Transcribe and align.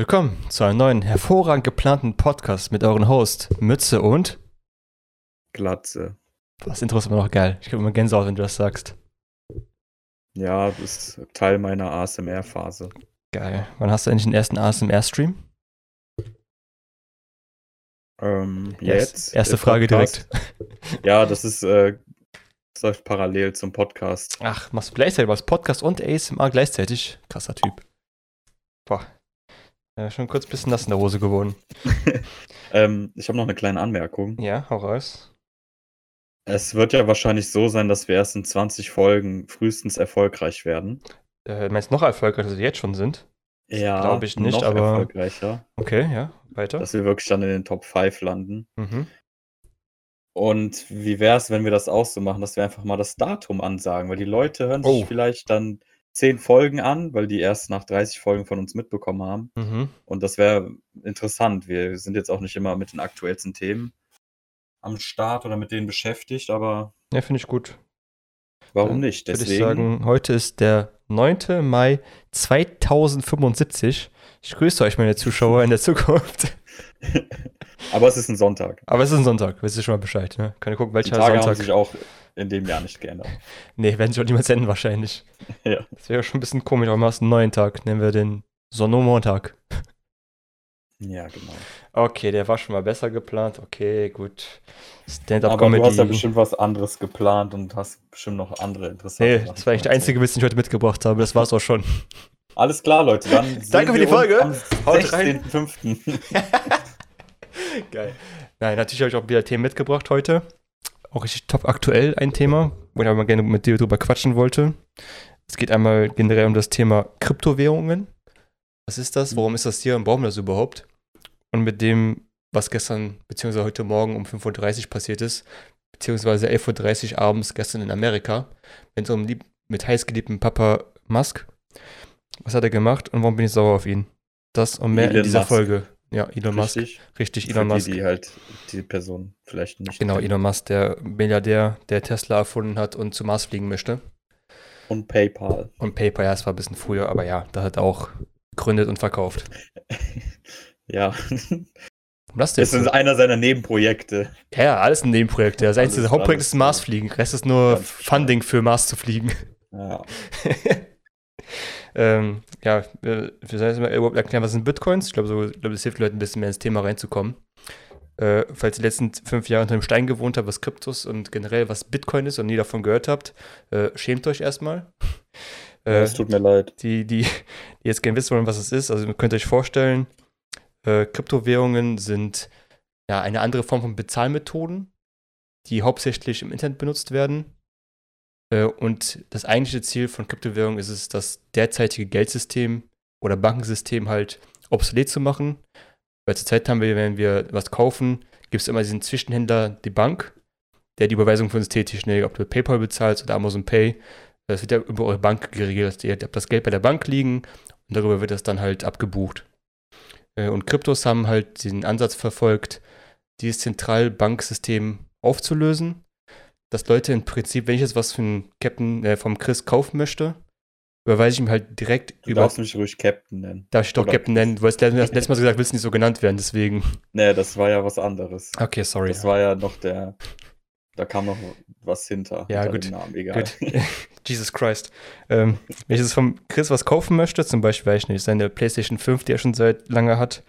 Willkommen 0.00 0.48
zu 0.48 0.64
einem 0.64 0.78
neuen, 0.78 1.02
hervorragend 1.02 1.62
geplanten 1.62 2.16
Podcast 2.16 2.72
mit 2.72 2.82
euren 2.82 3.06
Host 3.06 3.50
Mütze 3.60 4.00
und 4.00 4.40
Glatze. 5.52 6.16
Das 6.64 6.80
Intro 6.80 6.96
ist 6.96 7.08
immer 7.08 7.16
noch 7.16 7.30
geil. 7.30 7.58
Ich 7.60 7.66
kriege 7.66 7.76
immer 7.76 7.92
Gänsehaut, 7.92 8.26
wenn 8.26 8.34
du 8.34 8.40
das 8.40 8.56
sagst. 8.56 8.96
Ja, 10.34 10.70
das 10.70 10.80
ist 10.80 11.34
Teil 11.34 11.58
meiner 11.58 11.90
ASMR-Phase. 11.90 12.88
Geil. 13.34 13.68
Wann 13.78 13.90
hast 13.90 14.06
du 14.06 14.10
endlich 14.10 14.24
den 14.24 14.32
ersten 14.32 14.56
ASMR-Stream? 14.56 15.34
Ähm, 18.22 18.74
jetzt. 18.80 19.34
Erste 19.34 19.58
Frage 19.58 19.86
Podcast. 19.86 20.32
direkt. 20.32 21.04
Ja, 21.04 21.26
das 21.26 21.44
ist, 21.44 21.62
äh, 21.62 21.98
das 22.72 22.82
läuft 22.82 23.04
parallel 23.04 23.52
zum 23.52 23.70
Podcast. 23.70 24.38
Ach, 24.40 24.72
machst 24.72 24.92
du 24.92 24.94
gleichzeitig 24.94 25.28
was? 25.28 25.44
Podcast 25.44 25.82
und 25.82 26.02
ASMR 26.02 26.48
gleichzeitig? 26.48 27.18
Krasser 27.28 27.54
Typ. 27.54 27.82
Boah. 28.88 29.06
Ja, 30.00 30.10
schon 30.10 30.28
kurz 30.28 30.46
ein 30.46 30.50
bisschen 30.50 30.70
nass 30.70 30.84
in 30.84 30.90
der 30.90 30.98
Hose 30.98 31.18
geworden. 31.20 31.54
Ähm, 32.72 33.12
ich 33.16 33.26
habe 33.28 33.36
noch 33.36 33.42
eine 33.42 33.56
kleine 33.56 33.80
Anmerkung. 33.80 34.40
Ja, 34.40 34.70
hau 34.70 34.76
raus. 34.76 35.36
Es 36.44 36.76
wird 36.76 36.92
ja 36.92 37.08
wahrscheinlich 37.08 37.50
so 37.50 37.66
sein, 37.66 37.88
dass 37.88 38.06
wir 38.06 38.14
erst 38.14 38.36
in 38.36 38.44
20 38.44 38.90
Folgen 38.90 39.48
frühestens 39.48 39.96
erfolgreich 39.98 40.64
werden. 40.64 41.02
Äh, 41.48 41.68
meinst 41.68 41.90
du 41.90 41.94
noch 41.96 42.02
erfolgreicher, 42.02 42.48
als 42.50 42.58
wir 42.58 42.64
jetzt 42.64 42.78
schon 42.78 42.94
sind? 42.94 43.26
Ja, 43.68 44.00
glaub 44.02 44.22
ich 44.22 44.38
nicht, 44.38 44.52
noch 44.54 44.62
aber- 44.62 44.78
erfolgreicher. 44.90 45.66
Okay, 45.74 46.02
ja, 46.14 46.32
weiter. 46.50 46.78
Dass 46.78 46.94
wir 46.94 47.02
wirklich 47.02 47.26
dann 47.26 47.42
in 47.42 47.48
den 47.48 47.64
Top 47.64 47.84
5 47.84 48.20
landen. 48.20 48.68
Mhm. 48.76 49.08
Und 50.32 50.88
wie 50.90 51.18
wäre 51.18 51.36
es, 51.38 51.50
wenn 51.50 51.64
wir 51.64 51.72
das 51.72 51.88
auch 51.88 52.06
so 52.06 52.20
machen, 52.20 52.40
dass 52.40 52.54
wir 52.54 52.62
einfach 52.62 52.84
mal 52.84 52.96
das 52.98 53.16
Datum 53.16 53.60
ansagen? 53.60 54.08
Weil 54.08 54.16
die 54.16 54.24
Leute 54.24 54.68
hören 54.68 54.84
sich 54.84 55.02
Oh. 55.02 55.06
vielleicht 55.06 55.50
dann 55.50 55.80
10 56.12 56.38
Folgen 56.38 56.80
an, 56.80 57.14
weil 57.14 57.26
die 57.26 57.40
erst 57.40 57.70
nach 57.70 57.84
30 57.84 58.18
Folgen 58.20 58.44
von 58.46 58.58
uns 58.58 58.74
mitbekommen 58.74 59.22
haben. 59.22 59.52
Mhm. 59.54 59.88
Und 60.04 60.22
das 60.22 60.38
wäre 60.38 60.70
interessant. 61.04 61.68
Wir 61.68 61.98
sind 61.98 62.14
jetzt 62.16 62.30
auch 62.30 62.40
nicht 62.40 62.56
immer 62.56 62.76
mit 62.76 62.92
den 62.92 63.00
aktuellsten 63.00 63.54
Themen 63.54 63.92
am 64.82 64.98
Start 64.98 65.44
oder 65.46 65.56
mit 65.56 65.70
denen 65.72 65.86
beschäftigt, 65.86 66.50
aber 66.50 66.94
Ja, 67.12 67.20
finde 67.20 67.38
ich 67.38 67.46
gut. 67.46 67.78
warum 68.72 68.90
Dann 68.90 69.00
nicht? 69.00 69.28
Würde 69.28 69.40
ich 69.42 69.44
Deswegen, 69.48 69.64
sagen, 69.64 70.04
heute 70.04 70.32
ist 70.32 70.60
der 70.60 70.92
9. 71.08 71.38
Mai 71.62 72.00
2075. 72.32 74.10
Ich 74.42 74.54
grüße 74.56 74.82
euch, 74.84 74.98
meine 74.98 75.16
Zuschauer 75.16 75.62
in 75.64 75.70
der 75.70 75.78
Zukunft. 75.78 76.56
aber 77.92 78.08
es 78.08 78.16
ist 78.16 78.28
ein 78.28 78.36
Sonntag. 78.36 78.82
Aber 78.86 79.02
es 79.02 79.10
ist 79.10 79.18
ein 79.18 79.24
Sonntag, 79.24 79.62
wisst 79.62 79.76
ihr 79.76 79.82
schon 79.82 79.92
mal 79.94 79.98
Bescheid, 79.98 80.36
ne? 80.38 80.54
Kann 80.60 80.72
ihr 80.72 80.76
gucken, 80.76 80.92
Die 80.92 80.96
welcher 80.96 81.16
Tage 81.16 81.34
haben 81.34 81.42
Sonntag. 81.42 81.56
sich 81.58 81.70
auch 81.72 81.94
in 82.34 82.48
dem 82.48 82.66
Jahr 82.66 82.80
nicht 82.80 83.00
geändert. 83.00 83.28
Nee, 83.76 83.96
werden 83.98 84.12
sich 84.12 84.22
auch 84.22 84.26
niemals 84.26 84.46
senden 84.46 84.68
wahrscheinlich. 84.68 85.24
Ja. 85.64 85.86
Das 85.90 86.08
wäre 86.08 86.22
schon 86.22 86.38
ein 86.38 86.40
bisschen 86.40 86.64
komisch, 86.64 86.88
aber 86.88 86.96
machst 86.96 87.22
einen 87.22 87.30
neuen 87.30 87.50
Tag. 87.50 87.84
Nennen 87.86 88.00
wir 88.00 88.12
den 88.12 88.44
Sonnomontag. 88.72 89.56
Ja, 91.02 91.28
genau. 91.28 91.52
Okay, 91.94 92.30
der 92.30 92.46
war 92.46 92.58
schon 92.58 92.74
mal 92.74 92.82
besser 92.82 93.08
geplant. 93.08 93.58
Okay, 93.58 94.10
gut. 94.10 94.60
Aber 94.60 95.06
du 95.06 95.06
hast 95.06 95.22
ja 95.22 95.24
Stand-up-Comedy. 95.24 96.04
bestimmt 96.04 96.36
was 96.36 96.52
anderes 96.52 96.98
geplant 96.98 97.54
und 97.54 97.74
hast 97.74 98.10
bestimmt 98.10 98.36
noch 98.36 98.58
andere 98.60 98.88
interessante 98.88 99.24
Nee, 99.24 99.38
Sachen 99.38 99.54
das 99.54 99.64
war 99.64 99.72
eigentlich 99.72 99.82
der 99.82 99.92
einzige 99.92 100.20
Witz, 100.20 100.34
den 100.34 100.40
ich 100.40 100.44
heute 100.44 100.56
mitgebracht 100.56 101.06
habe. 101.06 101.20
Das 101.20 101.34
war's 101.34 101.54
auch 101.54 101.60
schon. 101.60 101.82
Alles 102.54 102.82
klar, 102.82 103.02
Leute. 103.02 103.30
Dann 103.30 103.46
Danke 103.70 103.94
für 103.94 103.98
wir 103.98 104.06
die 104.06 104.12
Folge. 104.12 104.42
Am 104.42 104.52
rein. 104.86 105.42
16.05. 105.42 106.20
Geil. 107.90 108.14
Nein, 108.58 108.76
natürlich 108.76 109.00
habe 109.00 109.08
ich 109.08 109.16
auch 109.16 109.26
wieder 109.26 109.44
Themen 109.44 109.62
mitgebracht 109.62 110.10
heute. 110.10 110.42
Auch 111.10 111.24
richtig 111.24 111.46
top 111.46 111.68
aktuell 111.68 112.14
ein 112.16 112.32
Thema, 112.32 112.72
wo 112.94 113.02
ich 113.02 113.08
aber 113.08 113.24
gerne 113.24 113.42
mit 113.42 113.66
dir 113.66 113.76
drüber 113.76 113.98
quatschen 113.98 114.36
wollte. 114.36 114.74
Es 115.48 115.56
geht 115.56 115.72
einmal 115.72 116.08
generell 116.08 116.46
um 116.46 116.54
das 116.54 116.68
Thema 116.68 117.08
Kryptowährungen. 117.18 118.06
Was 118.86 118.98
ist 118.98 119.16
das? 119.16 119.34
Warum 119.34 119.54
ist 119.54 119.66
das 119.66 119.80
hier 119.80 119.96
und 119.96 120.04
brauchen 120.04 120.22
wir 120.22 120.28
das 120.28 120.36
überhaupt? 120.36 120.86
Und 121.52 121.62
mit 121.62 121.80
dem, 121.80 122.28
was 122.52 122.70
gestern 122.70 123.18
bzw. 123.28 123.62
heute 123.62 123.82
Morgen 123.82 124.14
um 124.14 124.24
5.30 124.24 124.84
Uhr 124.84 124.90
passiert 124.90 125.20
ist, 125.20 125.44
beziehungsweise 125.92 126.48
11.30 126.48 127.12
Uhr 127.12 127.18
abends 127.18 127.54
gestern 127.54 127.82
in 127.82 127.90
Amerika, 127.90 128.48
mit 128.94 129.10
unserem 129.10 129.26
lieb 129.26 129.44
mit 129.68 129.86
heißgeliebten 129.86 130.40
Papa 130.40 130.84
Musk. 131.06 131.46
Was 132.44 132.54
hat 132.54 132.64
er 132.64 132.70
gemacht 132.70 133.08
und 133.10 133.22
warum 133.22 133.36
bin 133.36 133.46
ich 133.46 133.52
sauer 133.52 133.74
auf 133.74 133.86
ihn? 133.86 134.06
Das 134.52 134.78
und 134.78 134.94
mehr 134.94 135.04
in 135.06 135.10
Elon 135.10 135.22
dieser 135.24 135.38
Musk. 135.40 135.48
Folge. 135.48 135.86
Ja, 136.12 136.28
Elon 136.34 136.56
Musk. 136.56 136.76
Richtig? 136.76 137.00
Richtig, 137.18 137.46
Für 137.46 137.50
Elon 137.52 137.68
die, 137.68 137.74
Musk. 137.74 137.92
die 137.92 138.02
halt 138.02 138.30
die 138.72 138.82
Person 138.82 139.34
vielleicht 139.44 139.80
nicht 139.80 139.98
Genau. 140.00 140.18
Elon 140.18 140.40
Musk, 140.42 140.66
der 140.66 140.96
Milliardär, 141.02 141.78
der 141.88 142.02
Tesla 142.02 142.38
erfunden 142.38 142.78
hat 142.78 142.96
und 142.96 143.14
zum 143.14 143.28
Mars 143.28 143.44
fliegen 143.44 143.68
möchte. 143.68 144.00
Und 144.88 145.06
PayPal. 145.06 145.70
Und 145.78 145.94
PayPal, 145.94 146.24
ja, 146.24 146.32
es 146.32 146.46
war 146.46 146.52
ein 146.52 146.56
bisschen 146.56 146.74
früher, 146.76 147.08
aber 147.08 147.24
ja, 147.24 147.46
da 147.52 147.62
hat 147.62 147.76
er 147.76 147.84
auch 147.84 148.08
gegründet 148.56 148.88
und 148.88 148.98
verkauft. 148.98 149.44
ja. 150.88 151.14
Das 152.36 152.54
Das 152.54 152.72
ist 152.72 152.88
einer 152.88 153.14
seiner 153.14 153.36
Nebenprojekte. 153.36 154.30
Ja, 154.54 154.64
ja, 154.64 154.76
alles 154.80 155.04
ein 155.04 155.10
Nebenprojekt. 155.10 155.62
Das 155.62 155.78
einzige 155.78 156.10
Hauptprojekt 156.10 156.42
ist 156.42 156.54
Mars 156.54 156.80
fliegen. 156.80 157.08
Der 157.08 157.18
Rest 157.18 157.34
ist 157.34 157.46
nur 157.46 157.76
Funding 157.76 158.42
für 158.42 158.62
Mars 158.62 158.88
zu 158.88 158.96
fliegen. 158.96 159.30
Ja. 159.72 160.02
ähm, 161.94 162.42
ja, 162.62 162.84
wir 163.02 163.32
sollen 163.46 163.70
jetzt 163.70 163.80
mal 163.80 163.92
überhaupt 163.92 164.16
erklären, 164.16 164.42
was 164.42 164.52
sind 164.52 164.64
Bitcoins? 164.64 165.06
Ich 165.06 165.12
glaube, 165.12 165.28
so, 165.28 165.44
ich 165.44 165.52
glaube, 165.60 165.70
das 165.74 165.82
hilft 165.82 165.98
Leuten 165.98 166.16
ein 166.16 166.18
bisschen 166.20 166.40
mehr 166.40 166.48
ins 166.48 166.58
Thema 166.58 166.80
reinzukommen. 166.80 167.36
Äh, 168.16 168.44
falls 168.52 168.76
ihr 168.78 168.82
die 168.82 168.86
letzten 168.86 169.12
fünf 169.24 169.48
Jahre 169.48 169.62
unter 169.62 169.76
dem 169.76 169.82
Stein 169.82 170.06
gewohnt 170.06 170.36
habt, 170.36 170.46
was 170.46 170.60
Kryptos 170.60 171.06
und 171.06 171.32
generell 171.32 171.68
was 171.68 171.84
Bitcoin 171.84 172.26
ist 172.26 172.38
und 172.38 172.46
nie 172.46 172.56
davon 172.56 172.82
gehört 172.82 173.08
habt, 173.08 173.34
äh, 173.70 173.90
schämt 173.94 174.26
euch 174.26 174.40
erstmal. 174.40 174.92
Äh, 175.86 176.02
Es 176.02 176.12
tut 176.12 176.28
mir 176.28 176.36
leid. 176.36 176.74
die, 176.82 177.06
die, 177.06 177.22
die 177.22 177.88
jetzt 177.88 178.02
gerne 178.02 178.14
wissen 178.14 178.36
wollen, 178.36 178.46
was 178.46 178.58
es 178.58 178.70
ist, 178.70 178.90
also 178.90 179.06
ihr 179.06 179.14
könnt 179.14 179.32
euch 179.32 179.46
vorstellen, 179.46 180.06
äh, 180.86 181.06
Kryptowährungen 181.06 181.96
sind 181.96 182.50
ja 183.10 183.22
eine 183.22 183.40
andere 183.40 183.62
Form 183.62 183.80
von 183.80 183.96
Bezahlmethoden, 183.96 184.92
die 185.68 185.80
hauptsächlich 185.80 186.42
im 186.42 186.52
Internet 186.52 186.76
benutzt 186.76 187.12
werden. 187.12 187.46
Äh, 188.52 188.64
und 188.64 189.24
das 189.30 189.44
eigentliche 189.44 189.82
Ziel 189.82 190.08
von 190.08 190.28
Kryptowährungen 190.28 190.78
ist 190.78 190.88
es, 190.88 191.08
das 191.08 191.40
derzeitige 191.54 192.06
Geldsystem 192.06 192.82
oder 193.22 193.36
Bankensystem 193.36 194.08
halt 194.08 194.40
obsolet 194.70 195.08
zu 195.08 195.20
machen. 195.20 195.58
Weil 196.26 196.36
zurzeit 196.36 196.68
haben 196.68 196.80
wir, 196.80 196.96
wenn 196.96 197.16
wir 197.16 197.48
was 197.50 197.70
kaufen, 197.70 198.24
gibt 198.50 198.62
es 198.62 198.68
immer 198.68 198.82
diesen 198.82 199.02
Zwischenhändler, 199.02 199.70
die 199.70 199.90
Bank, 199.90 200.32
der 200.98 201.08
die 201.08 201.14
Überweisung 201.14 201.50
für 201.50 201.56
uns 201.56 201.68
tätigt. 201.68 202.06
Ne? 202.06 202.24
Ob 202.24 202.34
du 202.34 202.44
PayPal 202.44 202.78
bezahlst 202.78 203.22
oder 203.22 203.34
Amazon 203.34 203.64
Pay, 203.64 204.00
das 204.48 204.62
wird 204.62 204.72
ja 204.72 204.78
über 204.78 205.04
eure 205.04 205.18
Bank 205.18 205.52
geregelt. 205.52 206.04
Ihr 206.04 206.12
habt 206.12 206.36
das 206.36 206.48
Geld 206.48 206.64
bei 206.64 206.70
der 206.70 206.80
Bank 206.80 207.06
liegen 207.06 207.42
und 207.88 207.96
darüber 207.96 208.20
wird 208.20 208.30
das 208.30 208.42
dann 208.42 208.60
halt 208.60 208.84
abgebucht. 208.84 209.46
Äh, 210.36 210.48
Und 210.48 210.66
Kryptos 210.66 211.06
haben 211.06 211.26
halt 211.26 211.64
den 211.64 211.84
Ansatz 211.84 212.14
verfolgt, 212.14 212.80
dieses 213.40 213.60
Zentralbanksystem 213.60 214.98
aufzulösen. 215.24 216.04
Dass 216.70 216.86
Leute 216.86 217.12
im 217.12 217.24
Prinzip, 217.24 217.66
wenn 217.66 217.74
ich 217.74 217.80
jetzt 217.80 217.96
was 217.96 218.12
von 218.12 218.50
Captain, 218.60 219.04
äh, 219.04 219.16
vom 219.16 219.38
Chris 219.38 219.64
kaufen 219.64 219.96
möchte, 219.96 220.36
überweise 221.04 221.34
ich 221.34 221.40
ihm 221.40 221.48
halt 221.50 221.80
direkt 221.80 222.14
Du 222.24 222.30
über. 222.30 222.42
darfst 222.42 222.58
mich 222.58 222.76
ruhig 222.76 222.96
Captain 222.96 223.40
nennen. 223.40 223.66
Darf 223.70 223.86
ich 223.86 223.92
doch 223.92 224.02
oder- 224.04 224.12
Captain 224.12 224.34
nennen? 224.34 224.56
Du 224.56 224.66
hast 224.66 224.80
letztes 224.80 225.28
Mal 225.28 225.34
gesagt, 225.34 225.58
willst 225.58 225.72
du 225.72 225.76
nicht 225.76 225.82
so 225.82 225.90
genannt 225.90 226.22
werden, 226.22 226.36
deswegen. 226.36 226.84
Nee, 227.12 227.34
das 227.34 227.56
war 227.56 227.70
ja 227.70 227.84
was 227.84 227.98
anderes. 227.98 228.52
Okay, 228.58 228.84
sorry. 228.84 229.08
Das 229.08 229.24
war 229.24 229.40
ja 229.40 229.54
noch 229.54 229.76
der. 229.76 230.16
Da 230.96 231.04
kam 231.06 231.26
noch 231.26 231.36
was 231.82 232.06
hinter. 232.06 232.46
Ja, 232.48 232.62
hinter 232.62 232.78
gut. 232.78 232.90
Namen, 232.90 233.14
egal. 233.14 233.42
Gut. 233.42 233.56
Jesus 234.26 234.52
Christ. 234.52 234.92
Ähm, 235.28 235.58
wenn 235.86 235.94
ich 235.96 236.00
jetzt 236.02 236.12
vom 236.12 236.36
Chris 236.48 236.70
was 236.70 236.84
kaufen 236.84 237.16
möchte, 237.16 237.44
zum 237.44 237.62
Beispiel, 237.62 237.92
weiß 237.92 238.02
ich 238.02 238.08
nicht, 238.08 238.22
seine 238.22 238.50
PlayStation 238.50 238.98
5, 238.98 239.24
die 239.24 239.32
er 239.32 239.38
schon 239.38 239.54
seit 239.54 239.88
lange 239.88 240.18
hat, 240.18 240.44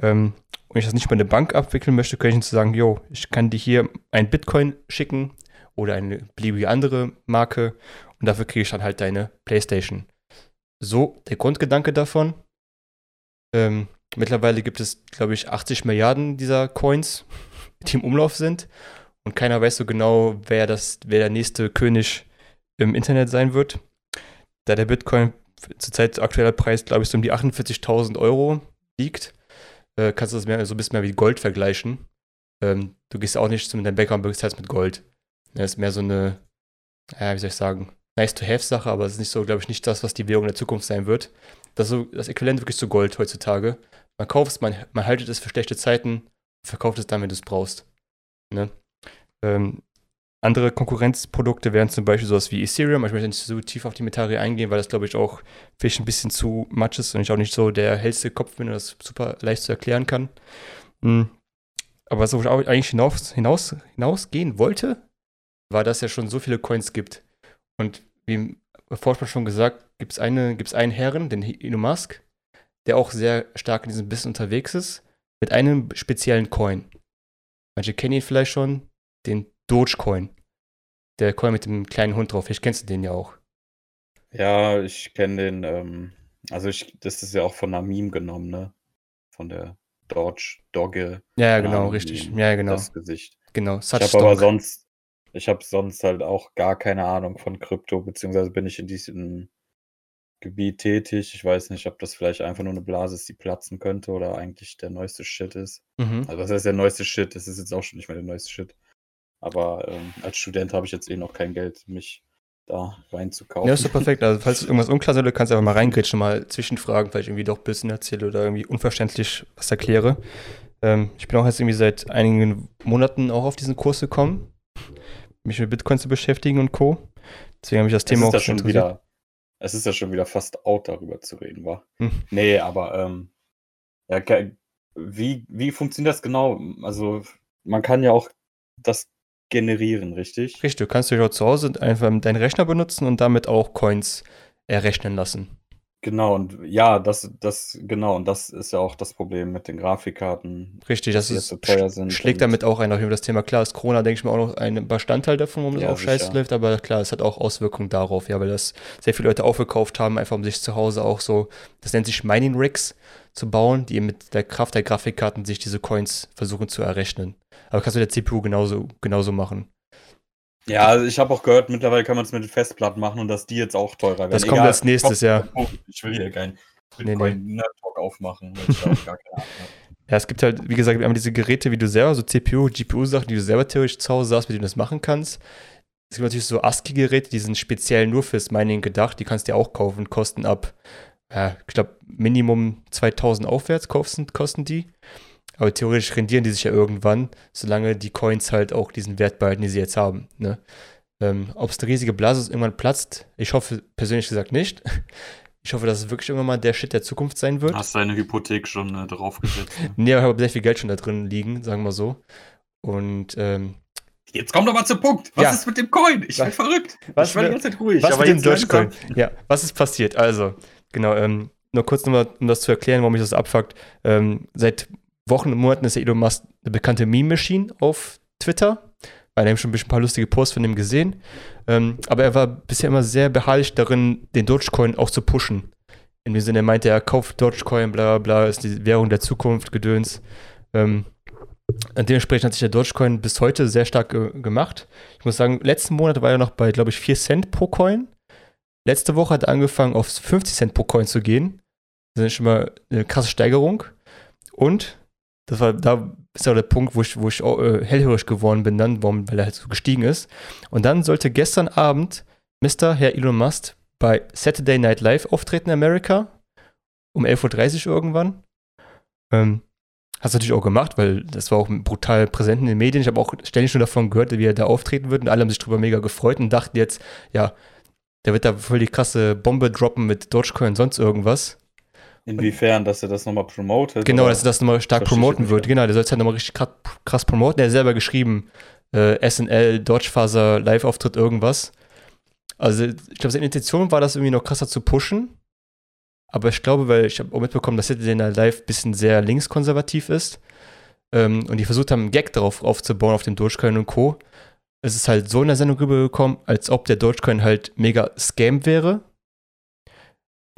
ähm, 0.00 0.34
und 0.68 0.78
ich 0.78 0.84
das 0.84 0.94
nicht 0.94 1.08
bei 1.08 1.16
der 1.16 1.24
Bank 1.24 1.54
abwickeln 1.54 1.96
möchte, 1.96 2.16
könnte 2.16 2.36
ich 2.38 2.38
ihm 2.38 2.42
sagen, 2.42 2.74
jo, 2.74 3.00
ich 3.10 3.30
kann 3.30 3.50
dir 3.50 3.56
hier 3.56 3.88
ein 4.10 4.30
Bitcoin 4.30 4.76
schicken 4.88 5.32
oder 5.76 5.94
eine 5.94 6.28
beliebige 6.34 6.68
andere 6.68 7.12
Marke 7.26 7.76
und 8.20 8.26
dafür 8.26 8.44
kriege 8.44 8.62
ich 8.62 8.70
dann 8.70 8.82
halt 8.82 9.00
deine 9.00 9.30
PlayStation. 9.44 10.06
So, 10.82 11.22
der 11.28 11.36
Grundgedanke 11.36 11.92
davon. 11.92 12.34
Ähm, 13.54 13.88
mittlerweile 14.16 14.62
gibt 14.62 14.80
es, 14.80 15.04
glaube 15.06 15.34
ich, 15.34 15.48
80 15.48 15.84
Milliarden 15.84 16.36
dieser 16.36 16.68
Coins, 16.68 17.24
die 17.86 17.96
im 17.96 18.04
Umlauf 18.04 18.34
sind. 18.34 18.68
Und 19.24 19.34
keiner 19.34 19.60
weiß 19.60 19.76
so 19.76 19.84
genau, 19.84 20.40
wer, 20.46 20.66
das, 20.66 21.00
wer 21.06 21.18
der 21.18 21.30
nächste 21.30 21.70
König 21.70 22.26
im 22.78 22.94
Internet 22.94 23.28
sein 23.28 23.54
wird. 23.54 23.80
Da 24.66 24.74
der 24.74 24.84
Bitcoin 24.84 25.32
zurzeit 25.78 26.20
aktueller 26.20 26.52
Preis, 26.52 26.84
glaube 26.84 27.02
ich, 27.02 27.08
so 27.08 27.18
um 27.18 27.22
die 27.22 27.32
48.000 27.32 28.18
Euro 28.18 28.60
liegt, 29.00 29.34
äh, 29.98 30.12
kannst 30.12 30.32
du 30.32 30.36
das 30.36 30.46
mehr, 30.46 30.64
so 30.66 30.74
ein 30.74 30.76
bisschen 30.76 30.94
mehr 30.94 31.02
wie 31.02 31.12
Gold 31.12 31.40
vergleichen. 31.40 32.06
Ähm, 32.62 32.94
du 33.10 33.18
gehst 33.18 33.36
auch 33.36 33.48
nicht 33.48 33.70
zu 33.70 33.80
deinem 33.80 33.94
Bäcker 33.94 34.14
und 34.14 34.22
bezahlst 34.22 34.58
mit 34.58 34.68
Gold. 34.68 35.02
Das 35.56 35.72
ist 35.72 35.76
mehr 35.78 35.92
so 35.92 36.00
eine, 36.00 36.38
ja, 37.18 37.34
wie 37.34 37.38
soll 37.38 37.48
ich 37.48 37.54
sagen, 37.54 37.92
nice-to-have-Sache, 38.18 38.90
aber 38.90 39.06
es 39.06 39.12
ist 39.12 39.18
nicht 39.18 39.30
so, 39.30 39.44
glaube 39.44 39.62
ich, 39.62 39.68
nicht 39.68 39.86
das, 39.86 40.02
was 40.02 40.14
die 40.14 40.28
Währung 40.28 40.46
der 40.46 40.54
Zukunft 40.54 40.86
sein 40.86 41.06
wird. 41.06 41.32
Das 41.74 41.86
ist 41.86 41.90
so 41.90 42.04
das 42.04 42.28
Äquivalent 42.28 42.60
wirklich 42.60 42.76
zu 42.76 42.88
Gold 42.88 43.18
heutzutage. 43.18 43.78
Man 44.18 44.28
kauft 44.28 44.52
es, 44.52 44.60
man, 44.60 44.74
man 44.92 45.06
haltet 45.06 45.28
es 45.28 45.38
für 45.38 45.48
schlechte 45.48 45.76
Zeiten, 45.76 46.26
verkauft 46.66 46.98
es 46.98 47.06
dann, 47.06 47.20
wenn 47.22 47.28
du 47.28 47.34
es 47.34 47.42
brauchst. 47.42 47.86
Ne? 48.54 48.70
Ähm, 49.44 49.82
andere 50.42 50.70
Konkurrenzprodukte 50.70 51.72
wären 51.72 51.88
zum 51.88 52.04
Beispiel 52.04 52.28
sowas 52.28 52.50
wie 52.52 52.62
Ethereum. 52.62 53.04
Ich 53.04 53.12
möchte 53.12 53.28
nicht 53.28 53.38
so 53.38 53.60
tief 53.60 53.84
auf 53.84 53.94
die 53.94 54.02
Materie 54.02 54.40
eingehen, 54.40 54.70
weil 54.70 54.78
das, 54.78 54.88
glaube 54.88 55.06
ich, 55.06 55.16
auch 55.16 55.42
vielleicht 55.78 55.98
ein 55.98 56.04
bisschen 56.04 56.30
zu 56.30 56.66
much 56.70 56.98
ist 56.98 57.14
und 57.14 57.20
ich 57.22 57.32
auch 57.32 57.36
nicht 57.36 57.52
so 57.52 57.70
der 57.70 57.96
hellste 57.96 58.30
Kopf 58.30 58.56
bin 58.56 58.68
und 58.68 58.74
das 58.74 58.96
super 59.02 59.36
leicht 59.40 59.62
zu 59.62 59.72
erklären 59.72 60.06
kann. 60.06 60.28
Hm. 61.02 61.30
Aber 62.08 62.30
wo 62.30 62.40
ich 62.40 62.46
auch 62.46 62.64
eigentlich 62.64 62.90
hinaus, 62.90 63.32
hinaus, 63.32 63.74
hinausgehen 63.96 64.58
wollte, 64.58 65.02
war, 65.70 65.84
dass 65.84 66.00
ja 66.00 66.08
schon 66.08 66.28
so 66.28 66.38
viele 66.38 66.58
Coins 66.58 66.92
gibt. 66.92 67.22
Und 67.78 68.02
wie 68.24 68.34
im 68.34 68.60
Vorspiel 68.90 69.28
schon 69.28 69.44
gesagt, 69.44 69.84
gibt 69.98 70.12
es 70.12 70.18
eine, 70.18 70.56
gibt's 70.56 70.74
einen 70.74 70.92
Herren, 70.92 71.28
den 71.28 71.42
Elon 71.42 71.80
Musk, 71.80 72.22
der 72.86 72.96
auch 72.96 73.10
sehr 73.10 73.46
stark 73.54 73.84
in 73.84 73.90
diesem 73.90 74.08
Business 74.08 74.26
unterwegs 74.26 74.74
ist, 74.74 75.02
mit 75.40 75.52
einem 75.52 75.88
speziellen 75.94 76.50
Coin. 76.50 76.84
Manche 77.76 77.94
kennen 77.94 78.14
ihn 78.14 78.22
vielleicht 78.22 78.52
schon, 78.52 78.88
den 79.26 79.46
Dogecoin. 79.66 80.30
Der 81.18 81.32
Coin 81.32 81.52
mit 81.52 81.64
dem 81.64 81.86
kleinen 81.86 82.14
Hund 82.14 82.32
drauf. 82.32 82.46
Vielleicht 82.46 82.62
kennst 82.62 82.82
du 82.82 82.86
den 82.86 83.02
ja 83.02 83.10
auch. 83.10 83.34
Ja, 84.32 84.82
ich 84.82 85.14
kenne 85.14 85.36
den, 85.36 85.64
ähm, 85.64 86.12
also 86.50 86.68
ich, 86.68 86.96
das 87.00 87.22
ist 87.22 87.34
ja 87.34 87.42
auch 87.42 87.54
von 87.54 87.74
einer 87.74 87.82
Meme 87.82 88.10
genommen, 88.10 88.48
ne? 88.50 88.72
Von 89.30 89.48
der 89.48 89.76
Dodge, 90.08 90.58
Dogge. 90.72 91.22
Ja, 91.36 91.46
ja 91.46 91.60
genau, 91.60 91.88
richtig. 91.88 92.30
Ja, 92.34 92.54
genau. 92.54 92.72
Das 92.72 92.92
Gesicht. 92.92 93.38
Genau, 93.52 93.78
ich 93.78 93.92
habe 93.92 94.04
aber 94.04 94.36
sonst, 94.36 94.85
ich 95.36 95.48
habe 95.48 95.64
sonst 95.64 96.02
halt 96.02 96.22
auch 96.22 96.54
gar 96.54 96.78
keine 96.78 97.04
Ahnung 97.04 97.38
von 97.38 97.58
Krypto, 97.58 98.00
beziehungsweise 98.00 98.50
bin 98.50 98.66
ich 98.66 98.78
in 98.78 98.86
diesem 98.86 99.48
Gebiet 100.40 100.78
tätig. 100.78 101.34
Ich 101.34 101.44
weiß 101.44 101.70
nicht, 101.70 101.86
ob 101.86 101.98
das 101.98 102.14
vielleicht 102.14 102.40
einfach 102.40 102.64
nur 102.64 102.72
eine 102.72 102.82
Blase 102.82 103.14
ist, 103.14 103.28
die 103.28 103.34
platzen 103.34 103.78
könnte 103.78 104.10
oder 104.12 104.36
eigentlich 104.36 104.76
der 104.76 104.90
neueste 104.90 105.24
Shit 105.24 105.54
ist. 105.54 105.82
Mhm. 105.98 106.24
Also 106.26 106.36
das 106.36 106.50
heißt 106.50 106.66
der 106.66 106.72
neueste 106.72 107.04
Shit, 107.04 107.34
das 107.34 107.48
ist 107.48 107.58
jetzt 107.58 107.72
auch 107.72 107.82
schon 107.82 107.98
nicht 107.98 108.08
mehr 108.08 108.16
der 108.16 108.24
neueste 108.24 108.50
Shit. 108.50 108.74
Aber 109.40 109.86
ähm, 109.88 110.14
als 110.22 110.36
Student 110.36 110.72
habe 110.72 110.86
ich 110.86 110.92
jetzt 110.92 111.10
eh 111.10 111.16
noch 111.16 111.32
kein 111.32 111.54
Geld, 111.54 111.86
mich 111.86 112.22
da 112.66 112.96
reinzukaufen. 113.12 113.68
Ja, 113.68 113.74
ist 113.74 113.84
doch 113.84 113.92
perfekt. 113.92 114.22
Also, 114.22 114.40
falls 114.40 114.62
irgendwas 114.62 114.88
unklar 114.88 115.14
sein 115.14 115.32
kannst 115.32 115.52
du 115.52 115.54
einfach 115.54 115.64
mal 115.64 115.78
reingrätschen, 115.78 116.18
mal 116.18 116.46
zwischenfragen, 116.48 117.12
vielleicht 117.12 117.28
irgendwie 117.28 117.44
doch 117.44 117.58
ein 117.58 117.64
bisschen 117.64 117.90
erzähle 117.90 118.26
oder 118.26 118.42
irgendwie 118.42 118.66
unverständlich 118.66 119.46
was 119.54 119.70
erkläre. 119.70 120.16
Ähm, 120.82 121.10
ich 121.18 121.28
bin 121.28 121.38
auch 121.38 121.46
jetzt 121.46 121.60
irgendwie 121.60 121.76
seit 121.76 122.10
einigen 122.10 122.68
Monaten 122.82 123.30
auch 123.30 123.44
auf 123.44 123.56
diesen 123.56 123.76
Kurs 123.76 124.00
gekommen, 124.00 124.52
mich 125.46 125.58
mit 125.58 125.70
Bitcoin 125.70 125.98
zu 125.98 126.08
beschäftigen 126.08 126.58
und 126.58 126.72
Co. 126.72 126.98
Deswegen 127.62 127.80
habe 127.80 127.88
ich 127.88 127.94
das 127.94 128.02
es 128.02 128.06
Thema 128.06 128.26
auch 128.26 128.32
ja 128.32 128.40
schon 128.40 128.64
wieder, 128.64 129.02
Es 129.58 129.74
ist 129.74 129.86
ja 129.86 129.92
schon 129.92 130.12
wieder 130.12 130.26
fast 130.26 130.64
out, 130.66 130.88
darüber 130.88 131.20
zu 131.20 131.36
reden, 131.36 131.64
wa? 131.64 131.82
Hm. 131.98 132.10
Nee, 132.30 132.58
aber 132.58 132.94
ähm, 132.94 133.30
ja, 134.08 134.20
wie, 134.94 135.44
wie 135.48 135.70
funktioniert 135.70 136.14
das 136.14 136.22
genau? 136.22 136.60
Also, 136.82 137.22
man 137.64 137.82
kann 137.82 138.02
ja 138.02 138.12
auch 138.12 138.28
das 138.82 139.08
generieren, 139.50 140.12
richtig? 140.14 140.62
Richtig, 140.62 140.76
du 140.76 140.86
kannst 140.86 141.10
dich 141.10 141.30
zu 141.30 141.46
Hause 141.46 141.72
einfach 141.80 142.10
deinen 142.20 142.36
Rechner 142.36 142.64
benutzen 142.64 143.06
und 143.06 143.20
damit 143.20 143.48
auch 143.48 143.74
Coins 143.74 144.24
errechnen 144.66 145.14
lassen. 145.14 145.56
Genau, 146.02 146.34
und 146.34 146.58
ja, 146.64 146.98
das, 146.98 147.30
das, 147.40 147.76
genau, 147.82 148.14
und 148.14 148.28
das 148.28 148.50
ist 148.50 148.72
ja 148.72 148.78
auch 148.78 148.94
das 148.94 149.14
Problem 149.14 149.50
mit 149.50 149.66
den 149.66 149.76
Grafikkarten. 149.76 150.78
Richtig, 150.88 151.14
das 151.14 151.30
ist, 151.30 151.48
so 151.48 151.56
teuer 151.56 151.90
sind. 151.90 152.12
schlägt 152.12 152.40
damit 152.40 152.62
auch 152.62 152.78
ein, 152.78 152.92
auch 152.92 153.00
über 153.00 153.10
das 153.10 153.22
Thema. 153.22 153.42
Klar 153.42 153.62
ist 153.62 153.74
Corona, 153.74 154.02
denke 154.02 154.18
ich 154.18 154.24
mal, 154.24 154.30
auch 154.30 154.48
noch 154.48 154.56
ein 154.56 154.86
Bestandteil 154.86 155.36
davon, 155.36 155.64
warum 155.64 155.74
das 155.74 155.82
Ja, 155.82 155.90
auch 155.90 155.98
scheiße 155.98 156.26
sicher. 156.26 156.34
läuft, 156.34 156.52
aber 156.52 156.78
klar, 156.78 157.00
es 157.00 157.10
hat 157.10 157.22
auch 157.22 157.38
Auswirkungen 157.38 157.88
darauf, 157.88 158.28
ja, 158.28 158.38
weil 158.38 158.48
das 158.48 158.72
sehr 159.00 159.14
viele 159.14 159.30
Leute 159.30 159.42
aufgekauft 159.42 159.98
haben, 159.98 160.18
einfach 160.18 160.36
um 160.36 160.44
sich 160.44 160.60
zu 160.60 160.76
Hause 160.76 161.04
auch 161.04 161.20
so, 161.20 161.48
das 161.80 161.92
nennt 161.92 162.06
sich 162.06 162.22
Mining 162.22 162.54
Rigs 162.54 162.94
zu 163.32 163.50
bauen, 163.50 163.84
die 163.86 164.00
mit 164.00 164.32
der 164.32 164.44
Kraft 164.44 164.74
der 164.74 164.82
Grafikkarten 164.82 165.44
sich 165.44 165.58
diese 165.58 165.80
Coins 165.80 166.28
versuchen 166.36 166.68
zu 166.68 166.82
errechnen. 166.82 167.34
Aber 167.70 167.82
kannst 167.82 167.96
du 167.96 168.00
der 168.00 168.08
CPU 168.08 168.42
genauso, 168.42 168.86
genauso 169.00 169.32
machen. 169.32 169.68
Ja, 170.68 170.86
also 170.86 171.04
ich 171.06 171.18
habe 171.18 171.32
auch 171.32 171.42
gehört, 171.42 171.68
mittlerweile 171.68 172.02
kann 172.02 172.16
man 172.16 172.24
es 172.24 172.32
mit 172.32 172.44
Festplatten 172.46 173.00
machen 173.00 173.20
und 173.20 173.28
dass 173.28 173.46
die 173.46 173.56
jetzt 173.56 173.76
auch 173.76 173.94
teurer 173.94 174.18
werden. 174.18 174.32
Das 174.32 174.46
kommt 174.46 174.60
als 174.60 174.82
nächstes, 174.82 175.20
ja. 175.20 175.48
Ich 175.86 176.02
will 176.02 176.14
hier 176.14 176.30
kein 176.30 176.58
Nee, 176.98 177.12
Bitcoin 177.12 177.44
Nerd 177.46 177.72
Talk 177.80 177.98
aufmachen, 177.98 178.56
weil 178.56 178.64
ich 178.68 178.80
da 178.80 178.90
auch 178.90 179.04
gar 179.04 179.16
keine 179.16 179.34
Ahnung 179.34 179.46
habe. 179.58 179.70
Ja, 180.08 180.18
es 180.18 180.28
gibt 180.28 180.40
halt, 180.44 180.68
wie 180.68 180.76
gesagt, 180.76 180.94
einmal 181.00 181.14
diese 181.14 181.32
Geräte, 181.32 181.72
wie 181.72 181.76
du 181.76 181.88
selber, 181.88 182.14
so 182.14 182.22
CPU, 182.22 182.68
GPU-Sachen, 182.70 183.26
die 183.26 183.34
du 183.34 183.40
selber 183.40 183.66
theoretisch 183.66 183.98
zu 183.98 184.14
Hause 184.14 184.36
hast, 184.36 184.48
mit 184.48 184.54
denen 184.54 184.60
du 184.60 184.66
das 184.66 184.76
machen 184.76 185.00
kannst. 185.00 185.42
Es 186.12 186.18
gibt 186.18 186.22
natürlich 186.22 186.44
so 186.44 186.62
ASCII-Geräte, 186.62 187.28
die 187.28 187.40
sind 187.40 187.58
speziell 187.58 188.06
nur 188.06 188.22
fürs 188.22 188.52
Mining 188.52 188.82
gedacht, 188.82 189.18
die 189.18 189.24
kannst 189.24 189.48
du 189.48 189.52
dir 189.52 189.56
auch 189.56 189.72
kaufen, 189.72 190.08
kosten 190.08 190.46
ab, 190.46 190.74
ja, 191.32 191.56
ich 191.66 191.74
glaube, 191.74 191.96
Minimum 192.06 192.84
2000 192.90 193.48
aufwärts 193.48 193.88
kosten, 193.88 194.28
kosten 194.28 194.64
die. 194.64 194.86
Aber 195.58 195.72
theoretisch 195.72 196.14
rendieren 196.16 196.44
die 196.44 196.50
sich 196.50 196.64
ja 196.64 196.70
irgendwann, 196.70 197.30
solange 197.52 197.96
die 197.96 198.10
Coins 198.10 198.52
halt 198.52 198.72
auch 198.72 198.92
diesen 198.92 199.18
Wert 199.18 199.38
behalten, 199.38 199.62
die 199.62 199.68
sie 199.68 199.78
jetzt 199.78 199.96
haben. 199.96 200.28
Ne? 200.38 200.58
Ähm, 201.20 201.48
Ob 201.54 201.70
es 201.70 201.78
eine 201.78 201.88
riesige 201.88 202.12
Blase 202.12 202.50
irgendwann 202.50 202.76
platzt, 202.76 203.26
ich 203.36 203.52
hoffe 203.54 203.82
persönlich 203.96 204.28
gesagt 204.28 204.52
nicht. 204.52 204.82
Ich 205.64 205.74
hoffe, 205.74 205.84
dass 205.86 205.98
es 205.98 206.10
wirklich 206.10 206.28
irgendwann 206.28 206.46
mal 206.46 206.58
der 206.58 206.72
Shit 206.74 206.92
der 206.92 207.02
Zukunft 207.02 207.38
sein 207.38 207.60
wird. 207.60 207.74
Hast 207.74 207.92
deine 207.96 208.14
Hypothek 208.14 208.68
schon 208.68 208.94
äh, 208.94 209.08
draufgesetzt? 209.08 209.72
Ne? 209.82 209.90
Nee, 209.96 210.12
aber 210.14 210.22
ich 210.22 210.28
habe 210.28 210.38
sehr 210.38 210.48
viel 210.50 210.62
Geld 210.62 210.78
schon 210.78 210.86
da 210.88 210.94
drin 210.94 211.28
liegen, 211.28 211.64
sagen 211.64 211.82
wir 211.82 211.90
so. 211.90 212.22
Und 212.82 213.34
ähm, 213.36 213.74
Jetzt 214.32 214.52
komm 214.52 214.64
doch 214.64 214.72
mal 214.74 214.84
zum 214.84 215.00
Punkt. 215.00 215.32
Was 215.34 215.42
Ja. 215.42 215.50
ist 215.50 215.66
mit 215.66 215.76
dem 215.76 215.90
Coin? 215.90 216.24
Ich 216.28 216.36
bin 216.36 216.46
Was- 216.46 216.54
verrückt. 216.54 216.98
was 217.16 217.30
ich 217.30 217.34
war 217.34 217.42
die 217.42 217.50
ganze 217.50 217.68
Zeit 217.70 217.80
ruhig. 217.80 218.00
was 218.00 218.12
aber 218.12 218.26
mit 218.26 218.36
dem 218.36 218.42
Dogecoin? 218.42 218.90
Ja, 219.16 219.32
was 219.48 219.64
ist 219.64 219.72
passiert? 219.72 220.14
Also, 220.14 220.54
genau, 220.92 221.16
ähm, 221.16 221.50
nur 221.72 221.84
kurz 221.84 222.06
nochmal, 222.06 222.28
um 222.38 222.46
das 222.46 222.60
zu 222.60 222.70
erklären, 222.70 223.00
warum 223.00 223.14
mich 223.14 223.22
das 223.22 223.32
abfuckt. 223.32 223.74
Ähm, 224.04 224.46
seit 224.54 224.88
Wochen 225.28 225.52
und 225.52 225.58
Monaten 225.58 225.84
ist 225.84 225.96
der 225.96 226.02
Elon 226.02 226.18
Musk 226.18 226.44
eine 226.64 226.70
bekannte 226.70 227.06
Meme-Machine 227.06 227.74
auf 227.80 228.20
Twitter. 228.38 228.92
Weil 229.34 229.46
ich 229.46 229.50
habe 229.50 229.58
schon 229.58 229.74
ein 229.74 229.88
paar 229.88 230.00
lustige 230.00 230.26
Posts 230.26 230.54
von 230.54 230.64
ihm 230.64 230.74
gesehen. 230.74 231.16
Ähm, 231.66 231.98
aber 232.08 232.24
er 232.24 232.34
war 232.34 232.46
bisher 232.46 232.88
immer 232.88 233.02
sehr 233.02 233.28
beharrlich 233.28 233.74
darin, 233.74 234.28
den 234.34 234.46
Dogecoin 234.46 234.96
auch 234.96 235.10
zu 235.10 235.20
pushen. 235.20 235.72
In 236.24 236.32
dem 236.32 236.40
Sinne, 236.40 236.60
er 236.60 236.62
meinte, 236.62 236.88
er 236.88 237.00
kauft 237.00 237.40
Dogecoin, 237.40 237.92
bla 237.92 238.18
bla 238.18 238.46
ist 238.46 238.64
die 238.64 238.86
Währung 238.86 239.10
der 239.10 239.20
Zukunft, 239.20 239.72
Gedöns. 239.72 240.22
Ähm, 240.72 241.04
dementsprechend 241.96 242.46
hat 242.46 242.52
sich 242.54 242.60
der 242.60 242.70
Dogecoin 242.70 243.20
bis 243.20 243.40
heute 243.40 243.68
sehr 243.68 243.84
stark 243.84 244.08
ge 244.08 244.30
gemacht. 244.40 244.88
Ich 245.18 245.24
muss 245.24 245.36
sagen, 245.36 245.60
letzten 245.62 245.94
Monat 245.94 246.22
war 246.22 246.30
er 246.30 246.38
noch 246.38 246.50
bei, 246.50 246.72
glaube 246.72 246.90
ich, 246.90 246.98
4 246.98 247.14
Cent 247.14 247.50
pro 247.50 247.66
Coin. 247.66 248.08
Letzte 248.88 249.16
Woche 249.16 249.34
hat 249.34 249.42
er 249.42 249.50
angefangen, 249.50 249.94
auf 249.94 250.06
50 250.06 250.54
Cent 250.54 250.74
pro 250.74 250.84
Coin 250.84 251.06
zu 251.06 251.20
gehen. 251.20 251.60
Das 252.14 252.26
ist 252.26 252.34
schon 252.34 252.46
mal 252.46 252.72
eine 252.90 253.04
krasse 253.04 253.28
Steigerung. 253.28 253.84
Und 254.52 254.96
das 255.46 255.60
war, 255.60 255.72
da 255.72 256.12
ist 256.34 256.48
auch 256.48 256.54
der 256.54 256.62
Punkt, 256.62 256.94
wo 256.94 257.02
ich, 257.02 257.16
wo 257.16 257.28
ich 257.28 257.42
auch, 257.42 257.60
äh, 257.60 257.84
hellhörig 257.84 258.26
geworden 258.26 258.62
bin 258.62 258.78
dann, 258.78 259.02
warum, 259.02 259.30
weil 259.30 259.38
er 259.38 259.44
halt 259.46 259.54
so 259.54 259.68
gestiegen 259.68 260.02
ist. 260.02 260.28
Und 260.70 260.84
dann 260.84 261.02
sollte 261.02 261.30
gestern 261.30 261.68
Abend 261.68 262.24
Mr. 262.62 262.94
Herr 262.94 263.14
Elon 263.14 263.36
Musk 263.36 263.76
bei 263.98 264.22
Saturday 264.32 264.78
Night 264.78 265.00
Live 265.00 265.26
auftreten 265.26 265.70
in 265.70 265.74
Amerika. 265.74 266.28
Um 267.14 267.24
11.30 267.24 267.88
Uhr 267.88 267.94
irgendwann. 267.94 268.42
Ähm, 269.32 269.62
Hast 270.20 270.34
du 270.34 270.38
natürlich 270.38 270.54
auch 270.54 270.62
gemacht, 270.62 270.96
weil 270.96 271.24
das 271.24 271.50
war 271.50 271.58
auch 271.58 271.68
brutal 271.68 272.26
präsent 272.26 272.62
in 272.62 272.66
den 272.66 272.78
Medien. 272.78 273.02
Ich 273.02 273.06
habe 273.06 273.20
auch 273.20 273.34
ständig 273.44 273.70
schon 273.70 273.80
davon 273.80 274.08
gehört, 274.08 274.36
wie 274.36 274.46
er 274.46 274.54
da 274.54 274.64
auftreten 274.64 275.10
wird 275.10 275.22
und 275.22 275.28
alle 275.28 275.42
haben 275.42 275.50
sich 275.50 275.58
drüber 275.58 275.78
mega 275.78 275.98
gefreut 275.98 276.40
und 276.40 276.50
dachten 276.50 276.76
jetzt, 276.76 277.02
ja, 277.32 277.52
der 278.24 278.32
wird 278.32 278.44
da 278.44 278.54
voll 278.54 278.78
die 278.78 278.86
krasse 278.86 279.34
Bombe 279.34 279.70
droppen 279.70 280.06
mit 280.06 280.32
Dogecoin 280.32 280.70
und 280.70 280.76
sonst 280.76 280.98
irgendwas. 280.98 281.58
Inwiefern, 282.26 282.84
dass 282.84 283.02
er 283.04 283.08
das 283.08 283.24
nochmal 283.24 283.46
promotet? 283.46 284.04
Genau, 284.04 284.24
oder? 284.24 284.30
dass 284.30 284.42
er 284.42 284.46
das 284.46 284.60
nochmal 284.60 284.80
stark 284.80 285.02
Verstehe 285.02 285.16
promoten 285.16 285.48
wird. 285.48 285.68
Genau, 285.68 285.86
der 285.86 285.94
soll 285.94 286.02
es 286.02 286.10
halt 286.10 286.18
nochmal 286.18 286.34
richtig 286.34 286.54
krass, 287.04 287.24
promoten. 287.24 287.60
Er 287.60 287.66
hat 287.66 287.72
selber 287.72 287.94
geschrieben, 287.94 288.50
äh, 288.92 289.28
SNL, 289.28 289.78
Dodgefaser, 289.78 290.58
Live-Auftritt, 290.58 291.16
irgendwas. 291.16 291.70
Also, 292.58 292.84
ich 292.84 293.18
glaube, 293.18 293.30
seine 293.30 293.44
Intention 293.44 293.92
war, 293.92 294.00
das 294.00 294.16
irgendwie 294.16 294.32
noch 294.32 294.42
krasser 294.42 294.66
zu 294.66 294.80
pushen. 294.80 295.38
Aber 296.28 296.48
ich 296.48 296.62
glaube, 296.62 296.88
weil 296.88 297.06
ich 297.06 297.20
habe 297.20 297.32
auch 297.34 297.40
mitbekommen, 297.40 297.76
dass 297.76 297.86
Saturday 297.86 298.16
Night 298.16 298.36
Live 298.36 298.60
ein 298.60 298.66
bisschen 298.66 298.94
sehr 298.94 299.22
linkskonservativ 299.22 300.08
ist. 300.08 300.40
Ähm, 301.12 301.46
und 301.48 301.58
die 301.58 301.64
versucht 301.64 301.92
haben, 301.92 302.02
einen 302.02 302.10
Gag 302.10 302.32
darauf 302.32 302.64
aufzubauen, 302.64 303.14
auf 303.14 303.22
dem 303.22 303.36
Dogecoin 303.36 303.76
und 303.76 303.86
Co. 303.86 304.18
Es 304.82 304.96
ist 304.96 305.06
halt 305.06 305.30
so 305.30 305.42
in 305.42 305.48
der 305.48 305.56
Sendung 305.56 305.78
rübergekommen, 305.78 306.38
als 306.46 306.70
ob 306.70 306.86
der 306.86 306.96
Dogecoin 306.96 307.44
halt 307.44 307.72
mega 307.76 308.10
Scam 308.18 308.66
wäre. 308.66 309.02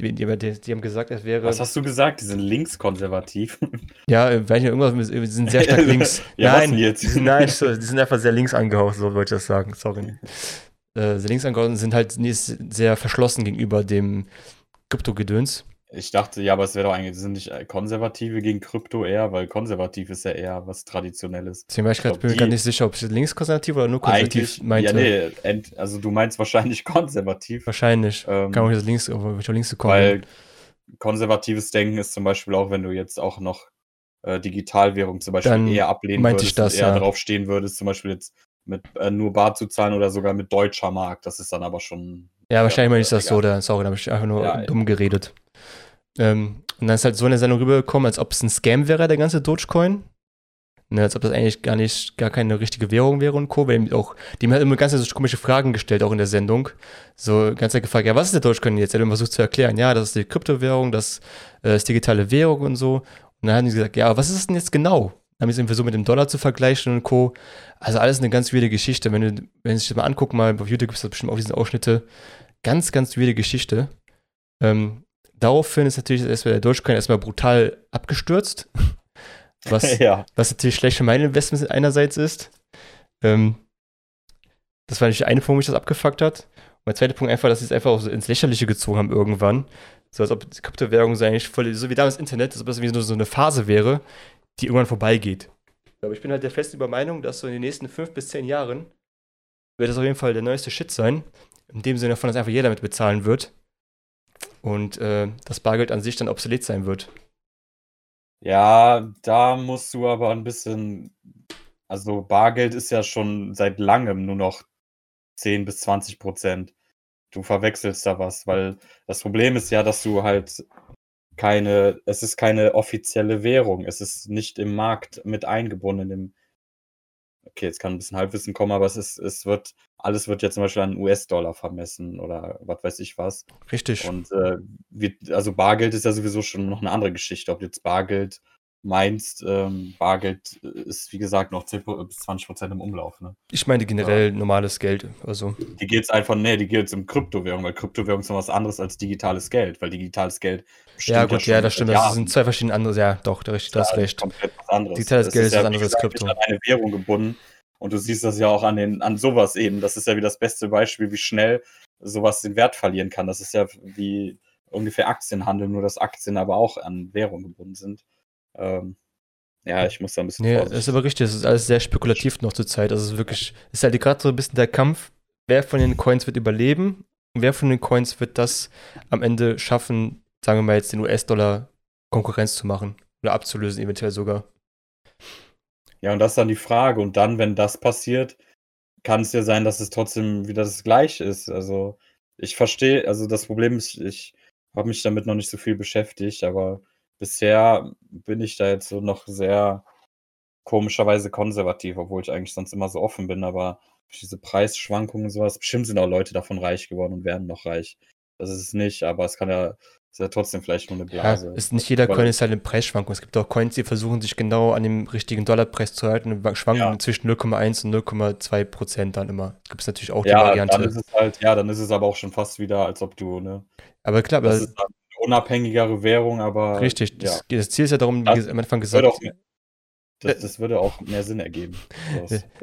Die, 0.00 0.12
die, 0.14 0.26
die, 0.60 0.72
haben 0.72 0.80
gesagt, 0.80 1.10
es 1.10 1.24
wäre. 1.24 1.42
Was 1.42 1.58
hast 1.58 1.74
du 1.74 1.82
gesagt? 1.82 2.20
Die 2.20 2.24
sind 2.24 2.40
linkskonservativ. 2.40 3.58
Ja, 4.08 4.30
äh, 4.30 4.48
weiß 4.48 4.62
nicht, 4.62 4.68
irgendwas, 4.70 4.94
mit- 4.94 5.12
die 5.12 5.26
sind 5.26 5.50
sehr 5.50 5.62
stark 5.64 5.80
links. 5.86 6.22
Ja, 6.38 6.52
nein, 6.52 6.78
jetzt? 6.78 7.02
Die 7.02 7.08
sind, 7.08 7.24
nein, 7.24 7.46
so, 7.48 7.74
die 7.74 7.84
sind 7.84 7.98
einfach 7.98 8.18
sehr 8.18 8.32
links 8.32 8.54
angehaucht, 8.54 8.96
so 8.96 9.12
wollte 9.12 9.34
ich 9.34 9.38
das 9.38 9.46
sagen, 9.46 9.74
sorry. 9.74 10.14
Äh, 10.96 11.18
sehr 11.18 11.28
links 11.28 11.44
angehaucht 11.44 11.76
sind 11.76 11.92
halt 11.92 12.12
sehr 12.12 12.96
verschlossen 12.96 13.44
gegenüber 13.44 13.84
dem 13.84 14.26
Krypto-Gedöns. 14.88 15.64
Ich 15.90 16.10
dachte, 16.10 16.42
ja, 16.42 16.52
aber 16.52 16.64
es 16.64 16.74
wäre 16.74 16.88
doch 16.88 16.92
eigentlich, 16.92 17.16
sind 17.16 17.32
nicht 17.32 17.48
äh, 17.48 17.64
Konservative 17.64 18.42
gegen 18.42 18.60
Krypto 18.60 19.06
eher, 19.06 19.32
weil 19.32 19.46
konservativ 19.46 20.10
ist 20.10 20.24
ja 20.24 20.32
eher 20.32 20.66
was 20.66 20.84
Traditionelles. 20.84 21.64
Deswegen 21.66 21.86
war 21.86 21.92
ich 21.92 22.04
Ich 22.04 22.18
bin 22.18 22.30
mir 22.30 22.36
die- 22.36 22.46
nicht 22.48 22.62
sicher, 22.62 22.84
ob 22.84 22.94
ich 22.94 23.00
linkskonservativ 23.02 23.76
oder 23.76 23.88
nur 23.88 24.00
konservativ 24.00 24.62
meinte. 24.62 25.00
ja, 25.00 25.30
nee, 25.42 25.62
also 25.76 25.98
du 25.98 26.10
meinst 26.10 26.38
wahrscheinlich 26.38 26.84
konservativ, 26.84 27.66
Wahrscheinlich. 27.66 28.26
Ähm, 28.28 28.52
Kann 28.52 28.64
auch 28.64 28.70
jetzt 28.70 28.84
links, 28.84 29.08
ich 29.08 29.48
links 29.48 29.70
gekommen 29.70 29.94
weil 29.94 30.20
konservatives 30.98 31.70
Denken 31.70 31.98
ist 31.98 32.12
zum 32.12 32.24
Beispiel 32.24 32.54
auch, 32.54 32.70
wenn 32.70 32.82
du 32.82 32.90
jetzt 32.90 33.18
auch 33.18 33.40
noch 33.40 33.66
äh, 34.22 34.40
Digitalwährung 34.40 35.20
zum 35.20 35.32
Beispiel 35.32 35.52
Dann 35.52 35.68
eher 35.68 35.88
ablehnen 35.88 36.22
meinte 36.22 36.38
würdest 36.38 36.50
ich 36.50 36.54
das, 36.54 36.74
eher 36.74 36.88
ja. 36.88 36.98
drauf 36.98 37.16
stehen 37.16 37.46
würdest, 37.46 37.76
zum 37.76 37.86
Beispiel 37.86 38.10
jetzt 38.12 38.34
mit 38.66 38.82
äh, 38.98 39.10
nur 39.10 39.32
Bar 39.32 39.54
zu 39.54 39.66
zahlen 39.66 39.94
oder 39.94 40.10
sogar 40.10 40.34
mit 40.34 40.52
deutscher 40.52 40.90
Mark. 40.90 41.22
Das 41.22 41.40
ist 41.40 41.52
dann 41.52 41.62
aber 41.62 41.80
schon. 41.80 42.28
Ja, 42.50 42.62
wahrscheinlich 42.62 42.90
mal 42.90 43.00
ist 43.00 43.12
das 43.12 43.26
so, 43.26 43.40
da, 43.40 43.60
sorry, 43.60 43.84
da 43.84 43.86
habe 43.88 43.96
ich 43.96 44.10
einfach 44.10 44.26
nur 44.26 44.42
Ja, 44.44 44.62
dumm 44.66 44.84
geredet. 44.86 45.34
Ähm, 46.18 46.62
und 46.80 46.86
dann 46.86 46.94
ist 46.94 47.04
halt 47.04 47.16
so 47.16 47.26
eine 47.26 47.38
Sendung 47.38 47.58
rübergekommen, 47.58 48.06
als 48.06 48.18
ob 48.18 48.32
es 48.32 48.42
ein 48.42 48.50
Scam 48.50 48.88
wäre, 48.88 49.08
der 49.08 49.16
ganze 49.16 49.40
Dogecoin. 49.40 50.04
Ne, 50.90 51.02
als 51.02 51.14
ob 51.14 51.20
das 51.20 51.32
eigentlich 51.32 51.60
gar 51.60 51.76
nicht, 51.76 52.16
gar 52.16 52.30
keine 52.30 52.60
richtige 52.60 52.90
Währung 52.90 53.20
wäre 53.20 53.34
und 53.34 53.48
Co. 53.48 53.66
Weil 53.66 53.74
eben 53.74 53.92
auch, 53.92 54.16
die 54.40 54.46
haben 54.46 54.52
halt 54.52 54.62
immer 54.62 54.76
ganz 54.76 54.92
so 54.92 55.14
komische 55.14 55.36
Fragen 55.36 55.74
gestellt, 55.74 56.02
auch 56.02 56.12
in 56.12 56.18
der 56.18 56.26
Sendung. 56.26 56.70
So 57.14 57.52
ganz 57.54 57.72
Zeit 57.72 57.82
gefragt, 57.82 58.06
ja, 58.06 58.14
was 58.14 58.28
ist 58.28 58.32
der 58.32 58.40
Dogecoin 58.40 58.78
jetzt? 58.78 58.94
Er 58.94 59.00
hat 59.00 59.02
immer 59.02 59.10
versucht 59.10 59.32
zu 59.32 59.42
erklären, 59.42 59.76
ja, 59.76 59.92
das 59.92 60.04
ist 60.08 60.16
die 60.16 60.24
Kryptowährung, 60.24 60.90
das 60.90 61.20
äh, 61.62 61.76
ist 61.76 61.88
digitale 61.88 62.30
Währung 62.30 62.60
und 62.62 62.76
so. 62.76 63.02
Und 63.40 63.48
dann 63.48 63.56
haben 63.56 63.66
die 63.66 63.72
gesagt, 63.72 63.96
ja, 63.96 64.16
was 64.16 64.30
ist 64.30 64.36
das 64.36 64.46
denn 64.46 64.56
jetzt 64.56 64.72
genau? 64.72 65.12
Dann 65.38 65.46
haben 65.46 65.52
sie 65.52 65.56
es 65.56 65.58
eben 65.58 65.68
versucht, 65.68 65.84
mit 65.84 65.94
dem 65.94 66.04
Dollar 66.04 66.26
zu 66.26 66.38
vergleichen 66.38 66.94
und 66.94 67.02
Co. 67.02 67.34
Also 67.80 67.98
alles 67.98 68.18
eine 68.18 68.30
ganz 68.30 68.54
weirde 68.54 68.70
Geschichte. 68.70 69.12
Wenn 69.12 69.20
du, 69.20 69.42
wenn 69.62 69.76
Sie 69.76 69.80
sich 69.80 69.88
das 69.88 69.96
mal 69.96 70.04
angucken, 70.04 70.38
mal 70.38 70.54
auf 70.58 70.68
YouTube 70.68 70.88
gibt 70.88 71.04
es 71.04 71.08
bestimmt 71.08 71.30
auch 71.30 71.36
diese 71.36 71.56
Ausschnitte. 71.56 72.06
Ganz, 72.62 72.92
ganz 72.92 73.16
weirde 73.18 73.34
Geschichte. 73.34 73.88
Ähm, 74.60 75.04
daraufhin 75.40 75.86
ist 75.86 75.96
natürlich 75.96 76.24
erstmal 76.24 76.54
der 76.54 76.60
Dogecoin 76.60 76.94
erstmal 76.94 77.18
brutal 77.18 77.84
abgestürzt. 77.90 78.68
Was, 79.64 79.98
ja. 79.98 80.24
was 80.36 80.52
natürlich 80.52 80.76
schlecht 80.76 80.96
für 80.96 81.02
meine 81.02 81.24
Investments 81.24 81.66
einerseits 81.66 82.16
ist. 82.16 82.52
Ähm, 83.24 83.56
das 84.86 85.00
war 85.00 85.08
natürlich 85.08 85.26
eine 85.26 85.40
Punkt, 85.40 85.48
wo 85.48 85.54
mich 85.54 85.66
das 85.66 85.74
abgefuckt 85.74 86.22
hat. 86.22 86.46
Und 86.54 86.86
mein 86.86 86.94
zweiter 86.94 87.12
Punkt 87.12 87.32
einfach, 87.32 87.48
dass 87.48 87.58
sie 87.58 87.64
es 87.64 87.72
einfach 87.72 87.90
auch 87.90 88.00
so 88.00 88.08
ins 88.08 88.28
Lächerliche 88.28 88.66
gezogen 88.66 88.98
haben 88.98 89.10
irgendwann. 89.10 89.66
So 90.10 90.22
als 90.22 90.30
ob 90.30 90.48
die 90.48 90.62
Kryptowährung 90.62 91.16
so 91.16 91.24
eigentlich 91.24 91.48
voll, 91.48 91.74
so 91.74 91.90
wie 91.90 91.96
damals 91.96 92.16
Internet, 92.16 92.52
als 92.52 92.60
ob 92.60 92.68
das 92.68 92.80
wie 92.80 92.88
so, 92.88 93.00
so 93.00 93.14
eine 93.14 93.26
Phase 93.26 93.66
wäre, 93.66 94.00
die 94.60 94.66
irgendwann 94.66 94.86
vorbeigeht. 94.86 95.50
Aber 96.00 96.12
ich 96.12 96.22
bin 96.22 96.30
halt 96.30 96.44
der 96.44 96.52
festen 96.52 96.76
Übermeinung, 96.76 97.20
dass 97.20 97.40
so 97.40 97.48
in 97.48 97.54
den 97.54 97.62
nächsten 97.62 97.88
fünf 97.88 98.14
bis 98.14 98.28
zehn 98.28 98.44
Jahren 98.44 98.86
wird 99.76 99.90
das 99.90 99.98
auf 99.98 100.04
jeden 100.04 100.14
Fall 100.14 100.32
der 100.32 100.42
neueste 100.42 100.70
Shit 100.70 100.90
sein. 100.90 101.24
In 101.72 101.82
dem 101.82 101.98
Sinne 101.98 102.10
davon, 102.10 102.28
dass 102.28 102.36
einfach 102.36 102.50
jeder 102.50 102.64
damit 102.64 102.80
bezahlen 102.80 103.24
wird. 103.24 103.52
Und 104.62 104.98
äh, 104.98 105.28
das 105.44 105.60
Bargeld 105.60 105.92
an 105.92 106.00
sich 106.00 106.16
dann 106.16 106.28
obsolet 106.28 106.64
sein 106.64 106.86
wird. 106.86 107.10
Ja, 108.40 109.12
da 109.22 109.56
musst 109.56 109.92
du 109.94 110.08
aber 110.08 110.30
ein 110.30 110.44
bisschen. 110.44 111.16
Also, 111.88 112.22
Bargeld 112.22 112.74
ist 112.74 112.90
ja 112.90 113.02
schon 113.02 113.54
seit 113.54 113.78
langem 113.78 114.26
nur 114.26 114.36
noch 114.36 114.62
10 115.36 115.64
bis 115.64 115.80
20 115.80 116.18
Prozent. 116.18 116.74
Du 117.30 117.42
verwechselst 117.42 118.06
da 118.06 118.18
was, 118.18 118.46
weil 118.46 118.78
das 119.06 119.22
Problem 119.22 119.56
ist 119.56 119.70
ja, 119.70 119.82
dass 119.82 120.02
du 120.02 120.22
halt 120.22 120.66
keine, 121.36 122.00
es 122.06 122.22
ist 122.22 122.36
keine 122.36 122.74
offizielle 122.74 123.42
Währung. 123.42 123.84
Es 123.84 124.00
ist 124.00 124.28
nicht 124.28 124.58
im 124.58 124.74
Markt 124.74 125.24
mit 125.24 125.44
eingebunden. 125.46 126.10
Im, 126.10 126.34
okay, 127.50 127.66
jetzt 127.66 127.80
kann 127.80 127.92
ein 127.92 127.98
bisschen 127.98 128.16
Halbwissen 128.16 128.54
kommen, 128.54 128.72
aber 128.72 128.86
es 128.86 128.96
ist, 128.96 129.18
es 129.18 129.46
wird, 129.46 129.74
alles 129.96 130.28
wird 130.28 130.42
ja 130.42 130.50
zum 130.50 130.62
Beispiel 130.62 130.82
an 130.82 130.96
US-Dollar 130.96 131.54
vermessen 131.54 132.20
oder 132.20 132.58
was 132.62 132.82
weiß 132.82 132.98
ich 133.00 133.18
was. 133.18 133.44
Richtig. 133.70 134.08
Und 134.08 134.30
äh, 134.32 134.56
wird, 134.90 135.30
also 135.30 135.52
Bargeld 135.52 135.94
ist 135.94 136.04
ja 136.04 136.12
sowieso 136.12 136.42
schon 136.42 136.68
noch 136.68 136.80
eine 136.80 136.90
andere 136.90 137.12
Geschichte. 137.12 137.52
Ob 137.52 137.62
jetzt 137.62 137.82
Bargeld 137.82 138.40
meinst, 138.82 139.44
ähm, 139.46 139.94
Bargeld 139.98 140.54
ist 140.62 141.12
wie 141.12 141.18
gesagt 141.18 141.52
noch 141.52 141.64
10 141.64 141.84
bis 141.84 142.16
20 142.16 142.46
Prozent 142.46 142.72
im 142.72 142.80
Umlauf. 142.80 143.20
Ne? 143.20 143.34
Ich 143.50 143.66
meine 143.66 143.84
generell 143.86 144.32
normales 144.32 144.78
Geld. 144.78 145.06
Also, 145.26 145.56
Die 145.80 145.86
geht 145.86 146.04
es 146.04 146.10
einfach, 146.10 146.34
nee, 146.36 146.56
die 146.56 146.68
geht 146.68 146.86
es 146.86 146.94
um 146.94 147.06
Kryptowährung, 147.06 147.64
weil 147.64 147.72
Kryptowährung 147.72 148.20
ist 148.20 148.28
noch 148.30 148.36
was 148.36 148.50
anderes 148.50 148.80
als 148.80 148.96
digitales 148.96 149.50
Geld, 149.50 149.80
weil 149.82 149.90
digitales 149.90 150.40
Geld 150.40 150.64
ja, 151.00 151.26
gut, 151.26 151.42
schon 151.42 151.52
ja, 151.54 151.60
das 151.60 151.74
stimmt. 151.74 151.90
Das 151.90 151.96
Jahren. 151.96 152.14
sind 152.14 152.30
zwei 152.30 152.44
verschiedene 152.44 152.74
andere. 152.74 152.96
Ja, 152.96 153.14
doch, 153.22 153.42
du 153.42 153.52
hast 153.52 153.74
Ja, 153.74 153.82
recht. 153.82 154.20
Digitales 154.22 155.26
Das 155.26 155.32
Geld 155.32 155.46
ist 155.46 155.52
was 155.54 155.62
wie 155.62 155.66
anderes 155.66 155.94
als 155.94 156.00
Krypto. 156.00 156.26
an 156.26 156.36
eine 156.46 156.58
Währung 156.66 156.90
gebunden. 156.90 157.36
Und 157.78 157.92
du 157.92 157.98
siehst 157.98 158.24
das 158.24 158.38
ja 158.38 158.48
auch 158.48 158.64
an, 158.64 158.76
den, 158.76 159.02
an 159.02 159.16
sowas 159.16 159.54
eben. 159.54 159.80
Das 159.80 159.96
ist 159.96 160.08
ja 160.08 160.16
wie 160.16 160.20
das 160.20 160.38
beste 160.38 160.68
Beispiel, 160.68 161.12
wie 161.12 161.16
schnell 161.16 161.62
sowas 162.00 162.42
den 162.42 162.56
Wert 162.56 162.74
verlieren 162.74 163.10
kann. 163.10 163.26
Das 163.28 163.40
ist 163.40 163.54
ja 163.54 163.66
wie 163.80 164.38
ungefähr 164.70 165.08
Aktienhandel, 165.08 165.68
nur 165.68 165.82
dass 165.82 165.98
Aktien 165.98 166.36
aber 166.36 166.56
auch 166.56 166.76
an 166.76 167.10
Währung 167.12 167.42
gebunden 167.44 167.74
sind. 167.76 168.04
Ähm, 168.58 168.96
ja, 169.64 169.86
ich 169.86 170.00
muss 170.00 170.14
da 170.14 170.22
ein 170.22 170.26
bisschen 170.26 170.44
Nee, 170.44 170.54
das 170.54 170.62
vorsichtig 170.62 170.78
ist 170.78 170.88
aber 170.88 171.04
richtig. 171.04 171.26
Das 171.26 171.34
ist 171.34 171.46
alles 171.46 171.66
sehr 171.66 171.80
spekulativ 171.80 172.40
noch 172.40 172.52
zur 172.52 172.66
Zeit. 172.66 172.90
Also, 172.90 173.04
es 173.04 173.12
ist 173.12 173.18
wirklich, 173.18 173.54
es 173.72 173.80
ist 173.80 173.82
halt 173.82 174.00
gerade 174.00 174.20
so 174.20 174.28
ein 174.28 174.36
bisschen 174.36 174.56
der 174.56 174.68
Kampf, 174.68 175.12
wer 175.46 175.62
von 175.62 175.80
den 175.80 175.96
Coins 175.96 176.26
wird 176.26 176.36
überleben 176.36 177.04
und 177.34 177.42
wer 177.42 177.52
von 177.52 177.70
den 177.70 177.80
Coins 177.80 178.20
wird 178.20 178.38
das 178.38 178.70
am 179.10 179.22
Ende 179.22 179.58
schaffen, 179.58 180.22
sagen 180.44 180.58
wir 180.58 180.62
mal 180.62 180.76
jetzt 180.76 180.92
den 180.92 181.00
US-Dollar 181.00 181.68
Konkurrenz 182.10 182.56
zu 182.56 182.66
machen 182.66 182.96
oder 183.22 183.32
abzulösen, 183.32 183.82
eventuell 183.82 184.10
sogar. 184.10 184.44
Ja, 186.00 186.12
und 186.12 186.18
das 186.18 186.32
ist 186.32 186.38
dann 186.38 186.48
die 186.48 186.54
Frage. 186.54 187.00
Und 187.00 187.16
dann, 187.16 187.38
wenn 187.38 187.54
das 187.54 187.78
passiert, 187.78 188.36
kann 189.02 189.22
es 189.22 189.32
ja 189.32 189.42
sein, 189.42 189.64
dass 189.64 189.80
es 189.80 189.90
trotzdem 189.90 190.48
wieder 190.48 190.62
das 190.62 190.84
Gleiche 190.84 191.24
ist. 191.24 191.48
Also, 191.50 191.98
ich 192.36 192.56
verstehe, 192.56 193.06
also 193.06 193.26
das 193.26 193.46
Problem 193.46 193.76
ist, 193.76 193.98
ich 193.98 194.32
habe 194.76 194.88
mich 194.88 195.02
damit 195.02 195.26
noch 195.26 195.34
nicht 195.34 195.50
so 195.50 195.56
viel 195.56 195.74
beschäftigt, 195.76 196.44
aber 196.44 196.80
bisher 197.18 197.92
bin 198.00 198.40
ich 198.40 198.56
da 198.56 198.68
jetzt 198.68 198.88
so 198.88 199.00
noch 199.00 199.26
sehr 199.26 199.84
komischerweise 200.64 201.30
konservativ, 201.30 201.96
obwohl 201.98 202.22
ich 202.22 202.30
eigentlich 202.30 202.54
sonst 202.54 202.72
immer 202.72 202.88
so 202.88 203.00
offen 203.00 203.26
bin, 203.26 203.44
aber 203.44 203.80
durch 204.08 204.20
diese 204.20 204.38
Preisschwankungen 204.38 205.26
und 205.26 205.30
sowas, 205.30 205.58
bestimmt 205.58 205.86
sind 205.86 205.98
auch 205.98 206.06
Leute 206.06 206.34
davon 206.34 206.58
reich 206.58 206.88
geworden 206.88 207.14
und 207.14 207.24
werden 207.24 207.46
noch 207.46 207.66
reich. 207.66 207.98
Das 208.38 208.50
ist 208.50 208.60
es 208.62 208.72
nicht, 208.74 209.02
aber 209.02 209.24
es 209.24 209.36
kann 209.36 209.50
ja, 209.50 209.74
ist 210.10 210.18
ja 210.20 210.28
trotzdem 210.28 210.62
vielleicht 210.62 210.90
nur 210.90 210.98
eine 211.00 211.06
Ja, 211.10 211.34
Blase. 211.34 211.54
ist 211.56 211.72
nicht 211.72 211.88
jeder 211.88 212.06
Coin 212.06 212.26
ist 212.26 212.40
halt 212.40 212.50
eine 212.52 212.60
Preisschwankung. 212.60 213.12
Es 213.12 213.20
gibt 213.20 213.36
auch 213.36 213.48
Coins, 213.48 213.74
die 213.74 213.84
versuchen 213.84 214.20
sich 214.20 214.36
genau 214.36 214.72
an 214.72 214.82
dem 214.82 215.06
richtigen 215.08 215.44
Dollarpreis 215.44 215.94
zu 215.94 216.08
halten 216.08 216.32
und 216.32 216.56
schwanken 216.56 216.80
Ja. 216.80 216.98
zwischen 216.98 217.26
0,1 217.28 217.84
und 217.84 217.90
0,2 217.90 218.64
Prozent 218.64 219.16
dann 219.16 219.28
immer. 219.28 219.56
Gibt 219.68 219.80
es 219.80 219.86
natürlich 219.86 220.12
auch 220.12 220.24
die 220.24 220.30
Ja, 220.30 220.40
Variante. 220.40 220.76
dann 220.78 220.84
ist 220.88 220.96
es 220.96 221.12
halt, 221.12 221.40
ja, 221.40 221.54
dann 221.54 221.68
ist 221.68 221.78
es 221.78 221.90
aber 221.90 222.06
auch 222.06 222.16
schon 222.16 222.32
fast 222.32 222.58
wieder, 222.58 222.86
als 222.86 223.02
ob 223.02 223.16
du, 223.16 223.40
ne, 223.40 223.64
aber 224.02 224.22
klar, 224.22 224.38
aber 224.38 224.48
das 224.48 224.60
ist 224.60 224.74
dann 224.76 224.86
unabhängigere 225.18 226.02
Währung, 226.02 226.40
aber 226.40 226.80
richtig. 226.80 227.10
ja, 227.22 227.30
Das, 227.30 227.44
das 227.48 227.70
Ziel 227.70 227.84
ist 227.86 227.90
ja 227.92 227.98
darum, 227.98 228.20
wie 228.22 228.24
Das 228.24 228.48
am 228.48 228.58
Anfang 228.58 228.80
gesagt, 228.80 229.04
auch 229.04 229.20
mehr, 229.20 229.34
das, 230.20 230.40
das 230.40 230.58
würde 230.58 230.80
auch 230.80 231.00
mehr 231.00 231.22
Sinn 231.22 231.38
ergeben. 231.40 231.76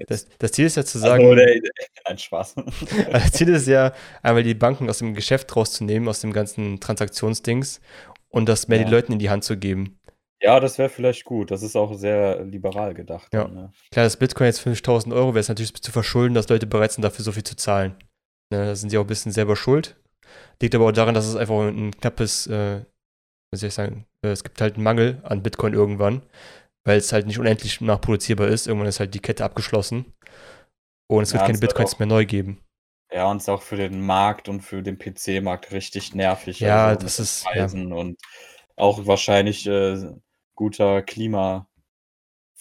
Das, 0.08 0.28
das 0.38 0.52
Ziel 0.52 0.66
ist 0.66 0.76
ja 0.76 0.84
zu 0.84 0.98
also, 0.98 1.08
sagen, 1.08 1.36
der, 1.36 1.62
nein, 2.08 2.18
Spaß. 2.18 2.56
Das 3.12 3.32
Ziel 3.32 3.50
ist 3.50 3.68
ja, 3.68 3.94
einmal 4.22 4.44
die 4.44 4.54
Banken 4.54 4.90
aus 4.90 4.98
dem 5.00 5.14
Geschäft 5.14 5.56
rauszunehmen, 5.56 6.10
aus 6.10 6.22
dem 6.22 6.34
ganzen 6.34 6.80
Transaktionsdings 6.80 7.80
und 8.30 8.50
das 8.50 8.68
mehr 8.68 8.80
Ja. 8.80 8.84
den 8.86 8.92
Leuten 8.92 9.14
in 9.14 9.20
die 9.20 9.30
Hand 9.30 9.44
zu 9.46 9.58
geben. 9.58 10.00
ja, 10.42 10.60
das 10.60 10.78
wäre 10.78 10.90
vielleicht 10.90 11.24
gut. 11.24 11.50
Das 11.50 11.64
ist 11.64 11.76
auch 11.78 11.94
sehr 11.98 12.44
liberal 12.44 12.94
gedacht. 12.94 13.34
Ja. 13.34 13.48
Ne? 13.48 13.72
Klar, 13.92 14.06
das 14.06 14.18
Bitcoin 14.18 14.48
jetzt 14.48 14.60
50.000 14.62 15.14
Euro 15.16 15.30
wäre 15.30 15.40
es 15.40 15.48
natürlich 15.50 15.74
zu 15.74 15.92
verschulden, 15.92 16.34
dass 16.36 16.50
Leute 16.50 16.68
bereit 16.68 16.92
sind, 16.92 17.04
dafür 17.04 17.24
so 17.24 17.32
viel 17.32 17.44
zu 17.44 17.56
zahlen. 17.56 17.96
Ne, 18.52 18.66
da 18.66 18.76
sind 18.76 18.90
sie 18.90 18.98
auch 18.98 19.06
ein 19.06 19.08
bisschen 19.08 19.32
selber 19.32 19.56
schuld. 19.56 19.96
Liegt 20.62 20.75
aber 20.75 20.86
auch 20.88 20.92
daran, 20.92 21.13
dass 21.15 21.25
es 21.27 21.36
einfach 21.36 21.56
ein 21.68 21.92
knappes, 22.00 22.48
äh, 22.48 22.82
was 23.51 23.60
soll 23.60 23.68
ich 23.70 23.74
sagen, 23.74 24.06
äh, 24.24 24.30
es 24.30 24.44
gibt 24.44 24.60
halt 24.62 24.75
einen 24.75 24.84
Mangel 24.84 25.22
an 25.24 25.44
Bitcoin 25.44 25.74
irgendwann, 25.74 26.22
weil 26.84 26.98
es 26.98 27.12
halt 27.13 27.27
nicht 27.27 27.39
unendlich 27.39 27.82
nachproduzierbar 27.82 28.48
ist. 28.48 28.68
Irgendwann 28.68 28.88
ist 28.89 29.00
halt 29.00 29.13
die 29.13 29.20
Kette 29.20 29.44
abgeschlossen 29.44 30.13
und 31.08 31.24
es 31.24 31.34
wird 31.34 31.42
Ja, 31.42 31.48
keine 31.48 31.60
Bitcoins 31.60 31.94
auch- 31.96 32.00
mehr 32.00 32.08
neu 32.08 32.25
geben. 32.25 32.62
Ja, 33.12 33.30
und 33.30 33.38
es 33.38 33.44
ist 33.44 33.50
auch 33.50 33.62
für 33.62 33.77
den 33.77 34.01
Markt 34.06 34.50
und 34.50 34.62
für 34.62 34.82
den 34.82 34.98
PC-Markt 34.98 35.72
richtig 35.72 36.15
nervig. 36.15 36.60
Ja, 36.60 36.88
also 36.88 37.01
das 37.01 37.20
ist- 37.20 37.46
ja. 37.54 37.65
Und 37.65 38.20
auch 38.75 39.06
wahrscheinlich 39.08 39.65
äh, 39.68 40.12
guter 40.56 41.01
Klima. 41.04 41.68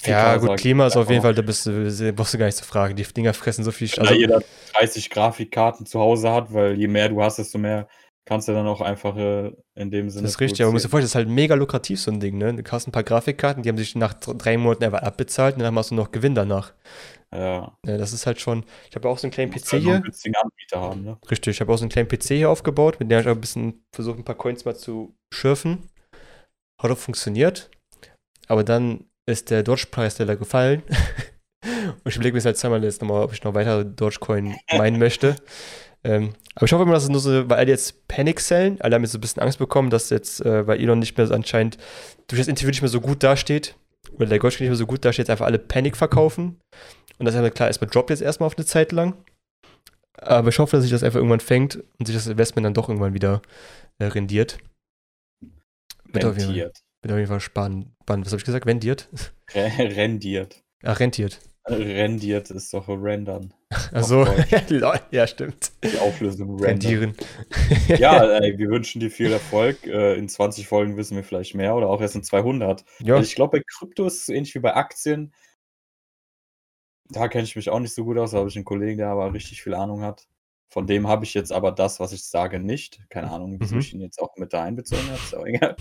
Ja, 0.02 0.36
gut, 0.36 0.56
Klima 0.58 0.86
ist 0.86 0.96
auf 0.96 1.08
jeden. 1.08 1.22
Fall, 1.22 1.34
da 1.34 1.42
bist 1.42 1.66
du, 1.66 2.12
brauchst 2.12 2.34
du 2.34 2.38
gar 2.38 2.46
nicht 2.46 2.56
zu 2.58 2.64
fragen. 2.64 2.96
Die 2.96 3.04
Dinger 3.04 3.32
fressen 3.32 3.64
so 3.64 3.70
viel. 3.70 3.88
Wenn 3.96 4.04
da 4.04 4.12
jeder 4.12 4.42
30 4.72 5.08
Grafikkarten 5.08 5.86
zu 5.86 6.00
Hause 6.00 6.30
hat, 6.32 6.52
weil 6.52 6.78
je 6.78 6.88
mehr 6.88 7.08
du 7.08 7.22
hast, 7.22 7.38
desto 7.38 7.58
mehr 7.58 7.88
kannst 8.26 8.48
du 8.48 8.52
dann 8.52 8.66
auch 8.66 8.80
einfach 8.80 9.16
äh, 9.16 9.52
in 9.74 9.90
dem 9.90 10.10
Sinne. 10.10 10.22
Das 10.24 10.32
ist 10.32 10.40
richtig, 10.40 10.60
aber 10.62 10.68
man 10.68 10.74
muss 10.74 10.82
dir 10.82 10.88
vorstellen, 10.88 11.04
das 11.04 11.10
ist 11.12 11.14
halt 11.14 11.28
mega 11.28 11.54
lukrativ, 11.54 12.00
so 12.00 12.10
ein 12.10 12.20
Ding, 12.20 12.38
ne? 12.38 12.54
Du 12.54 12.70
hast 12.70 12.86
ein 12.86 12.92
paar 12.92 13.02
Grafikkarten, 13.04 13.62
die 13.62 13.68
haben 13.68 13.78
sich 13.78 13.94
nach 13.94 14.14
dr- 14.14 14.36
drei 14.36 14.56
Monaten 14.56 14.84
einfach 14.84 15.02
abbezahlt 15.02 15.56
und 15.56 15.62
dann 15.62 15.74
machst 15.74 15.90
du 15.90 15.94
noch 15.94 16.10
Gewinn 16.10 16.34
danach. 16.34 16.72
Ja. 17.32 17.76
Ja, 17.84 17.98
das 17.98 18.12
ist 18.12 18.26
halt 18.26 18.40
schon. 18.40 18.64
Ich 18.88 18.96
habe 18.96 19.08
auch 19.08 19.18
so 19.18 19.26
einen 19.26 19.32
kleinen 19.32 19.50
Du 19.50 19.56
musst 19.56 19.66
PC 19.66 19.72
halt 19.72 19.82
hier. 19.82 19.94
Anbieter 20.42 20.80
haben, 20.80 21.02
ne? 21.04 21.18
Richtig, 21.30 21.56
ich 21.56 21.60
habe 21.60 21.72
auch 21.72 21.76
so 21.78 21.84
einen 21.84 21.90
kleinen 21.90 22.08
PC 22.08 22.28
hier 22.28 22.50
aufgebaut, 22.50 22.98
mit 23.00 23.10
dem 23.10 23.20
ich 23.20 23.26
auch 23.26 23.32
ein 23.32 23.40
bisschen 23.40 23.84
versucht, 23.94 24.18
ein 24.18 24.24
paar 24.24 24.36
Coins 24.36 24.64
mal 24.64 24.76
zu 24.76 25.16
schürfen. 25.32 25.90
Hat 26.80 26.90
auch 26.90 26.98
funktioniert. 26.98 27.70
Aber 28.46 28.64
dann 28.64 29.06
ist 29.26 29.50
der 29.50 29.62
Doge-Preis 29.62 30.18
leider 30.18 30.36
gefallen. 30.36 30.82
Und 31.64 32.08
ich 32.08 32.16
überlege 32.16 32.34
mir 32.34 32.38
jetzt 32.38 32.46
halt 32.46 32.58
zweimal 32.58 32.84
jetzt 32.84 33.00
nochmal, 33.00 33.22
ob 33.22 33.32
ich 33.32 33.42
noch 33.42 33.54
weiter 33.54 33.84
Dogecoin 33.84 34.54
meinen 34.76 34.98
möchte. 34.98 35.36
Ähm, 36.04 36.34
aber 36.54 36.66
ich 36.66 36.72
hoffe 36.72 36.82
immer, 36.82 36.92
dass 36.92 37.04
es 37.04 37.08
nur 37.08 37.20
so, 37.20 37.48
weil 37.48 37.58
alle 37.58 37.70
jetzt 37.70 38.06
Panic 38.06 38.40
sellen, 38.40 38.78
alle 38.82 38.94
haben 38.94 39.02
jetzt 39.02 39.12
so 39.12 39.18
ein 39.18 39.22
bisschen 39.22 39.42
Angst 39.42 39.58
bekommen, 39.58 39.88
dass 39.88 40.10
jetzt, 40.10 40.44
äh, 40.44 40.66
weil 40.66 40.78
Elon 40.78 40.98
nicht 40.98 41.16
mehr 41.16 41.26
so 41.26 41.34
anscheinend 41.34 41.78
durch 42.28 42.40
das 42.40 42.48
Interview 42.48 42.68
nicht 42.68 42.82
mehr 42.82 42.90
so 42.90 43.00
gut 43.00 43.22
dasteht, 43.22 43.76
oder 44.12 44.26
der 44.26 44.38
Goldschmied 44.38 44.62
nicht 44.62 44.70
mehr 44.70 44.76
so 44.76 44.86
gut 44.86 45.04
dasteht, 45.04 45.24
jetzt 45.24 45.30
einfach 45.30 45.46
alle 45.46 45.58
Panic 45.58 45.96
verkaufen. 45.96 46.60
Und 47.18 47.24
das 47.24 47.34
ist 47.34 47.40
ja 47.40 47.50
klar, 47.50 47.68
erstmal 47.68 47.88
droppt 47.88 48.10
jetzt 48.10 48.22
erstmal 48.22 48.48
auf 48.48 48.56
eine 48.56 48.66
Zeit 48.66 48.92
lang. 48.92 49.14
Aber 50.18 50.48
ich 50.50 50.58
hoffe, 50.58 50.76
dass 50.76 50.82
sich 50.82 50.92
das 50.92 51.02
einfach 51.02 51.16
irgendwann 51.16 51.40
fängt 51.40 51.76
und 51.98 52.06
sich 52.06 52.14
das 52.14 52.26
Investment 52.26 52.64
dann 52.64 52.74
doch 52.74 52.88
irgendwann 52.88 53.14
wieder 53.14 53.42
äh, 53.98 54.04
rendiert. 54.04 54.58
Rentiert. 56.14 56.83
Wird 57.04 57.12
auf 57.12 57.18
jeden 57.18 57.28
Fall 57.30 57.40
spannend. 57.40 57.88
Was 58.06 58.26
habe 58.28 58.36
ich 58.38 58.44
gesagt? 58.44 58.66
Vendiert? 58.66 59.08
Re- 59.54 59.70
Rendiert. 59.96 60.62
Ach, 60.82 60.98
rentiert. 61.00 61.40
Rendiert 61.66 62.50
ist 62.50 62.74
doch 62.74 62.88
rendern. 62.88 63.54
Also, 63.92 64.26
ja, 65.10 65.26
stimmt. 65.26 65.72
Die 65.82 65.98
Auflösung 65.98 66.60
Rendieren. 66.60 67.16
ja, 67.88 68.22
ey, 68.38 68.58
wir 68.58 68.68
wünschen 68.68 69.00
dir 69.00 69.10
viel 69.10 69.32
Erfolg. 69.32 69.86
Äh, 69.86 70.14
in 70.16 70.28
20 70.28 70.66
Folgen 70.68 70.96
wissen 70.98 71.16
wir 71.16 71.24
vielleicht 71.24 71.54
mehr 71.54 71.74
oder 71.74 71.88
auch 71.88 72.02
erst 72.02 72.16
in 72.16 72.22
200. 72.22 72.84
Ja. 73.00 73.14
Also 73.14 73.26
ich 73.26 73.34
glaube, 73.34 73.58
bei 73.58 73.64
Krypto 73.66 74.04
ist 74.06 74.22
es 74.22 74.28
ähnlich 74.28 74.54
wie 74.54 74.58
bei 74.58 74.74
Aktien. 74.74 75.32
Da 77.08 77.28
kenne 77.28 77.44
ich 77.44 77.56
mich 77.56 77.70
auch 77.70 77.80
nicht 77.80 77.94
so 77.94 78.04
gut 78.04 78.18
aus. 78.18 78.32
Da 78.32 78.38
habe 78.38 78.48
ich 78.48 78.56
einen 78.56 78.64
Kollegen, 78.66 78.98
der 78.98 79.08
aber 79.08 79.32
richtig 79.32 79.62
viel 79.62 79.74
Ahnung 79.74 80.02
hat. 80.02 80.26
Von 80.70 80.86
dem 80.86 81.06
habe 81.08 81.24
ich 81.24 81.32
jetzt 81.34 81.52
aber 81.52 81.72
das, 81.72 81.98
was 82.00 82.12
ich 82.12 82.24
sage, 82.24 82.58
nicht. 82.58 83.00
Keine 83.08 83.30
Ahnung, 83.30 83.56
wieso 83.58 83.74
Mhm. 83.76 83.80
ich 83.80 83.94
ihn 83.94 84.00
jetzt 84.00 84.20
auch 84.20 84.36
mit 84.36 84.52
da 84.52 84.62
einbezogen 84.64 85.04
habe. 85.06 85.14
Ist 85.22 85.34
auch 85.36 85.46
egal. 85.46 85.76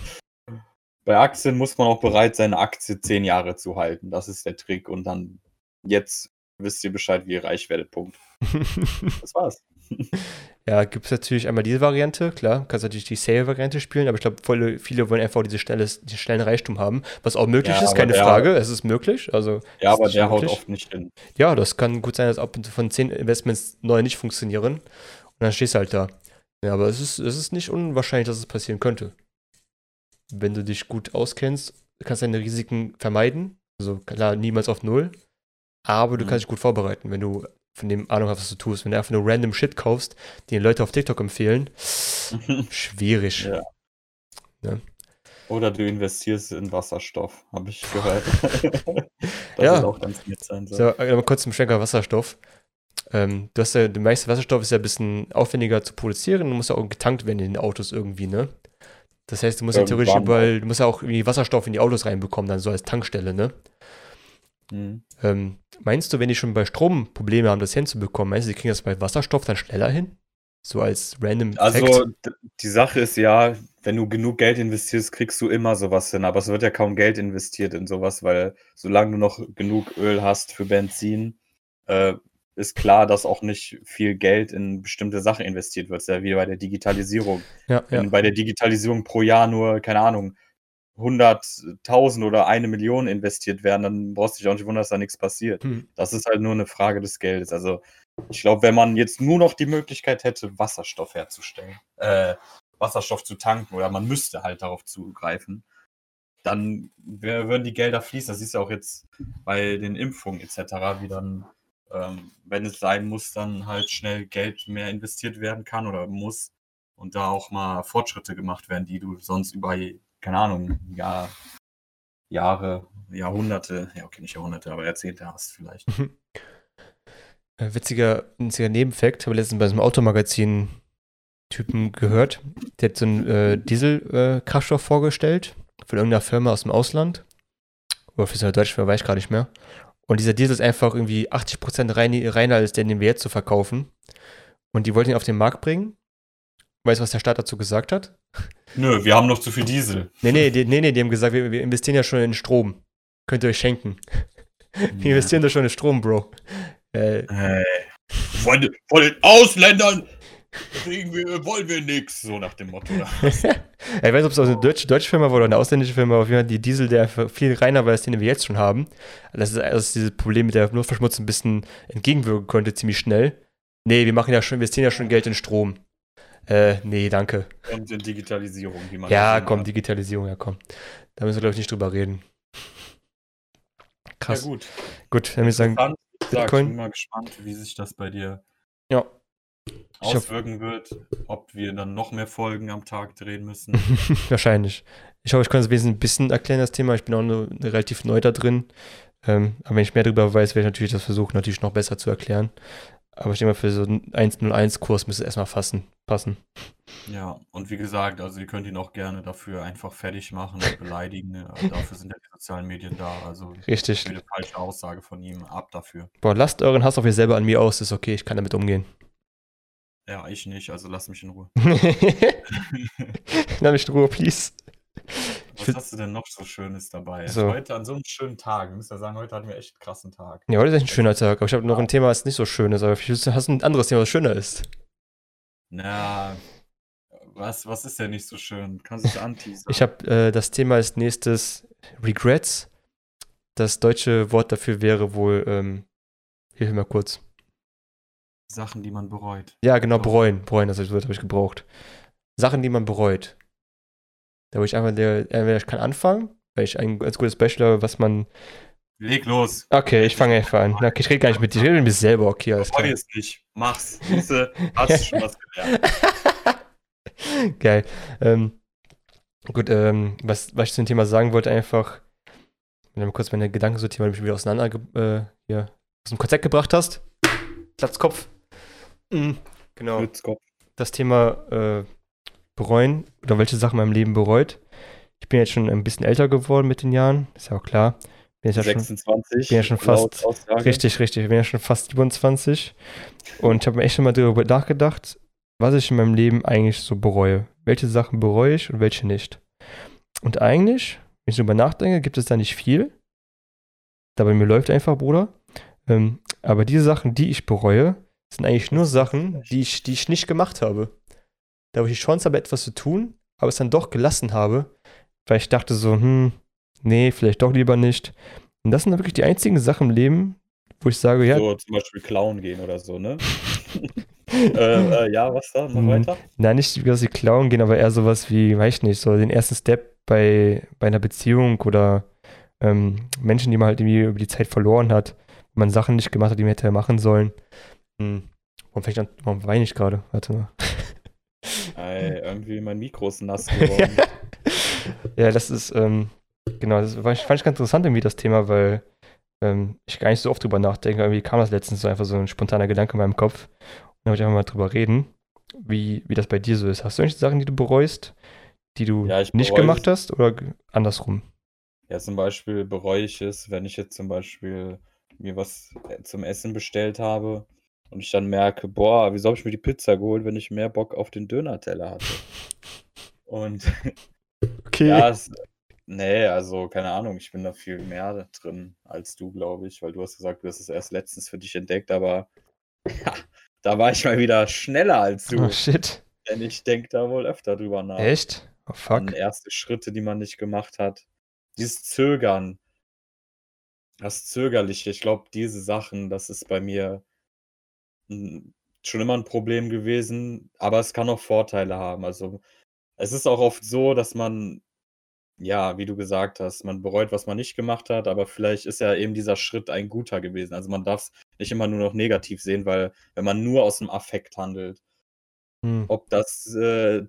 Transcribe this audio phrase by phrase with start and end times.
[1.04, 4.10] Bei Aktien muss man auch bereit sein, eine Aktie zehn Jahre zu halten.
[4.10, 4.88] Das ist der Trick.
[4.88, 5.40] Und dann
[5.86, 7.90] jetzt wisst ihr Bescheid, wie ihr reich werdet.
[7.90, 8.16] Punkt.
[9.20, 9.62] Das war's.
[10.68, 14.22] ja, gibt es natürlich einmal diese Variante, klar, kannst natürlich die Sale-Variante spielen, aber ich
[14.22, 17.94] glaube, viele, wollen einfach diese schnelle, diesen schnellen Reichtum haben, was auch möglich Ja, ist,
[17.94, 20.58] keine der- Frage, es ist möglich, also Ja, aber der haut möglich.
[20.58, 21.10] oft nicht hin.
[21.36, 24.74] Ja, das kann gut sein, dass ab und zu von zehn Investments neun nicht funktionieren.
[24.76, 24.82] Und
[25.40, 26.06] dann stehst du halt da.
[26.64, 29.12] Ja, aber es ist, es ist nicht unwahrscheinlich, dass es passieren könnte.
[30.40, 31.74] Wenn du dich gut auskennst,
[32.04, 33.58] kannst du deine Risiken vermeiden.
[33.80, 35.10] Also klar, niemals auf Null.
[35.86, 36.28] Aber du Mhm.
[36.28, 37.44] kannst dich gut vorbereiten, wenn du
[37.76, 38.84] von dem Ahnung hast, was du tust.
[38.84, 40.16] Wenn du einfach nur random Shit kaufst,
[40.50, 41.70] den Leute auf TikTok empfehlen,
[42.70, 43.44] schwierig.
[44.62, 44.78] Ja.
[45.48, 48.22] Oder du investierst in Wasserstoff, habe ich gehört.
[49.56, 49.84] das Ja.
[49.84, 50.78] auch ganz nett sein soll.
[50.96, 52.38] So, äh, kurz zum Schwenker Wasserstoff.
[53.12, 56.52] Ähm, du hast ja, der meiste Wasserstoff ist ja ein bisschen aufwendiger zu produzieren und
[56.52, 58.48] muss ja auch getankt werden in den Autos irgendwie, ne?
[59.26, 61.80] Das heißt, du musst ja theoretisch überall, du musst ja auch irgendwie Wasserstoff in die
[61.80, 63.52] Autos reinbekommen, dann so als Tankstelle, ne?
[64.70, 65.02] Mhm.
[65.22, 68.58] Ähm, meinst du, wenn die schon bei Strom Probleme haben, das hinzubekommen, meinst du, die
[68.58, 70.16] kriegen das bei Wasserstoff dann schneller hin?
[70.62, 72.30] So als random Also Fact?
[72.60, 76.24] die Sache ist ja, wenn du genug Geld investierst, kriegst du immer sowas hin.
[76.24, 80.22] Aber es wird ja kaum Geld investiert in sowas, weil solange du noch genug Öl
[80.22, 81.38] hast für Benzin,
[81.86, 82.14] äh,
[82.56, 85.98] ist klar, dass auch nicht viel Geld in bestimmte Sachen investiert wird.
[85.98, 87.42] Das ist ja wie bei der Digitalisierung.
[87.66, 88.10] Ja, Wenn ja.
[88.10, 90.36] bei der Digitalisierung pro Jahr nur, keine Ahnung,
[90.96, 94.98] 100.000 oder eine Million investiert werden, dann brauchst du dich auch nicht wundern, dass da
[94.98, 95.64] nichts passiert.
[95.64, 95.88] Hm.
[95.96, 97.52] Das ist halt nur eine Frage des Geldes.
[97.52, 97.82] Also
[98.28, 102.34] ich glaube, wenn man jetzt nur noch die Möglichkeit hätte, Wasserstoff herzustellen, äh,
[102.78, 105.64] Wasserstoff zu tanken oder man müsste halt darauf zugreifen,
[106.44, 108.32] dann würden die Gelder fließen.
[108.32, 109.06] Das ist ja auch jetzt
[109.44, 110.58] bei den Impfungen etc.,
[111.00, 111.46] wie dann,
[111.94, 116.52] ähm, wenn es sein muss, dann halt schnell Geld mehr investiert werden kann oder muss
[116.96, 119.76] und da auch mal Fortschritte gemacht werden, die du sonst über,
[120.20, 121.30] keine Ahnung, Jahr,
[122.28, 125.86] Jahre, Jahrhunderte, ja okay, nicht Jahrhunderte, aber Jahrzehnte hast vielleicht.
[127.56, 132.40] Äh, witziger, witziger Nebenfakt, habe letztens bei so einem Automagazin-Typen gehört.
[132.80, 135.54] Der hat so einen äh, Dieselkraftstoff vorgestellt
[135.86, 137.24] von irgendeiner Firma aus dem Ausland.
[138.16, 139.48] Oder für seine deutsche Firma weiß ich gar nicht mehr.
[140.06, 143.28] Und dieser Diesel ist einfach irgendwie 80% rein, reiner als der, den wir jetzt zu
[143.28, 143.90] verkaufen.
[144.72, 145.96] Und die wollten ihn auf den Markt bringen.
[146.84, 148.14] Weißt du, was der Staat dazu gesagt hat?
[148.76, 150.10] Nö, wir haben noch zu viel Diesel.
[150.20, 152.82] Nee, nee, die, nee, nee, die haben gesagt, wir, wir investieren ja schon in Strom.
[153.26, 153.96] Könnt ihr euch schenken.
[154.94, 156.30] Wir investieren da schon in Strom, Bro.
[156.92, 157.64] Äh, Hey.
[158.08, 160.06] Von, von den Ausländern
[160.82, 162.92] kriegen wir, wollen wir nix, so nach dem Motto.
[164.02, 166.14] Ja, ich weiß nicht, ob es eine deutsche, deutsche Firma war oder eine ausländische Firma,
[166.14, 168.46] aber auf jeden Fall die Diesel, der viel reiner war als den, den wir jetzt
[168.46, 168.86] schon haben.
[169.34, 173.38] Das ist, ist dieses Problem mit der Luftverschmutzung ein bisschen entgegenwirken konnte, ziemlich schnell.
[173.84, 175.74] Nee, wir machen ja schon, wir investieren ja schon Geld in Strom.
[176.46, 177.46] Äh, nee, danke.
[177.72, 179.66] Und in Digitalisierung, wie man Ja, komm, hat.
[179.66, 180.58] Digitalisierung, ja, komm.
[181.14, 182.22] Da müssen wir, glaube ich, nicht drüber reden.
[184.08, 184.42] Ja, Krass.
[184.42, 184.66] gut.
[185.10, 185.76] gut, dann würde ich sagen,
[186.30, 186.64] Bitcoin.
[186.64, 188.42] Ich bin mal gespannt, wie sich das bei dir
[188.90, 189.04] ja.
[190.00, 190.96] Auswirken wird.
[191.26, 193.74] Ob wir dann noch mehr Folgen am Tag drehen müssen.
[194.28, 194.84] Wahrscheinlich.
[195.22, 196.94] Ich hoffe, ich konnte es ein bisschen erklären, das Thema.
[196.94, 198.66] Ich bin auch nur relativ neu da drin.
[199.26, 201.96] Ähm, aber wenn ich mehr darüber weiß, werde ich natürlich das versuchen, natürlich noch besser
[201.96, 202.50] zu erklären.
[203.16, 206.36] Aber ich denke mal, für so einen 101-Kurs müsste es erstmal fassen, passen.
[207.06, 210.78] Ja, und wie gesagt, also ihr könnt ihn auch gerne dafür einfach fertig machen und
[210.78, 211.36] beleidigen.
[211.36, 213.12] Also dafür sind ja die sozialen Medien da.
[213.24, 214.04] Also Richtig.
[214.04, 216.10] jede falsche Aussage von ihm ab dafür.
[216.20, 218.52] Boah, lasst euren Hass auf ihr selber an mir aus, ist okay, ich kann damit
[218.52, 218.84] umgehen.
[220.06, 221.48] Ja, ich nicht, also lass mich in Ruhe.
[223.60, 224.52] Lass mich in Ruhe, please.
[225.06, 227.26] Was find- hast du denn noch so Schönes dabei?
[227.26, 227.48] So.
[227.50, 228.68] Heute an so einem schönen Tag.
[228.70, 230.42] Wir müssen ja sagen, heute hatten wir echt einen krassen Tag.
[230.48, 232.34] Ja, heute ist echt ein schöner Tag, aber ich habe noch ein Thema, das nicht
[232.34, 234.68] so schön ist, aber vielleicht hast du ein anderes Thema, das schöner ist.
[235.70, 236.36] Na,
[237.32, 238.82] was, was ist denn nicht so schön?
[238.82, 239.64] Kannst du es anteasern?
[239.70, 241.66] Ich habe äh, das Thema als nächstes
[242.02, 242.70] Regrets.
[243.54, 245.84] Das deutsche Wort dafür wäre wohl, ähm,
[246.54, 247.20] hilf mir mal kurz.
[248.50, 249.56] Sachen, die man bereut.
[249.64, 250.44] Ja, genau, bereuen.
[250.44, 251.64] Bereuen, das Wort habe ich gebraucht.
[252.38, 253.36] Sachen, die man bereut.
[254.52, 257.66] Da wo ich einfach, der, entweder ich kann anfangen, weil ich ein ganz gutes Beispiel
[257.66, 258.26] habe, was man.
[259.00, 259.66] Leg los.
[259.70, 260.74] Okay, ich fange einfach an.
[260.74, 262.88] Okay, ich rede gar nicht mit dir, ich rede mit mir selber, okay, alles klar.
[262.88, 263.44] es nicht.
[263.54, 263.98] Mach's.
[264.04, 265.80] Siehste, hast du schon was gelernt.
[267.58, 267.84] Geil.
[268.20, 268.60] Ähm,
[269.52, 272.00] gut, ähm, was, was ich zum Thema sagen wollte, einfach,
[272.94, 275.62] Wenn du kurz meine Gedanken sortieren, weil du mich wieder auseinander äh, hier
[276.06, 277.02] aus dem Konzept gebracht hast.
[277.76, 278.28] Platzkopf.
[279.14, 279.38] Mhm.
[279.76, 279.98] Genau.
[279.98, 280.40] Blitzkopf.
[280.76, 281.84] Das Thema äh,
[282.56, 284.58] bereuen oder welche Sachen in meinem Leben bereut.
[285.20, 287.98] Ich bin jetzt schon ein bisschen älter geworden mit den Jahren, ist ja auch klar.
[288.42, 289.48] Bin jetzt ja schon, 26.
[289.48, 290.64] bin ja schon fast Aussage.
[290.64, 291.22] Richtig, richtig.
[291.22, 292.74] Ich bin ja schon fast 27.
[293.38, 295.18] Und ich habe mir echt schon mal darüber nachgedacht,
[295.58, 297.46] was ich in meinem Leben eigentlich so bereue.
[297.64, 299.40] Welche Sachen bereue ich und welche nicht.
[300.20, 302.92] Und eigentlich, wenn ich darüber nachdenke, gibt es da nicht viel.
[304.16, 305.32] Da bei mir läuft einfach, Bruder.
[305.88, 307.96] Ähm, aber diese Sachen, die ich bereue,
[308.36, 310.90] sind eigentlich nur Sachen, die ich, die ich nicht gemacht habe.
[311.72, 314.66] Da wo ich die Chance habe, etwas zu tun, aber es dann doch gelassen habe,
[315.26, 316.32] weil ich dachte so, hm,
[316.82, 318.12] nee, vielleicht doch lieber nicht.
[318.62, 320.36] Und das sind dann wirklich die einzigen Sachen im Leben,
[320.80, 323.16] wo ich sage, ja, So zum Beispiel klauen gehen oder so, ne?
[324.32, 325.68] äh, äh, ja, was da?
[325.68, 325.88] Mach Mhm.
[325.88, 326.16] weiter.
[326.36, 329.30] na, nicht, dass sie klauen gehen, aber eher sowas wie, weiß ich nicht, so den
[329.30, 332.04] ersten Step bei, bei einer Beziehung oder
[332.60, 335.16] ähm, Menschen, die man halt irgendwie über die Zeit verloren hat,
[335.54, 337.32] man Sachen nicht gemacht hat, die man hätte machen sollen.
[338.00, 338.28] Hm.
[338.70, 340.02] Warum fängt an, warum weine ich gerade?
[340.12, 340.48] Warte mal.
[341.76, 343.96] Ey, irgendwie mein Mikro ist nass geworden.
[345.16, 346.10] Ja, das ist, ähm,
[346.60, 348.82] genau, das war, fand ich ganz interessant irgendwie das Thema, weil
[349.42, 351.02] ähm, ich gar nicht so oft drüber nachdenke.
[351.02, 353.48] Irgendwie kam das letztens so einfach so ein spontaner Gedanke in meinem Kopf.
[353.48, 355.06] Und da wollte ich einfach mal drüber reden,
[355.58, 356.84] wie, wie das bei dir so ist.
[356.84, 358.14] Hast du irgendwelche Sachen, die du bereust,
[358.78, 360.34] die du Ja, ich nicht gemacht hast oder
[360.72, 361.22] andersrum?
[361.88, 364.78] Ja, zum Beispiel bereue ich es, wenn ich jetzt zum Beispiel
[365.18, 367.46] mir was äh, zum Essen bestellt habe
[367.94, 370.68] und ich dann merke, boah, wieso habe ich mir die Pizza geholt, wenn ich mehr
[370.68, 372.04] Bock auf den Döner-Teller hatte?
[373.24, 373.64] Und
[374.66, 374.88] Okay.
[374.88, 375.30] ja, es,
[375.86, 379.92] nee, also keine Ahnung, ich bin da viel mehr drin als du, glaube ich, weil
[379.92, 382.28] du hast gesagt, du hast es erst letztens für dich entdeckt, aber
[383.04, 383.14] ja,
[383.62, 386.04] da war ich mal wieder schneller als du, oh shit.
[386.28, 387.98] denn ich denke da wohl öfter drüber nach.
[387.98, 388.50] Echt?
[388.66, 389.12] Oh fuck.
[389.12, 391.06] erste Schritte, die man nicht gemacht hat.
[391.58, 392.58] Dieses Zögern,
[393.98, 397.04] das Zögerliche, ich glaube, diese Sachen, das ist bei mir
[398.08, 402.04] schon immer ein Problem gewesen, aber es kann auch Vorteile haben.
[402.04, 402.40] Also
[402.96, 404.62] es ist auch oft so, dass man,
[405.38, 408.80] ja, wie du gesagt hast, man bereut, was man nicht gemacht hat, aber vielleicht ist
[408.80, 410.54] ja eben dieser Schritt ein guter gewesen.
[410.54, 413.78] Also man darf es nicht immer nur noch negativ sehen, weil wenn man nur aus
[413.78, 414.82] dem Affekt handelt,
[415.64, 415.86] Hm.
[415.88, 417.04] ob das äh,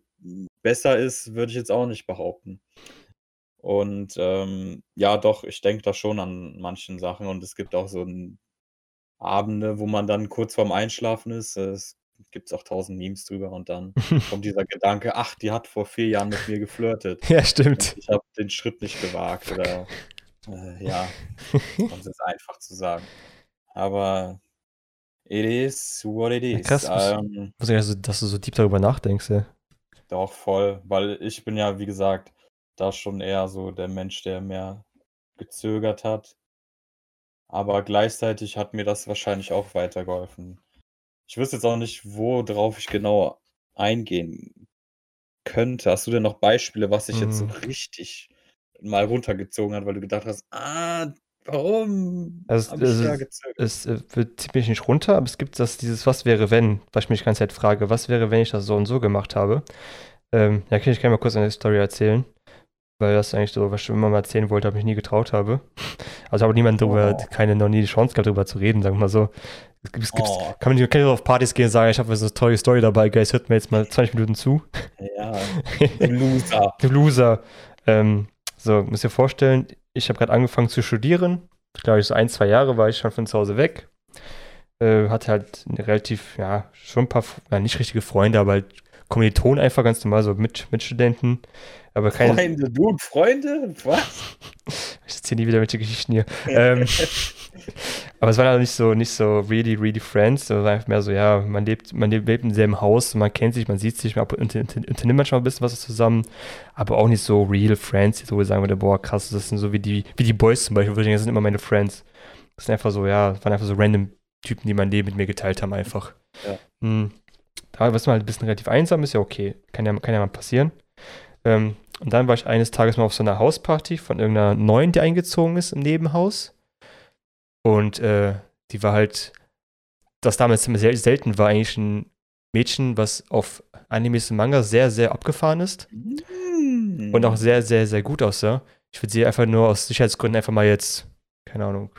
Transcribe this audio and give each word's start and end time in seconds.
besser 0.63 0.97
ist, 0.97 1.33
würde 1.35 1.51
ich 1.51 1.57
jetzt 1.57 1.71
auch 1.71 1.85
nicht 1.87 2.07
behaupten. 2.07 2.61
Und 3.57 4.15
ähm, 4.17 4.83
ja, 4.95 5.17
doch, 5.17 5.43
ich 5.43 5.59
denke 5.59 5.81
da 5.83 5.93
schon 5.93 6.19
an 6.19 6.57
manchen 6.59 6.99
Sachen 6.99 7.27
und 7.27 7.43
es 7.43 7.55
gibt 7.55 7.75
auch 7.75 7.89
so 7.89 8.03
ein 8.03 8.39
Abende, 9.25 9.79
wo 9.79 9.85
man 9.87 10.07
dann 10.07 10.29
kurz 10.29 10.55
vorm 10.55 10.71
Einschlafen 10.71 11.31
ist. 11.31 11.57
Es 11.57 11.97
gibt 12.31 12.53
auch 12.53 12.63
tausend 12.63 12.97
Memes 12.97 13.25
drüber 13.25 13.51
und 13.51 13.67
dann 13.69 13.93
kommt 14.29 14.45
dieser 14.45 14.65
Gedanke, 14.65 15.15
ach, 15.15 15.35
die 15.35 15.51
hat 15.51 15.67
vor 15.67 15.85
vier 15.85 16.07
Jahren 16.07 16.29
mit 16.29 16.47
mir 16.47 16.59
geflirtet. 16.59 17.27
Ja, 17.29 17.39
Und 17.39 17.47
stimmt. 17.47 17.95
ich 17.97 18.07
habe 18.09 18.23
den 18.37 18.49
Schritt 18.49 18.81
nicht 18.81 19.01
gewagt 19.01 19.51
oder 19.51 19.85
äh, 20.47 20.85
ja, 20.85 21.07
um 21.77 21.99
es 21.99 22.19
einfach 22.21 22.57
zu 22.59 22.73
sagen. 22.75 23.05
Aber 23.73 24.39
it 25.25 25.45
is 25.45 26.01
what 26.05 26.31
it 26.31 26.43
Ja, 26.43 26.59
is. 26.59 26.67
krass, 26.67 26.83
was- 26.89 27.11
Ähm, 27.11 27.53
Muss 27.57 27.69
ich 27.69 27.75
also, 27.75 27.95
dass 27.95 28.19
du 28.21 28.27
so 28.27 28.37
deep 28.37 28.55
darüber 28.55 28.79
nachdenkst, 28.79 29.29
ja. 29.29 29.45
Doch, 30.07 30.31
voll, 30.31 30.81
weil 30.85 31.17
ich 31.21 31.43
bin 31.43 31.57
ja, 31.57 31.79
wie 31.79 31.85
gesagt, 31.87 32.31
da 32.75 32.91
schon 32.91 33.21
eher 33.21 33.47
so 33.47 33.71
der 33.71 33.87
Mensch, 33.87 34.21
der 34.23 34.39
mehr 34.39 34.85
gezögert 35.37 36.03
hat. 36.03 36.35
Aber 37.47 37.83
gleichzeitig 37.83 38.57
hat 38.57 38.73
mir 38.73 38.83
das 38.85 39.07
wahrscheinlich 39.07 39.51
auch 39.53 39.73
weitergeholfen. 39.75 40.59
Ich 41.27 41.37
wüsste 41.37 41.57
jetzt 41.57 41.65
auch 41.65 41.77
nicht, 41.77 42.03
worauf 42.05 42.79
ich 42.79 42.87
genau 42.87 43.41
eingehen 43.75 44.67
könnte. 45.45 45.91
Hast 45.91 46.07
du 46.07 46.11
denn 46.11 46.23
noch 46.23 46.35
Beispiele, 46.39 46.91
was 46.91 47.07
sich 47.07 47.19
jetzt 47.21 47.37
so 47.37 47.45
Mhm. 47.45 47.55
richtig 47.67 48.29
mal 48.81 49.05
runtergezogen 49.05 49.75
hat, 49.75 49.85
weil 49.85 49.95
du 49.95 50.01
gedacht 50.01 50.25
hast, 50.27 50.45
ah, 50.51 51.13
warum 51.45 52.45
Also, 52.47 52.75
da 53.01 53.15
gezögert? 53.17 53.57
es 53.57 53.85
äh, 53.85 53.99
wird 54.13 54.39
ziemlich 54.39 54.67
nicht 54.69 54.87
runter, 54.87 55.15
aber 55.15 55.25
es 55.25 55.37
gibt 55.37 55.59
das, 55.59 55.77
dieses 55.77 56.05
Was 56.05 56.25
wäre 56.25 56.51
wenn, 56.51 56.81
was 56.93 57.05
ich 57.05 57.09
mich 57.09 57.19
die 57.19 57.25
ganze 57.25 57.39
Zeit 57.39 57.53
frage, 57.53 57.89
was 57.89 58.09
wäre, 58.09 58.29
wenn 58.31 58.41
ich 58.41 58.51
das 58.51 58.65
so 58.65 58.75
und 58.75 58.85
so 58.85 58.99
gemacht 58.99 59.35
habe. 59.35 59.63
Ähm, 60.33 60.63
ja, 60.71 60.79
kann 60.79 60.93
ich 60.93 61.01
gerne 61.01 61.15
mal 61.15 61.19
kurz 61.19 61.37
eine 61.37 61.51
Story 61.51 61.77
erzählen, 61.79 62.25
weil 62.99 63.13
das 63.13 63.33
eigentlich 63.33 63.51
so, 63.51 63.71
was 63.71 63.81
ich 63.81 63.85
schon 63.87 63.95
immer 63.95 64.09
mal 64.09 64.17
erzählen 64.17 64.49
wollte, 64.49 64.67
aber 64.67 64.75
mich 64.75 64.85
nie 64.85 64.95
getraut 64.95 65.33
habe. 65.33 65.61
Also 66.31 66.43
habe 66.43 66.53
niemand 66.55 66.81
drüber, 66.81 67.15
Oh. 67.17 67.25
keine, 67.31 67.55
noch 67.55 67.69
nie 67.69 67.81
die 67.81 67.87
Chance 67.87 68.13
gehabt, 68.13 68.25
drüber 68.25 68.45
zu 68.45 68.57
reden, 68.57 68.81
sagen 68.81 68.95
wir 68.95 69.01
mal 69.01 69.09
so. 69.09 69.29
Es 69.83 69.91
gibt, 69.91 70.03
es 70.05 70.11
gibt, 70.11 70.27
Oh. 70.27 70.53
kann 70.59 70.71
man 70.73 70.75
nicht 70.81 70.89
kann 70.91 71.01
ich 71.01 71.07
auf 71.07 71.23
Partys 71.23 71.53
gehen 71.53 71.65
und 71.65 71.71
sagen, 71.71 71.91
ich 71.91 71.99
habe 71.99 72.13
so 72.15 72.25
eine 72.25 72.33
tolle 72.33 72.57
Story 72.57 72.81
dabei, 72.81 73.09
Guys, 73.09 73.31
hört 73.31 73.47
mir 73.47 73.55
jetzt 73.55 73.71
mal 73.71 73.87
20 73.87 74.15
Minuten 74.15 74.35
zu. 74.35 74.61
Ja, 75.17 75.33
du 75.99 76.07
Loser. 76.07 76.73
Du 76.81 76.87
Loser. 76.89 77.43
Ähm, 77.87 78.27
so, 78.57 78.83
müsst 78.83 79.03
ihr 79.03 79.09
vorstellen, 79.11 79.67
ich 79.93 80.09
habe 80.09 80.17
gerade 80.17 80.33
angefangen 80.33 80.67
zu 80.67 80.81
studieren. 80.81 81.43
Ich 81.77 81.83
glaube, 81.83 82.01
so 82.01 82.13
ein, 82.15 82.27
zwei 82.27 82.47
Jahre 82.47 82.75
war 82.75 82.89
ich 82.89 82.97
schon 82.97 83.11
von 83.11 83.27
zu 83.27 83.37
Hause 83.37 83.55
weg. 83.55 83.87
Äh, 84.79 85.07
hatte 85.09 85.31
halt 85.31 85.63
eine 85.69 85.87
relativ, 85.87 86.37
ja, 86.37 86.65
schon 86.73 87.03
ein 87.05 87.09
paar, 87.09 87.23
ja, 87.51 87.59
nicht 87.59 87.79
richtige 87.79 88.01
Freunde, 88.01 88.39
aber 88.39 88.53
halt 88.53 88.65
Kommilitonen 89.07 89.59
einfach 89.63 89.83
ganz 89.83 90.03
normal, 90.03 90.23
so 90.23 90.33
mit, 90.33 90.67
Mitstudenten. 90.71 91.39
Aber 91.95 92.11
keine, 92.11 92.33
Freunde, 92.33 92.69
du 92.69 92.89
und 92.89 93.01
Freunde? 93.01 93.73
Was? 93.85 94.37
ich 95.07 95.15
erzähle 95.15 95.41
nie 95.41 95.47
wieder 95.47 95.61
welche 95.61 95.77
Geschichten 95.77 96.11
hier. 96.11 96.25
ähm, 96.47 96.85
aber 98.19 98.31
es 98.31 98.37
waren 98.37 98.47
halt 98.47 98.59
nicht 98.59 98.71
so, 98.71 98.93
nicht 98.93 99.09
so 99.09 99.39
really, 99.39 99.75
really 99.75 100.01
friends. 100.01 100.43
Es 100.43 100.49
war 100.49 100.65
einfach 100.67 100.89
mehr 100.89 101.01
so, 101.01 101.11
ja, 101.11 101.39
man 101.39 101.65
lebt, 101.65 101.93
man 101.93 102.11
lebt 102.11 102.43
im 102.43 102.51
selben 102.51 102.81
Haus, 102.81 103.15
man 103.15 103.31
kennt 103.31 103.53
sich, 103.53 103.69
man 103.69 103.77
sieht 103.77 103.97
sich, 103.97 104.17
man 104.17 104.25
unternimmt 104.25 105.13
manchmal 105.13 105.39
ein 105.39 105.45
bisschen 105.45 105.63
was 105.63 105.79
zusammen, 105.79 106.23
aber 106.73 106.97
auch 106.97 107.07
nicht 107.07 107.21
so 107.21 107.43
real 107.43 107.77
friends, 107.77 108.19
die 108.19 108.25
so 108.25 108.43
sagen 108.43 108.61
würde, 108.61 108.75
boah, 108.75 109.01
krass, 109.01 109.29
das 109.29 109.47
sind 109.47 109.57
so 109.57 109.71
wie 109.71 109.79
die, 109.79 110.03
wie 110.17 110.23
die 110.23 110.33
Boys 110.33 110.65
zum 110.65 110.75
Beispiel, 110.75 110.93
das 110.93 111.21
sind 111.21 111.29
immer 111.29 111.41
meine 111.41 111.59
Friends. 111.59 112.03
Das 112.57 112.65
sind 112.65 112.73
einfach 112.73 112.91
so, 112.91 113.07
ja, 113.07 113.41
waren 113.41 113.53
einfach 113.53 113.65
so 113.65 113.73
random 113.75 114.11
Typen, 114.45 114.67
die 114.67 114.73
mein 114.73 114.91
Leben 114.91 115.07
mit 115.07 115.15
mir 115.15 115.25
geteilt 115.25 115.61
haben, 115.61 115.73
einfach. 115.73 116.13
Ja. 116.45 116.57
Hm. 116.81 117.11
Da 117.71 117.79
war 117.79 117.91
man 117.91 117.99
halt 117.99 118.23
ein 118.23 118.25
bisschen 118.25 118.45
relativ 118.45 118.67
einsam, 118.67 119.03
ist 119.03 119.13
ja 119.13 119.19
okay. 119.21 119.55
Kann 119.71 119.85
ja, 119.85 119.93
kann 119.93 120.13
ja 120.13 120.19
mal 120.19 120.27
passieren. 120.27 120.71
Ähm, 121.45 121.75
und 121.99 122.11
dann 122.11 122.27
war 122.27 122.35
ich 122.35 122.45
eines 122.45 122.71
Tages 122.71 122.97
mal 122.97 123.03
auf 123.03 123.13
so 123.13 123.23
einer 123.23 123.39
Hausparty 123.39 123.97
von 123.97 124.19
irgendeiner 124.19 124.55
Neuen, 124.55 124.91
die 124.91 124.99
eingezogen 124.99 125.57
ist 125.57 125.71
im 125.71 125.79
Nebenhaus. 125.79 126.53
Und 127.63 127.99
äh, 127.99 128.35
die 128.71 128.83
war 128.83 128.93
halt, 128.93 129.33
das 130.21 130.37
damals 130.37 130.67
immer 130.67 130.77
sehr 130.77 130.95
selten 130.97 131.37
war, 131.37 131.47
eigentlich 131.47 131.77
ein 131.77 132.09
Mädchen, 132.53 132.97
was 132.97 133.29
auf 133.31 133.63
Animes 133.89 134.29
und 134.29 134.37
Manga 134.37 134.63
sehr, 134.63 134.91
sehr 134.91 135.11
abgefahren 135.11 135.61
ist 135.61 135.87
Mm. 136.65 137.13
und 137.13 137.25
auch 137.25 137.37
sehr, 137.37 137.61
sehr, 137.61 137.87
sehr 137.87 138.01
gut 138.01 138.21
aussah. 138.21 138.61
Ich 138.93 139.01
würde 139.01 139.11
sie 139.11 139.25
einfach 139.25 139.45
nur 139.45 139.67
aus 139.67 139.87
Sicherheitsgründen 139.87 140.37
einfach 140.37 140.53
mal 140.53 140.65
jetzt, 140.65 141.07
keine 141.45 141.65
Ahnung, 141.65 141.91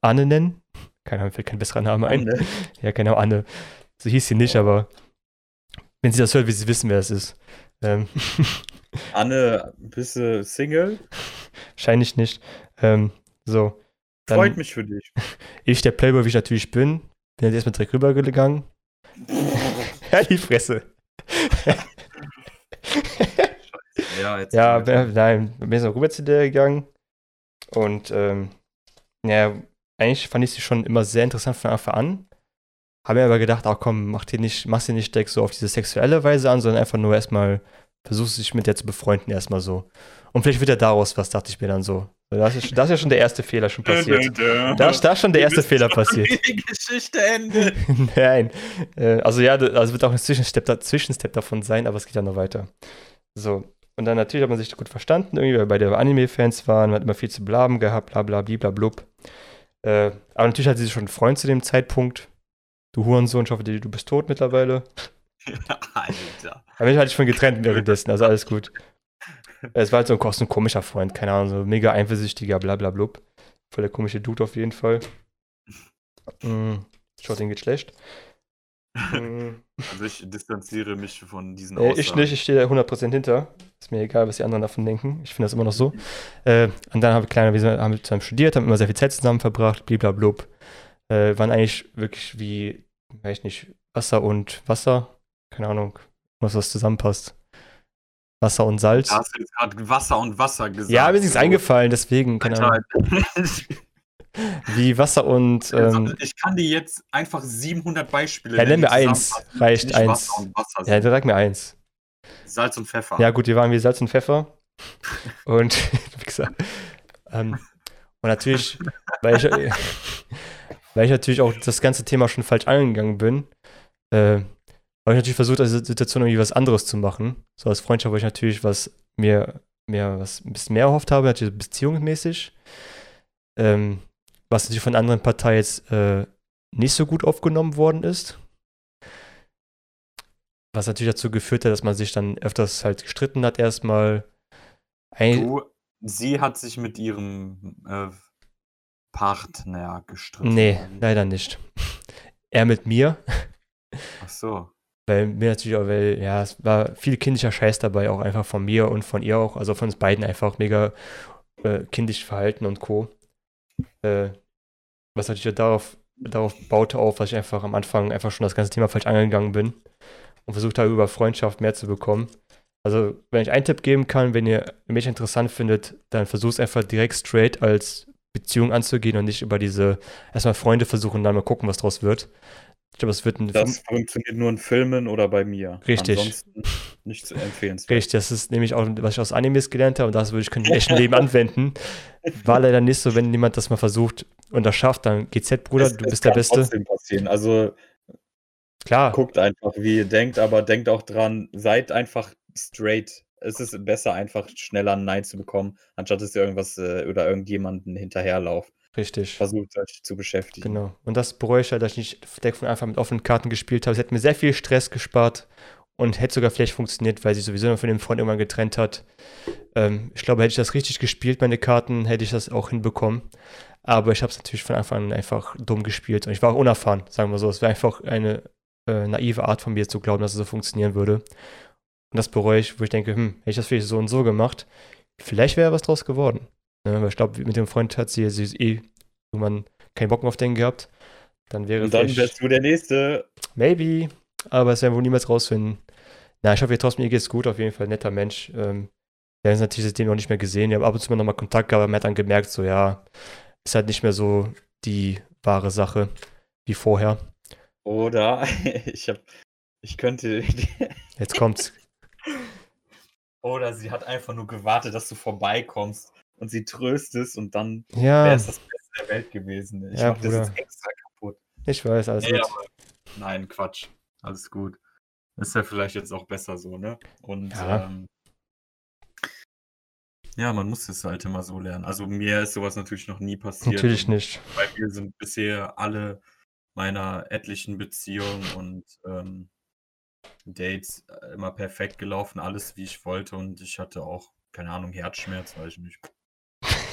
Anne 0.00 0.26
nennen. 0.26 0.62
Keine 1.04 1.22
Ahnung, 1.22 1.32
fällt 1.32 1.46
kein 1.46 1.58
besserer 1.58 1.82
Name 1.82 2.08
ein. 2.08 2.28
Anne. 2.28 2.46
Ja, 2.82 2.90
genau, 2.90 3.14
Anne. 3.14 3.44
So 4.00 4.10
hieß 4.10 4.26
sie 4.26 4.34
nicht, 4.34 4.56
aber 4.56 4.88
wenn 6.02 6.12
sie 6.12 6.18
das 6.18 6.34
hört, 6.34 6.46
wird 6.46 6.56
sie 6.56 6.68
wissen, 6.68 6.90
wer 6.90 6.98
es 6.98 7.10
ist. 7.10 7.36
Ähm, 7.84 8.08
Anne, 9.12 9.72
bist 9.78 10.16
du 10.16 10.42
Single? 10.44 10.98
wahrscheinlich 11.76 12.16
nicht. 12.16 12.42
Ähm, 12.80 13.10
so. 13.44 13.80
Dann, 14.26 14.38
Freut 14.38 14.56
mich 14.56 14.72
für 14.74 14.84
dich. 14.84 15.12
Ich, 15.66 15.80
der 15.80 15.92
Playboy, 15.92 16.24
wie 16.24 16.28
ich 16.28 16.34
natürlich 16.34 16.70
bin, 16.70 17.00
bin 17.38 17.46
jetzt 17.48 17.54
erstmal 17.54 17.72
direkt 17.72 17.94
rübergegangen. 17.94 18.64
ja, 20.12 20.22
die 20.22 20.36
Fresse. 20.36 20.82
ja, 24.20 24.38
jetzt 24.40 24.52
Ja, 24.54 24.78
bin- 24.80 25.12
nein, 25.14 25.54
bin 25.58 25.72
jetzt 25.72 25.84
noch 25.84 25.94
rüber 25.94 26.10
zu 26.10 26.22
der 26.22 26.44
gegangen. 26.50 26.86
Und 27.74 28.10
ähm, 28.10 28.50
ja, 29.26 29.54
eigentlich 29.98 30.28
fand 30.28 30.44
ich 30.44 30.50
sie 30.52 30.60
schon 30.60 30.84
immer 30.84 31.04
sehr 31.04 31.24
interessant 31.24 31.56
von 31.56 31.70
Anfang 31.70 31.94
an. 31.94 32.28
Habe 33.06 33.18
mir 33.20 33.26
aber 33.26 33.38
gedacht, 33.38 33.66
ach 33.66 33.78
komm, 33.80 34.06
mach 34.10 34.24
dir 34.24 34.40
nicht, 34.40 34.66
mach 34.66 34.80
sie 34.80 34.92
nicht 34.92 35.14
direkt 35.14 35.30
so 35.30 35.42
auf 35.42 35.50
diese 35.50 35.68
sexuelle 35.68 36.24
Weise 36.24 36.50
an, 36.50 36.60
sondern 36.60 36.80
einfach 36.80 36.98
nur 36.98 37.14
erstmal 37.14 37.60
versuchst 38.06 38.38
dich 38.38 38.54
mit 38.54 38.66
der 38.66 38.76
zu 38.76 38.84
befreunden, 38.86 39.32
erstmal 39.32 39.60
so. 39.60 39.88
Und 40.32 40.42
vielleicht 40.42 40.60
wird 40.60 40.68
ja 40.70 40.76
daraus 40.76 41.16
was, 41.16 41.30
dachte 41.30 41.50
ich 41.50 41.60
mir 41.60 41.68
dann 41.68 41.82
so. 41.82 42.08
Das 42.30 42.56
ist, 42.56 42.76
das 42.76 42.86
ist 42.86 42.90
ja 42.90 42.96
schon 42.96 43.10
der 43.10 43.18
erste 43.18 43.42
Fehler 43.42 43.68
schon 43.68 43.84
passiert. 43.84 44.36
Da, 44.76 44.90
ist- 44.90 45.00
da 45.02 45.12
ist 45.12 45.20
schon 45.20 45.32
der 45.32 45.42
erste 45.42 45.62
Fehler 45.62 45.88
passiert. 45.88 46.28
Die 46.48 46.56
Geschichte 46.56 47.22
endet. 47.24 47.74
Nein. 48.16 48.50
Äh, 48.96 49.20
also 49.20 49.40
ja, 49.40 49.52
also 49.54 49.92
wird 49.92 50.02
auch 50.04 50.10
ein 50.10 50.18
Zwischenstep, 50.18 50.82
Zwischenstep 50.82 51.32
davon 51.32 51.62
sein, 51.62 51.86
aber 51.86 51.96
es 51.98 52.06
geht 52.06 52.16
ja 52.16 52.22
noch 52.22 52.34
weiter. 52.36 52.66
So. 53.38 53.64
Und 53.96 54.06
dann 54.06 54.16
natürlich 54.16 54.42
hat 54.42 54.50
man 54.50 54.58
sich 54.58 54.74
gut 54.76 54.88
verstanden, 54.88 55.36
irgendwie, 55.36 55.56
weil 55.58 55.66
beide 55.66 55.96
Anime-Fans 55.96 56.66
waren, 56.66 56.90
man 56.90 56.96
hat 56.96 57.04
immer 57.04 57.14
viel 57.14 57.30
zu 57.30 57.44
blaben 57.44 57.78
gehabt, 57.78 58.10
bla 58.12 58.22
bla 58.22 58.42
bla 58.42 58.70
blub. 58.70 59.06
Äh, 59.86 60.10
aber 60.34 60.48
natürlich 60.48 60.66
hatte 60.66 60.80
sie 60.80 60.90
schon 60.90 61.02
einen 61.02 61.08
Freund 61.08 61.38
zu 61.38 61.46
dem 61.46 61.62
Zeitpunkt. 61.62 62.28
Du 62.94 63.04
Hurensohn, 63.04 63.44
ich 63.44 63.50
hoffe, 63.50 63.64
du 63.64 63.90
bist 63.90 64.06
tot 64.06 64.28
mittlerweile. 64.28 64.84
Alter. 65.94 66.64
Aber 66.76 66.88
mich 66.88 66.96
hatte 66.96 67.08
ich 67.08 67.12
schon 67.12 67.26
getrennt 67.26 67.64
währenddessen, 67.64 68.10
also 68.10 68.24
alles 68.24 68.46
gut. 68.46 68.72
Es 69.72 69.90
war 69.90 69.98
halt 69.98 70.06
so 70.06 70.18
ein, 70.18 70.32
so 70.32 70.44
ein 70.44 70.48
komischer 70.48 70.82
Freund, 70.82 71.12
keine 71.12 71.32
Ahnung, 71.32 71.48
so 71.48 71.64
mega 71.64 71.92
eifersüchtiger, 71.92 72.58
bla 72.60 72.76
bla 72.76 72.90
blub. 72.90 73.20
Voll 73.74 73.82
der 73.82 73.90
komische 73.90 74.20
Dude 74.20 74.44
auf 74.44 74.56
jeden 74.56 74.72
Fall. 74.72 75.00
Mm, 76.42 76.76
schaut, 77.20 77.38
den 77.38 77.50
geht 77.50 77.60
schlecht. 77.60 77.92
Mm. 78.96 79.56
Also 79.90 80.04
ich 80.06 80.22
distanziere 80.24 80.96
mich 80.96 81.20
von 81.20 81.54
diesen 81.54 81.76
Äh, 81.76 82.00
ich 82.00 82.14
nicht, 82.14 82.32
ich 82.32 82.40
stehe 82.40 82.58
da 82.58 82.66
100% 82.66 83.10
hinter. 83.10 83.54
Ist 83.78 83.90
mir 83.90 84.00
egal, 84.00 84.26
was 84.26 84.38
die 84.38 84.44
anderen 84.44 84.62
davon 84.62 84.86
denken. 84.86 85.20
Ich 85.22 85.34
finde 85.34 85.44
das 85.44 85.52
immer 85.52 85.64
noch 85.64 85.72
so. 85.72 85.92
Äh, 86.46 86.68
und 86.94 87.02
dann 87.02 87.12
haben 87.12 87.24
wir 87.24 87.28
kleiner, 87.28 87.52
wir 87.52 87.78
haben 87.78 88.02
zusammen 88.02 88.22
studiert, 88.22 88.56
haben 88.56 88.64
immer 88.64 88.78
sehr 88.78 88.86
viel 88.86 88.96
Zeit 88.96 89.12
zusammen 89.12 89.38
verbracht, 89.38 89.84
bliblablub. 89.84 90.48
Äh, 91.08 91.36
waren 91.36 91.50
eigentlich 91.50 91.90
wirklich 91.94 92.38
wie, 92.38 92.83
weiß 93.22 93.38
ich 93.38 93.44
nicht, 93.44 93.66
Wasser 93.92 94.22
und 94.22 94.62
Wasser. 94.66 95.18
Keine 95.50 95.68
Ahnung, 95.68 95.98
was 96.40 96.54
was 96.54 96.70
zusammenpasst. 96.70 97.36
Wasser 98.40 98.66
und 98.66 98.78
Salz. 98.78 99.08
Da 99.08 99.18
hast 99.18 99.34
du 99.34 99.40
jetzt 99.40 99.54
gerade 99.56 99.88
Wasser 99.88 100.18
und 100.18 100.38
Wasser 100.38 100.68
gesagt. 100.68 100.90
Ja, 100.90 101.08
mir 101.08 101.14
ist 101.14 101.22
nichts 101.22 101.34
So. 101.34 101.40
eingefallen, 101.40 101.90
deswegen, 101.90 102.38
keine 102.38 102.60
Ahnung. 102.60 102.84
Wie 104.74 104.98
Wasser 104.98 105.24
und. 105.24 105.72
Ähm, 105.72 106.14
ich 106.18 106.34
kann 106.36 106.56
dir 106.56 106.64
jetzt 106.68 107.04
einfach 107.12 107.40
700 107.40 108.10
Beispiele 108.10 108.56
ja, 108.56 108.64
nenn 108.64 108.80
mir 108.80 108.90
eins. 108.90 109.32
Reicht 109.58 109.86
nicht 109.86 109.94
eins. 109.94 110.28
Wasser 110.28 110.38
und 110.42 110.56
Wasser 110.56 110.90
Ja, 110.90 111.00
dann 111.00 111.12
sag 111.12 111.24
mir 111.24 111.36
eins. 111.36 111.76
Salz 112.44 112.76
und 112.76 112.86
Pfeffer. 112.88 113.18
Ja, 113.20 113.30
gut, 113.30 113.46
wir 113.46 113.54
waren 113.56 113.70
wie 113.70 113.78
Salz 113.78 114.00
und 114.00 114.08
Pfeffer. 114.08 114.58
Und, 115.44 115.76
wie 116.18 116.24
gesagt, 116.24 116.62
ähm, 117.30 117.52
und 118.22 118.28
natürlich, 118.28 118.78
weil 119.22 119.36
ich, 119.36 119.44
weil 120.94 121.04
ich 121.04 121.10
natürlich 121.10 121.40
auch 121.40 121.52
das 121.52 121.80
ganze 121.80 122.04
Thema 122.04 122.28
schon 122.28 122.44
falsch 122.44 122.66
angegangen 122.66 123.18
bin, 123.18 123.46
äh, 124.12 124.40
habe 125.06 125.16
ich 125.16 125.20
natürlich 125.20 125.36
versucht, 125.36 125.60
aus 125.60 125.70
der 125.70 125.84
Situation 125.84 126.22
irgendwie 126.22 126.38
was 126.38 126.52
anderes 126.52 126.86
zu 126.86 126.96
machen. 126.96 127.44
So 127.60 127.68
als 127.68 127.80
Freundschaft, 127.80 128.12
wo 128.12 128.16
ich 128.16 128.22
natürlich 128.22 128.64
was 128.64 128.90
mir, 129.18 129.60
mir 129.88 130.18
was 130.18 130.44
ein 130.44 130.52
bisschen 130.52 130.74
mehr 130.74 130.86
erhofft 130.86 131.10
habe, 131.10 131.26
natürlich 131.26 131.56
beziehungsmäßig. 131.56 132.52
Ähm, 133.58 134.00
was 134.50 134.64
natürlich 134.64 134.82
von 134.82 134.92
der 134.92 135.00
anderen 135.00 135.20
Partei 135.20 135.56
jetzt 135.56 135.90
äh, 135.90 136.26
nicht 136.74 136.94
so 136.94 137.06
gut 137.06 137.24
aufgenommen 137.24 137.76
worden 137.76 138.02
ist. 138.02 138.38
Was 140.74 140.86
natürlich 140.86 141.12
dazu 141.12 141.30
geführt 141.30 141.64
hat, 141.64 141.72
dass 141.72 141.84
man 141.84 141.94
sich 141.94 142.12
dann 142.12 142.38
öfters 142.38 142.84
halt 142.84 143.02
gestritten 143.02 143.44
hat, 143.44 143.58
erstmal. 143.58 144.28
Sie 146.00 146.40
hat 146.40 146.58
sich 146.58 146.76
mit 146.76 146.98
ihrem 146.98 147.76
äh, 147.88 148.08
Partner 149.14 150.04
gestritten. 150.06 150.52
nee, 150.54 150.78
leider 151.00 151.24
nicht. 151.24 151.58
er 152.50 152.66
mit 152.66 152.86
mir, 152.86 153.16
Ach 154.22 154.28
so. 154.28 154.70
weil 155.06 155.26
mir 155.26 155.50
natürlich 155.50 155.76
auch, 155.78 155.86
weil, 155.86 156.18
ja, 156.20 156.42
es 156.42 156.62
war 156.62 156.94
viel 156.96 157.16
kindischer 157.16 157.52
Scheiß 157.52 157.78
dabei, 157.78 158.10
auch 158.10 158.20
einfach 158.20 158.44
von 158.44 158.64
mir 158.64 158.90
und 158.90 159.04
von 159.04 159.22
ihr 159.22 159.38
auch, 159.38 159.56
also 159.56 159.74
von 159.74 159.88
uns 159.88 159.96
beiden 159.96 160.24
einfach 160.24 160.58
mega 160.58 160.92
äh, 161.62 161.84
kindisch 161.90 162.24
Verhalten 162.24 162.66
und 162.66 162.80
Co. 162.80 163.08
Äh, 164.02 164.30
was 165.16 165.28
natürlich 165.28 165.54
darauf, 165.54 165.96
darauf 166.16 166.54
baute 166.68 166.98
auf, 166.98 167.16
dass 167.16 167.30
ich 167.30 167.36
einfach 167.36 167.62
am 167.62 167.74
Anfang 167.74 168.12
einfach 168.12 168.32
schon 168.32 168.44
das 168.44 168.56
ganze 168.56 168.70
Thema 168.70 168.88
falsch 168.88 169.06
angegangen 169.06 169.52
bin 169.52 169.74
und 170.46 170.54
versucht 170.54 170.78
habe, 170.78 170.90
über 170.90 171.06
Freundschaft 171.08 171.60
mehr 171.60 171.74
zu 171.74 171.86
bekommen. 171.86 172.28
Also, 172.84 173.14
wenn 173.30 173.42
ich 173.42 173.50
einen 173.50 173.64
Tipp 173.64 173.82
geben 173.82 174.06
kann, 174.08 174.34
wenn 174.34 174.46
ihr 174.46 174.74
Mädchen 174.86 175.10
interessant 175.10 175.50
findet, 175.50 175.94
dann 176.10 176.26
versucht 176.26 176.54
es 176.54 176.60
einfach 176.60 176.84
direkt 176.84 177.14
straight 177.14 177.62
als 177.62 178.06
Beziehung 178.34 178.72
anzugehen 178.72 179.16
und 179.16 179.24
nicht 179.24 179.40
über 179.40 179.58
diese 179.58 179.98
erstmal 180.34 180.54
Freunde 180.54 180.84
versuchen 180.84 181.18
und 181.18 181.24
dann 181.24 181.34
mal 181.34 181.42
gucken, 181.42 181.68
was 181.68 181.78
draus 181.78 182.02
wird. 182.02 182.28
Ich 182.92 182.98
glaube, 182.98 183.10
es 183.10 183.24
wird 183.24 183.40
ein 183.40 183.48
Das 183.48 183.78
funktioniert 183.78 184.36
nur 184.36 184.50
in 184.50 184.58
Filmen 184.58 185.08
oder 185.08 185.28
bei 185.28 185.44
mir. 185.44 185.80
Richtig. 185.88 186.18
Ansonsten 186.18 186.62
nicht 187.04 187.26
zu 187.26 187.34
empfehlen. 187.34 187.78
Richtig, 187.88 188.12
das 188.12 188.30
ist 188.30 188.50
nämlich 188.50 188.74
auch, 188.74 188.86
was 189.00 189.14
ich 189.14 189.20
aus 189.20 189.32
Animes 189.32 189.70
gelernt 189.70 189.98
habe 189.98 190.08
und 190.08 190.14
das 190.14 190.32
würde 190.32 190.42
ich 190.42 190.50
können 190.50 190.64
im 190.66 190.72
echten 190.72 190.94
Leben 190.96 191.14
anwenden. 191.14 191.74
War 192.44 192.60
leider 192.60 192.80
nicht 192.80 192.98
so, 192.98 193.14
wenn 193.14 193.32
jemand 193.32 193.56
das 193.56 193.70
mal 193.70 193.76
versucht 193.76 194.26
und 194.50 194.64
das 194.64 194.76
schafft, 194.76 195.06
dann 195.06 195.28
GZ, 195.30 195.64
Bruder, 195.64 195.90
du 195.90 196.04
bist 196.04 196.24
der 196.24 196.32
kann 196.32 196.38
Beste. 196.38 196.54
trotzdem 196.56 196.84
passieren. 196.84 197.26
Also 197.26 197.74
Klar, 198.84 199.12
guckt 199.12 199.38
einfach, 199.38 199.72
wie 199.76 199.96
ihr 199.96 200.04
denkt, 200.04 200.38
aber 200.38 200.62
denkt 200.62 200.88
auch 200.88 201.02
dran, 201.02 201.48
seid 201.52 201.90
einfach 201.90 202.32
straight. 202.56 203.23
Es 203.44 203.60
ist 203.60 203.84
besser, 203.84 204.14
einfach 204.14 204.48
schneller 204.54 204.92
ein 204.92 205.04
Nein 205.04 205.24
zu 205.24 205.36
bekommen, 205.36 205.76
anstatt 205.96 206.20
dass 206.20 206.34
ihr 206.34 206.42
irgendwas 206.42 206.78
äh, 206.78 207.06
oder 207.08 207.28
irgendjemanden 207.28 207.96
hinterherlauft. 207.96 208.72
richtig. 208.96 209.36
Versucht 209.36 209.76
euch 209.78 210.00
zu 210.02 210.16
beschäftigen. 210.16 210.74
Genau. 210.74 210.94
Und 211.04 211.16
das 211.16 211.34
bereue 211.34 211.60
ich 211.60 211.72
halt, 211.72 211.82
dass 211.82 211.92
ich 211.92 211.98
nicht 211.98 212.42
direkt 212.42 212.58
von 212.58 212.68
Anfang 212.68 212.90
mit 212.90 212.98
offenen 212.98 213.22
Karten 213.22 213.50
gespielt 213.50 213.86
habe. 213.86 213.92
Es 213.92 213.98
hätte 213.98 214.14
mir 214.14 214.20
sehr 214.20 214.34
viel 214.34 214.52
Stress 214.52 214.90
gespart 214.90 215.46
und 215.96 216.20
hätte 216.20 216.34
sogar 216.34 216.50
vielleicht 216.50 216.72
funktioniert, 216.72 217.24
weil 217.24 217.34
sie 217.34 217.40
sowieso 217.40 217.68
noch 217.68 217.78
von 217.78 217.88
dem 217.88 218.00
Freund 218.00 218.18
irgendwann 218.18 218.38
getrennt 218.38 218.78
hat. 218.78 219.04
Ähm, 219.74 220.10
ich 220.14 220.22
glaube, 220.22 220.42
hätte 220.42 220.50
ich 220.50 220.56
das 220.56 220.74
richtig 220.74 220.98
gespielt, 220.98 221.40
meine 221.40 221.58
Karten, 221.58 222.06
hätte 222.06 222.24
ich 222.24 222.30
das 222.30 222.48
auch 222.48 222.70
hinbekommen. 222.70 223.22
Aber 223.82 224.12
ich 224.12 224.22
habe 224.22 224.30
es 224.30 224.38
natürlich 224.38 224.64
von 224.64 224.76
Anfang 224.76 225.04
an 225.04 225.12
einfach 225.12 225.54
dumm 225.58 225.82
gespielt 225.82 226.26
und 226.26 226.32
ich 226.32 226.42
war 226.42 226.52
auch 226.52 226.58
unerfahren, 226.58 227.04
sagen 227.10 227.30
wir 227.30 227.38
so. 227.38 227.50
Es 227.50 227.60
war 227.60 227.68
einfach 227.68 228.00
eine 228.02 228.42
äh, 228.88 229.06
naive 229.06 229.44
Art 229.44 229.60
von 229.60 229.74
mir 229.74 229.86
zu 229.88 230.00
glauben, 230.00 230.22
dass 230.22 230.32
es 230.32 230.38
so 230.38 230.44
funktionieren 230.44 230.94
würde. 230.94 231.22
Und 232.14 232.18
das 232.18 232.28
bereue 232.28 232.60
ich, 232.60 232.78
wo 232.78 232.84
ich 232.84 232.90
denke, 232.90 233.16
hm, 233.16 233.34
hätte 233.40 233.50
ich 233.50 233.56
das 233.56 233.66
vielleicht 233.66 233.88
so 233.88 233.98
und 233.98 234.06
so 234.06 234.22
gemacht, 234.22 234.68
vielleicht 235.20 235.56
wäre 235.56 235.72
was 235.72 235.82
draus 235.82 236.04
geworden. 236.04 236.46
Ne, 236.86 237.00
weil 237.02 237.08
ich 237.08 237.16
glaube, 237.16 237.44
mit 237.44 237.56
dem 237.56 237.66
Freund 237.66 237.98
hat 237.98 238.08
sie, 238.08 238.30
sie 238.30 238.56
eh 238.56 238.80
irgendwann 239.32 239.64
keinen 239.96 240.10
Bock 240.10 240.22
mehr 240.22 240.28
auf 240.28 240.36
den 240.36 240.54
gehabt. 240.54 240.88
Dann 241.48 241.66
wäre 241.66 241.82
Und 241.82 241.92
dann 241.92 242.16
wärst 242.16 242.40
du 242.40 242.46
der 242.46 242.60
Nächste. 242.60 243.28
maybe, 243.56 244.08
aber 244.48 244.70
es 244.70 244.82
werden 244.82 244.92
wir 244.92 244.98
wohl 244.98 245.02
niemals 245.02 245.28
rausfinden. 245.28 245.78
Na, 246.44 246.54
ich 246.54 246.62
hoffe, 246.62 246.74
ihr 246.74 246.78
trotzdem, 246.78 247.02
ihr 247.02 247.10
geht's 247.10 247.28
gut, 247.28 247.48
auf 247.48 247.58
jeden 247.58 247.72
Fall, 247.72 247.88
netter 247.88 248.12
Mensch. 248.12 248.50
Ähm, 248.50 248.90
wir 249.42 249.50
haben 249.50 249.54
uns 249.54 249.60
natürlich 249.60 249.86
seitdem 249.86 250.06
noch 250.06 250.14
nicht 250.14 250.28
mehr 250.28 250.38
gesehen, 250.38 250.70
wir 250.70 250.76
haben 250.76 250.84
ab 250.84 250.94
und 250.94 251.00
zu 251.00 251.10
mal 251.10 251.16
nochmal 251.16 251.34
Kontakt 251.34 251.68
gehabt, 251.68 251.82
aber 251.82 251.88
man 251.88 251.96
hat 251.96 252.04
dann 252.04 252.14
gemerkt, 252.14 252.48
so, 252.48 252.62
ja, 252.62 253.04
ist 253.66 253.74
halt 253.74 253.88
nicht 253.88 254.04
mehr 254.04 254.12
so 254.12 254.52
die 254.84 255.18
wahre 255.42 255.72
Sache 255.72 256.10
wie 256.64 256.74
vorher. 256.74 257.18
Oder 257.84 258.46
ich 258.86 259.08
hab, 259.08 259.20
ich 259.82 259.96
könnte. 259.96 260.44
Jetzt 261.18 261.36
kommt's. 261.36 261.72
Oder 263.44 263.74
sie 263.74 263.90
hat 263.90 264.04
einfach 264.04 264.32
nur 264.32 264.46
gewartet, 264.46 264.94
dass 264.94 265.06
du 265.06 265.14
vorbeikommst 265.14 266.10
und 266.36 266.48
sie 266.48 266.64
tröstest 266.64 267.36
und 267.36 267.54
dann 267.54 267.84
Ja, 267.90 268.24
wäre 268.24 268.36
es 268.36 268.46
das 268.46 268.58
Beste 268.58 268.90
der 269.00 269.08
Welt 269.10 269.30
gewesen. 269.32 269.92
Ich 269.92 270.00
Ja, 270.00 270.12
mach 270.12 270.20
das 270.22 270.32
jetzt 270.32 270.58
extra 270.58 270.90
kaputt. 271.02 271.38
ich 271.66 271.84
weiß, 271.84 272.08
alles 272.08 272.24
Nee, 272.24 272.32
gut. 272.32 272.40
aber- 272.42 272.64
Nein, 273.18 273.46
Quatsch. 273.46 273.88
Alles 274.22 274.50
gut. 274.50 274.80
Ist 275.36 275.54
ja 275.54 275.62
vielleicht 275.62 275.94
jetzt 275.94 276.10
auch 276.12 276.24
besser 276.26 276.56
so, 276.56 276.78
ne? 276.78 276.98
Und 277.20 277.50
Ja. 277.52 277.84
ähm, 277.84 278.06
ja, 280.36 280.52
man 280.54 280.70
muss 280.70 280.88
es 280.88 281.04
halt 281.04 281.24
immer 281.26 281.42
so 281.42 281.60
lernen. 281.60 281.84
Also 281.84 282.06
mir 282.06 282.40
ist 282.40 282.54
sowas 282.54 282.76
natürlich 282.76 283.08
noch 283.08 283.20
nie 283.20 283.36
passiert. 283.36 283.74
Natürlich 283.74 284.08
nicht. 284.08 284.40
Bei 284.56 284.66
mir 284.78 284.88
sind 284.88 285.16
bisher 285.18 285.78
alle 285.78 286.22
meiner 286.74 287.26
etlichen 287.30 287.76
Beziehungen 287.76 288.42
und 288.56 288.84
ähm, 289.06 289.50
Dates 290.44 291.04
äh, 291.08 291.34
immer 291.34 291.50
perfekt 291.50 291.98
gelaufen, 291.98 292.38
alles 292.40 292.76
wie 292.76 292.84
ich 292.84 293.04
wollte 293.04 293.36
und 293.36 293.60
ich 293.60 293.78
hatte 293.78 294.02
auch, 294.02 294.32
keine 294.52 294.70
Ahnung, 294.70 294.92
Herzschmerz, 294.92 295.56
weiß 295.56 295.72
ich 295.72 295.78
nicht. 295.78 295.98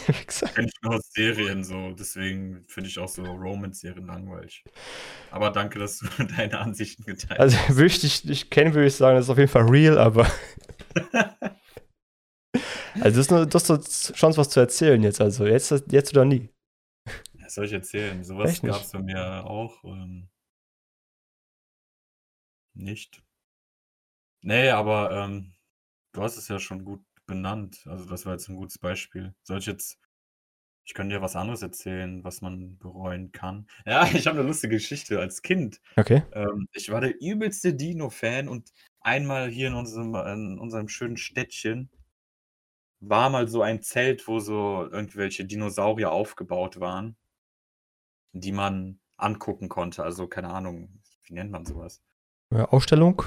Wie 0.08 0.26
gesagt. 0.26 0.56
Kenn 0.56 0.66
ich 0.66 0.74
nur 0.82 0.96
aus 0.96 1.12
Serien 1.14 1.64
so, 1.64 1.92
deswegen 1.92 2.66
finde 2.68 2.90
ich 2.90 2.98
auch 3.00 3.08
so 3.08 3.24
Romance-Serien 3.24 4.08
langweilig. 4.08 4.64
Aber 5.30 5.52
danke, 5.52 5.80
dass 5.80 6.00
du 6.00 6.08
deine 6.38 6.60
Ansichten 6.60 7.04
geteilt 7.04 7.40
Also, 7.40 7.58
würde 7.70 7.88
ich 7.88 8.02
dich 8.02 8.26
nicht 8.26 8.52
kennen, 8.52 8.74
würde 8.74 8.88
ich 8.88 8.96
sagen, 8.96 9.16
das 9.16 9.26
ist 9.26 9.30
auf 9.30 9.38
jeden 9.38 9.52
Fall 9.52 9.70
real, 9.70 9.98
aber 9.98 10.30
Also, 12.96 13.18
das 13.18 13.18
ist 13.18 13.32
nur, 13.32 13.46
du 13.46 13.56
hast 13.56 13.70
doch 13.70 13.82
Chance, 14.14 14.38
was 14.38 14.50
zu 14.50 14.60
erzählen 14.60 15.02
jetzt. 15.02 15.22
Also, 15.22 15.46
jetzt, 15.46 15.72
jetzt 15.92 16.12
oder 16.12 16.26
nie. 16.26 16.50
Was 17.42 17.56
soll 17.56 17.66
ich 17.66 17.74
erzählen? 17.74 18.24
Sowas 18.24 18.62
gab 18.62 18.82
es 18.82 18.92
bei 18.92 19.00
mir 19.00 19.46
auch 19.46 19.84
ähm, 19.84 20.30
nicht. 22.74 23.24
Nee, 24.42 24.70
aber 24.70 25.12
ähm, 25.12 25.54
du 26.14 26.24
hast 26.24 26.38
es 26.38 26.48
ja 26.48 26.60
schon 26.60 26.84
gut 26.84 27.04
benannt. 27.28 27.84
Also, 27.86 28.06
das 28.06 28.26
war 28.26 28.34
jetzt 28.34 28.50
ein 28.50 28.56
gutes 28.56 28.78
Beispiel. 28.80 29.34
Soll 29.44 29.60
ich 29.60 29.66
jetzt. 29.66 30.00
Ich 30.84 30.96
kann 30.96 31.10
dir 31.10 31.22
was 31.22 31.36
anderes 31.36 31.62
erzählen, 31.62 32.24
was 32.24 32.42
man 32.42 32.78
bereuen 32.80 33.32
kann. 33.32 33.68
Ja, 33.86 34.08
ich 34.14 34.28
habe 34.28 34.40
eine 34.40 34.48
lustige 34.48 34.76
Geschichte 34.76 35.20
als 35.20 35.42
Kind. 35.44 35.80
Okay. 35.96 36.24
Ähm, 36.34 36.68
ich 36.74 36.90
war 36.92 37.02
der 37.02 37.22
übelste 37.22 37.74
Dino-Fan 37.76 38.48
und 38.50 38.72
einmal 39.00 39.50
hier 39.50 39.68
in 39.68 39.76
unserem, 39.76 40.16
in 40.16 40.60
unserem 40.60 40.88
schönen 40.88 41.18
Städtchen 41.18 41.90
war 43.02 43.30
mal 43.30 43.48
so 43.48 43.62
ein 43.62 43.82
Zelt, 43.82 44.28
wo 44.28 44.40
so 44.40 44.88
irgendwelche 44.90 45.46
Dinosaurier 45.46 46.12
aufgebaut 46.12 46.80
waren, 46.80 47.18
die 48.34 48.52
man 48.52 49.00
angucken 49.18 49.70
konnte. 49.70 50.04
Also 50.04 50.28
keine 50.28 50.50
Ahnung, 50.50 51.02
wie 51.24 51.34
nennt 51.34 51.52
man 51.52 51.66
sowas? 51.66 52.02
Ja, 52.52 52.66
Ausstellung? 52.66 53.24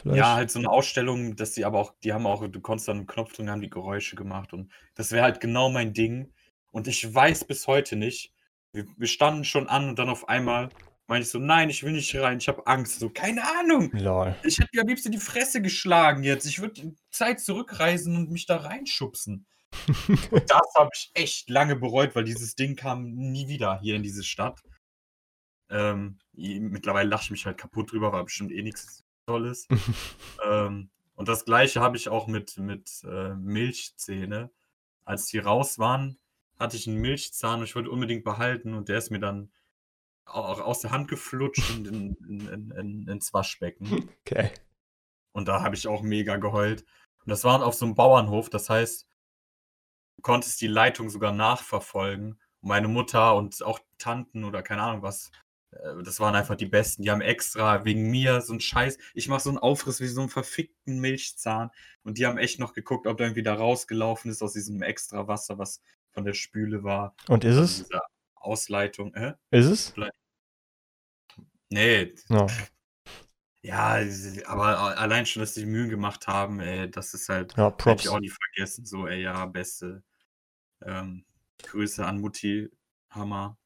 Vielleicht? 0.00 0.18
Ja, 0.18 0.34
halt 0.34 0.50
so 0.50 0.58
eine 0.58 0.68
Ausstellung, 0.68 1.36
dass 1.36 1.52
die 1.52 1.64
aber 1.64 1.78
auch, 1.78 1.94
die 2.02 2.12
haben 2.12 2.26
auch, 2.26 2.46
du 2.46 2.60
konntest 2.60 2.88
dann 2.88 2.98
einen 2.98 3.06
Knopf 3.06 3.32
drücken, 3.32 3.50
haben 3.50 3.60
die 3.60 3.70
Geräusche 3.70 4.16
gemacht 4.16 4.52
und 4.52 4.70
das 4.94 5.12
wäre 5.12 5.22
halt 5.24 5.40
genau 5.40 5.70
mein 5.70 5.92
Ding. 5.94 6.32
Und 6.70 6.88
ich 6.88 7.14
weiß 7.14 7.44
bis 7.44 7.66
heute 7.66 7.96
nicht, 7.96 8.32
wir, 8.72 8.84
wir 8.96 9.06
standen 9.06 9.44
schon 9.44 9.68
an 9.68 9.88
und 9.88 9.98
dann 9.98 10.08
auf 10.08 10.28
einmal 10.28 10.68
meinte 11.06 11.26
ich 11.26 11.30
so, 11.30 11.38
nein, 11.38 11.70
ich 11.70 11.82
will 11.82 11.92
nicht 11.92 12.14
rein, 12.16 12.38
ich 12.38 12.48
habe 12.48 12.66
Angst. 12.66 12.98
So, 12.98 13.10
keine 13.10 13.42
Ahnung. 13.60 13.90
Lol. 13.92 14.34
Ich 14.42 14.58
hätte 14.58 14.70
mir 14.72 14.82
am 14.82 14.88
liebsten 14.88 15.12
die 15.12 15.18
Fresse 15.18 15.62
geschlagen 15.62 16.22
jetzt. 16.22 16.46
Ich 16.46 16.60
würde 16.60 16.74
die 16.74 16.94
Zeit 17.10 17.40
zurückreisen 17.40 18.16
und 18.16 18.30
mich 18.30 18.46
da 18.46 18.56
reinschubsen. 18.56 19.46
Und 20.30 20.48
das 20.48 20.74
habe 20.76 20.90
ich 20.94 21.10
echt 21.14 21.50
lange 21.50 21.74
bereut, 21.74 22.14
weil 22.14 22.22
dieses 22.22 22.54
Ding 22.54 22.76
kam 22.76 23.10
nie 23.10 23.48
wieder 23.48 23.80
hier 23.80 23.96
in 23.96 24.04
diese 24.04 24.22
Stadt. 24.22 24.62
Ähm, 25.74 26.18
mittlerweile 26.32 27.08
lache 27.08 27.24
ich 27.24 27.30
mich 27.32 27.46
halt 27.46 27.58
kaputt 27.58 27.90
drüber, 27.90 28.12
war 28.12 28.24
bestimmt 28.24 28.52
eh 28.52 28.62
nichts 28.62 29.04
Tolles. 29.26 29.66
ähm, 30.48 30.88
und 31.16 31.28
das 31.28 31.44
gleiche 31.44 31.80
habe 31.80 31.96
ich 31.96 32.08
auch 32.08 32.28
mit, 32.28 32.58
mit 32.58 33.02
äh, 33.04 33.34
Milchzähne. 33.34 34.50
Als 35.04 35.26
die 35.26 35.38
raus 35.38 35.78
waren, 35.78 36.16
hatte 36.58 36.76
ich 36.76 36.86
einen 36.86 37.00
Milchzahn 37.00 37.58
und 37.58 37.64
ich 37.64 37.74
wollte 37.74 37.90
unbedingt 37.90 38.24
behalten 38.24 38.72
und 38.72 38.88
der 38.88 38.98
ist 38.98 39.10
mir 39.10 39.18
dann 39.18 39.50
auch 40.26 40.60
aus 40.60 40.80
der 40.80 40.92
Hand 40.92 41.08
geflutscht 41.08 41.70
und 41.70 41.88
in, 41.88 42.14
in, 42.28 42.48
in, 42.48 42.70
in, 42.70 43.08
ins 43.08 43.34
Waschbecken. 43.34 44.08
Okay. 44.26 44.52
Und 45.32 45.48
da 45.48 45.62
habe 45.62 45.74
ich 45.74 45.88
auch 45.88 46.02
mega 46.02 46.36
geheult. 46.36 46.82
Und 47.24 47.30
das 47.30 47.42
war 47.42 47.62
auf 47.64 47.74
so 47.74 47.84
einem 47.84 47.96
Bauernhof, 47.96 48.48
das 48.48 48.70
heißt, 48.70 49.08
du 50.16 50.22
konntest 50.22 50.60
die 50.60 50.68
Leitung 50.68 51.10
sogar 51.10 51.32
nachverfolgen. 51.32 52.40
Und 52.60 52.68
meine 52.68 52.86
Mutter 52.86 53.34
und 53.34 53.60
auch 53.62 53.80
Tanten 53.98 54.44
oder 54.44 54.62
keine 54.62 54.82
Ahnung 54.82 55.02
was, 55.02 55.32
das 56.04 56.20
waren 56.20 56.34
einfach 56.34 56.54
die 56.56 56.66
Besten. 56.66 57.02
Die 57.02 57.10
haben 57.10 57.20
extra 57.20 57.84
wegen 57.84 58.10
mir 58.10 58.40
so 58.40 58.52
einen 58.52 58.60
Scheiß. 58.60 58.98
Ich 59.14 59.28
mache 59.28 59.40
so 59.40 59.50
einen 59.50 59.58
Aufriss 59.58 60.00
wie 60.00 60.06
so 60.06 60.20
einen 60.20 60.30
verfickten 60.30 61.00
Milchzahn. 61.00 61.70
Und 62.02 62.18
die 62.18 62.26
haben 62.26 62.38
echt 62.38 62.58
noch 62.58 62.72
geguckt, 62.74 63.06
ob 63.06 63.18
da 63.18 63.24
irgendwie 63.24 63.42
da 63.42 63.54
rausgelaufen 63.54 64.30
ist 64.30 64.42
aus 64.42 64.52
diesem 64.52 64.82
extra 64.82 65.26
Wasser, 65.26 65.58
was 65.58 65.80
von 66.12 66.24
der 66.24 66.34
Spüle 66.34 66.84
war. 66.84 67.14
Und 67.28 67.44
ist 67.44 67.56
es? 67.56 67.88
Ausleitung. 68.34 69.14
Äh? 69.14 69.34
Ist 69.50 69.66
es? 69.66 69.94
Nee, 71.70 72.14
No. 72.28 72.46
Ja, 73.62 73.98
aber 74.44 74.98
allein 74.98 75.24
schon, 75.24 75.40
dass 75.40 75.54
die 75.54 75.64
Mühen 75.64 75.88
gemacht 75.88 76.26
haben, 76.26 76.60
ey, 76.60 76.90
das 76.90 77.14
ist 77.14 77.30
halt, 77.30 77.56
Ja, 77.56 77.70
Props. 77.70 78.04
ich 78.04 78.10
auch 78.10 78.20
nie 78.20 78.28
vergessen. 78.28 78.84
So, 78.84 79.06
ey, 79.06 79.22
ja, 79.22 79.46
beste 79.46 80.02
ähm, 80.82 81.24
Grüße 81.62 82.04
an 82.04 82.20
Mutti, 82.20 82.68
Hammer. 83.08 83.56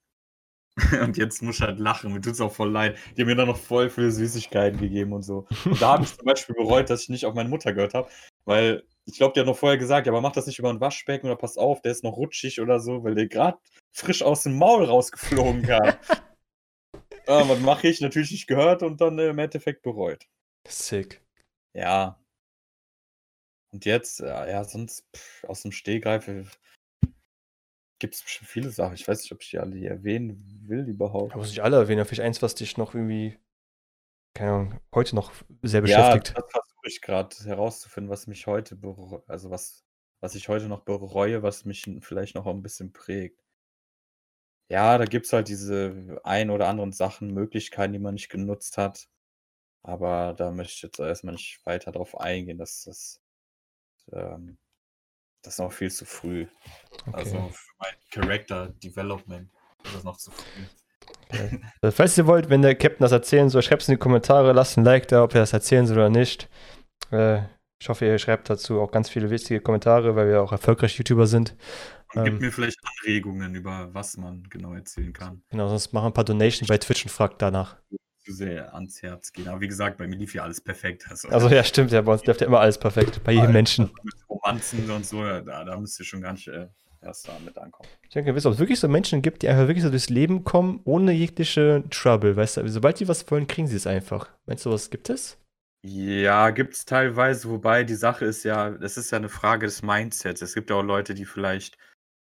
Und 1.03 1.17
jetzt 1.17 1.43
muss 1.43 1.57
ich 1.57 1.63
halt 1.63 1.79
lachen, 1.79 2.13
mir 2.13 2.21
tut's 2.21 2.41
auch 2.41 2.53
voll 2.53 2.71
leid. 2.71 2.97
Die 3.17 3.23
haben 3.23 3.29
mir 3.29 3.37
dann 3.37 3.49
noch 3.49 3.59
voll 3.59 3.91
viele 3.91 4.11
Süßigkeiten 4.11 4.81
gegeben 4.81 5.13
und 5.13 5.23
so. 5.23 5.47
Und 5.65 5.81
da 5.81 5.95
habe 5.95 6.05
ich 6.05 6.17
zum 6.17 6.25
Beispiel 6.25 6.55
bereut, 6.55 6.91
dass 6.91 7.03
ich 7.03 7.09
nicht 7.09 7.27
auf 7.27 7.35
meine 7.35 7.49
Mutter 7.49 7.73
gehört 7.73 7.95
habe, 7.95 8.09
weil 8.45 8.85
ich 9.07 9.17
glaube, 9.17 9.33
die 9.33 9.41
hat 9.41 9.47
noch 9.47 9.57
vorher 9.57 9.79
gesagt, 9.79 10.07
ja, 10.07 10.13
aber 10.13 10.21
mach 10.21 10.33
das 10.33 10.47
nicht 10.47 10.59
über 10.59 10.71
ein 10.71 10.81
Waschbecken 10.81 11.27
oder 11.27 11.37
pass 11.37 11.57
auf, 11.57 11.81
der 11.81 11.93
ist 11.93 12.05
noch 12.05 12.17
rutschig 12.17 12.61
oder 12.61 12.79
so, 12.79 13.03
weil 13.05 13.15
der 13.15 13.27
gerade 13.27 13.59
frisch 13.93 14.23
aus 14.23 14.43
dem 14.43 14.57
Maul 14.57 14.85
rausgeflogen 14.85 15.63
kam. 15.63 15.83
ah, 17.27 17.49
was 17.49 17.61
mache 17.61 17.89
ich? 17.89 18.01
Natürlich 18.01 18.31
nicht 18.31 18.47
gehört 18.47 18.83
und 18.83 19.01
dann 19.01 19.19
äh, 19.19 19.29
im 19.29 19.39
Endeffekt 19.39 19.83
bereut. 19.83 20.27
Sick. 20.69 21.23
Ja. 21.75 22.21
Und 23.73 23.85
jetzt, 23.85 24.21
ja, 24.21 24.47
ja 24.47 24.65
sonst 24.65 25.07
pff, 25.17 25.45
aus 25.45 25.63
dem 25.63 25.73
Stehgreif 25.73 26.29
gibt 27.99 28.15
es 28.15 28.23
bestimmt 28.23 28.49
viele 28.51 28.71
Sachen. 28.71 28.95
Ich 28.95 29.07
weiß 29.07 29.23
nicht, 29.23 29.33
ob 29.33 29.43
ich 29.43 29.51
die 29.51 29.59
alle 29.59 29.77
hier 29.77 29.91
erwähnen 29.91 30.65
will 30.67 30.87
überhaupt. 30.89 31.33
Da 31.33 31.37
muss 31.39 31.51
ich 31.51 31.63
alle 31.63 31.77
erwähnen. 31.77 32.05
Vielleicht 32.05 32.23
eins, 32.23 32.43
was 32.43 32.55
dich 32.55 32.77
noch 32.77 32.95
irgendwie, 32.95 33.39
keine 34.35 34.53
Ahnung, 34.53 34.81
heute 34.95 35.17
noch 35.17 35.33
sehr 35.63 35.87
Ja, 35.87 36.15
beschäftigt. 36.15 36.35
das 36.37 36.51
versuche 36.51 36.87
ich 36.87 37.01
gerade 37.01 37.37
herauszufinden, 37.45 38.11
was 38.11 38.27
mich 38.27 38.47
heute 38.47 38.79
also 39.27 39.51
was, 39.51 39.85
was 40.21 40.35
ich 40.35 40.49
heute 40.49 40.69
noch 40.69 40.81
bereue, 40.85 41.43
was 41.43 41.65
mich 41.65 41.91
vielleicht 42.01 42.35
noch 42.35 42.47
ein 42.47 42.63
bisschen 42.63 42.93
prägt. 42.93 43.41
Ja, 44.71 44.99
da 44.99 45.07
gibt 45.07 45.27
es 45.27 45.33
halt 45.33 45.49
diese 45.49 46.21
ein 46.25 46.51
oder 46.51 46.69
anderen 46.69 46.93
Sachen, 46.93 47.33
Möglichkeiten, 47.33 47.95
die 47.95 47.99
man 47.99 48.15
nicht 48.15 48.29
genutzt 48.29 48.77
hat. 48.77 49.09
Aber 49.83 50.35
da 50.35 50.51
möchte 50.51 50.75
ich 50.75 50.83
jetzt 50.83 50.99
erstmal 50.99 51.33
nicht 51.35 51.65
weiter 51.65 51.93
drauf 51.93 52.21
eingehen. 52.21 52.59
Das, 52.59 52.85
das, 52.85 53.21
ähm, 54.13 54.59
das 55.43 55.55
ist 55.55 55.59
noch 55.61 55.73
viel 55.73 55.91
zu 55.91 56.05
früh. 56.05 56.47
Also 57.13 57.37
Okay. 57.37 57.51
für 57.53 57.73
mein 57.79 57.95
Character 58.11 58.69
Development 58.83 59.49
ist 59.85 59.95
das 59.95 60.05
noch 60.05 60.17
zu 60.17 60.31
früh. 60.31 60.65
Also, 61.83 61.97
falls 61.97 62.19
ihr 62.19 62.27
wollt, 62.27 62.49
wenn 62.51 62.63
der 62.63 62.75
Captain 62.75 63.01
das 63.05 63.13
erzählen 63.13 63.49
soll, 63.49 63.63
schreibt 63.63 63.83
es 63.83 63.89
in 63.89 63.95
die 63.95 63.99
Kommentare, 63.99 64.53
lasst 64.53 64.77
ein 64.77 64.85
Like 64.85 65.09
da, 65.09 65.23
ob 65.25 65.35
er 65.35 65.41
das 65.41 65.53
erzählen 65.53 65.87
soll 65.87 65.97
oder 65.99 66.11
nicht. 66.11 66.49
Äh, 67.11 67.43
ich 67.81 67.89
hoffe, 67.89 68.07
ihr 68.07 68.19
schreibt 68.19 68.51
dazu 68.51 68.81
auch 68.81 68.91
ganz 68.91 69.09
viele 69.09 69.31
wichtige 69.31 69.61
Kommentare, 69.61 70.17
weil 70.17 70.29
wir 70.29 70.43
auch 70.43 70.53
erfolgreich 70.53 70.97
YouTuber 70.99 71.27
sind. 71.27 71.55
Und 72.15 72.25
gibt 72.25 72.37
Ähm, 72.37 72.41
mir 72.47 72.53
vielleicht 72.53 72.79
Anregungen 72.83 73.55
über 73.55 73.89
was 73.93 74.17
man 74.17 74.43
genau 74.51 74.73
erzählen 74.75 75.13
kann. 75.13 75.43
genau, 75.51 75.69
sonst 75.69 75.93
machen 75.93 76.07
ein 76.07 76.13
paar 76.15 76.25
Donations 76.25 76.67
bei 76.69 76.79
Twitch 76.79 77.05
und 77.05 77.11
fragt 77.11 77.41
danach. 77.43 77.77
Zu 78.29 78.35
sehr 78.35 78.75
ans 78.75 79.03
Herz 79.03 79.33
gehen. 79.33 79.49
Aber 79.49 79.61
wie 79.61 79.69
gesagt, 79.69 79.97
bei 79.97 80.07
mir 80.07 80.17
lief 80.17 80.35
ja 80.35 80.43
alles 80.43 80.61
perfekt. 80.61 81.07
Also, 81.09 81.29
Also 81.29 81.49
ja, 81.49 81.65
stimmt, 81.65 81.93
ja, 81.93 82.03
bei 82.03 82.13
uns 82.13 82.25
läuft 82.27 82.43
ja 82.43 82.47
immer 82.47 82.61
alles 82.61 82.79
perfekt, 82.79 83.25
bei 83.25 83.33
jedem 83.33 83.53
Menschen. 83.53 83.91
Mit 84.03 84.15
Romanzen 84.29 84.91
und 84.91 85.07
so, 85.07 85.25
ja, 85.25 85.41
da, 85.41 85.65
da 85.65 85.77
müsst 85.79 85.99
ihr 85.99 86.05
schon 86.05 86.21
gar 86.21 86.33
nicht 86.33 86.49
äh, 86.49 86.69
erst 87.01 87.29
damit 87.29 87.57
ankommen. 87.57 87.89
Ich 88.03 88.11
denke, 88.11 88.35
wisst 88.35 88.45
ob 88.45 88.53
es 88.53 88.59
wirklich 88.59 88.81
so 88.81 88.89
Menschen 88.89 89.23
gibt, 89.23 89.43
die 89.43 89.49
einfach 89.49 89.67
wirklich 89.67 89.83
so 89.83 89.91
durchs 89.91 90.11
Leben 90.11 90.45
kommen, 90.45 90.81
ohne 90.85 91.13
jegliche 91.13 91.85
Trouble, 91.91 92.37
weißt 92.37 92.59
du? 92.59 92.69
Sobald 92.69 93.01
die 93.01 93.09
was 93.09 93.31
wollen, 93.31 93.47
kriegen 93.47 93.67
sie 93.67 93.77
es 93.77 93.87
einfach. 93.87 94.29
Meinst 94.47 94.67
du, 94.67 94.71
was 94.71 94.91
gibt 94.91 95.09
es? 95.09 95.39
Ja, 95.87 96.51
gibt 96.51 96.75
es 96.75 96.85
teilweise, 96.85 97.49
wobei 97.49 97.85
die 97.85 97.95
Sache 97.95 98.25
ist 98.25 98.45
ja, 98.45 98.71
das 98.71 98.97
ist 98.97 99.11
ja 99.11 99.19
eine 99.19 99.29
Frage 99.29 99.67
des 99.67 99.83
Mindsets. 99.83 100.43
Es 100.43 100.55
gibt 100.55 100.71
ja 100.71 100.77
auch 100.77 100.83
Leute, 100.83 101.15
die 101.15 101.25
vielleicht 101.25 101.79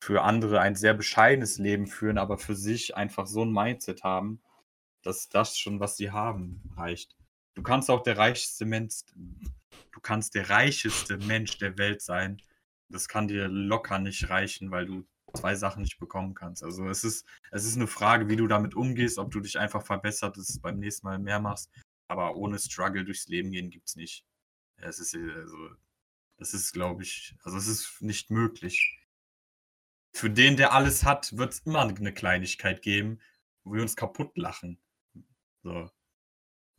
für 0.04 0.24
andere 0.24 0.60
ein 0.60 0.76
sehr 0.76 0.94
bescheidenes 0.94 1.58
Leben 1.58 1.88
führen, 1.88 2.18
aber 2.18 2.38
für 2.38 2.56
sich 2.56 2.96
einfach 2.98 3.28
so 3.28 3.44
ein 3.44 3.52
Mindset 3.52 4.04
haben, 4.04 4.42
dass 5.06 5.30
das 5.30 5.58
schon, 5.58 5.80
was 5.80 5.98
sie 5.98 6.12
haben, 6.12 6.62
reicht. 6.76 7.16
Du 7.54 7.62
kannst 7.62 7.90
auch 7.90 8.04
der 8.04 8.18
reichste 8.18 8.66
Mensch, 8.66 9.04
du 9.16 10.00
kannst 10.02 10.36
der 10.36 10.50
reicheste 10.50 11.18
Mensch 11.18 11.58
der 11.58 11.78
Welt 11.78 12.02
sein. 12.02 12.42
Das 12.90 13.08
kann 13.08 13.28
dir 13.28 13.48
locker 13.48 14.00
nicht 14.00 14.30
reichen, 14.30 14.72
weil 14.72 14.86
du 14.86 15.06
zwei 15.36 15.56
Sachen 15.56 15.84
nicht 15.84 16.00
bekommen 16.00 16.34
kannst. 16.34 16.64
Also 16.64 16.88
es 16.90 17.04
ist, 17.04 17.26
es 17.52 17.66
ist 17.66 17.76
eine 17.76 17.88
Frage, 17.88 18.30
wie 18.30 18.36
du 18.36 18.48
damit 18.48 18.76
umgehst, 18.76 19.18
ob 19.18 19.32
du 19.32 19.40
dich 19.40 19.60
einfach 19.60 19.86
verbessert, 19.86 20.38
dass 20.38 20.60
beim 20.60 20.80
nächsten 20.80 21.08
Mal 21.08 21.20
mehr 21.20 21.40
machst. 21.40 21.72
Aber 22.08 22.36
ohne 22.36 22.60
Struggle 22.60 23.06
durchs 23.06 23.28
Leben 23.28 23.52
gehen 23.52 23.70
gibt's 23.70 23.96
nicht. 23.96 24.26
Es 24.78 25.00
ist 25.00 25.16
also, 25.16 25.70
das 26.38 26.54
ist, 26.54 26.74
glaube 26.74 27.04
ich, 27.04 27.36
also 27.44 27.58
es 27.58 27.68
ist 27.68 28.02
nicht 28.02 28.30
möglich. 28.32 29.00
Für 30.14 30.30
den, 30.30 30.58
der 30.58 30.74
alles 30.74 31.04
hat, 31.04 31.38
wird 31.38 31.54
es 31.54 31.60
immer 31.60 31.82
eine 31.82 32.14
Kleinigkeit 32.14 32.82
geben, 32.82 33.20
wo 33.64 33.74
wir 33.74 33.82
uns 33.82 33.96
kaputt 33.96 34.38
lachen. 34.38 34.80
So. 35.66 35.90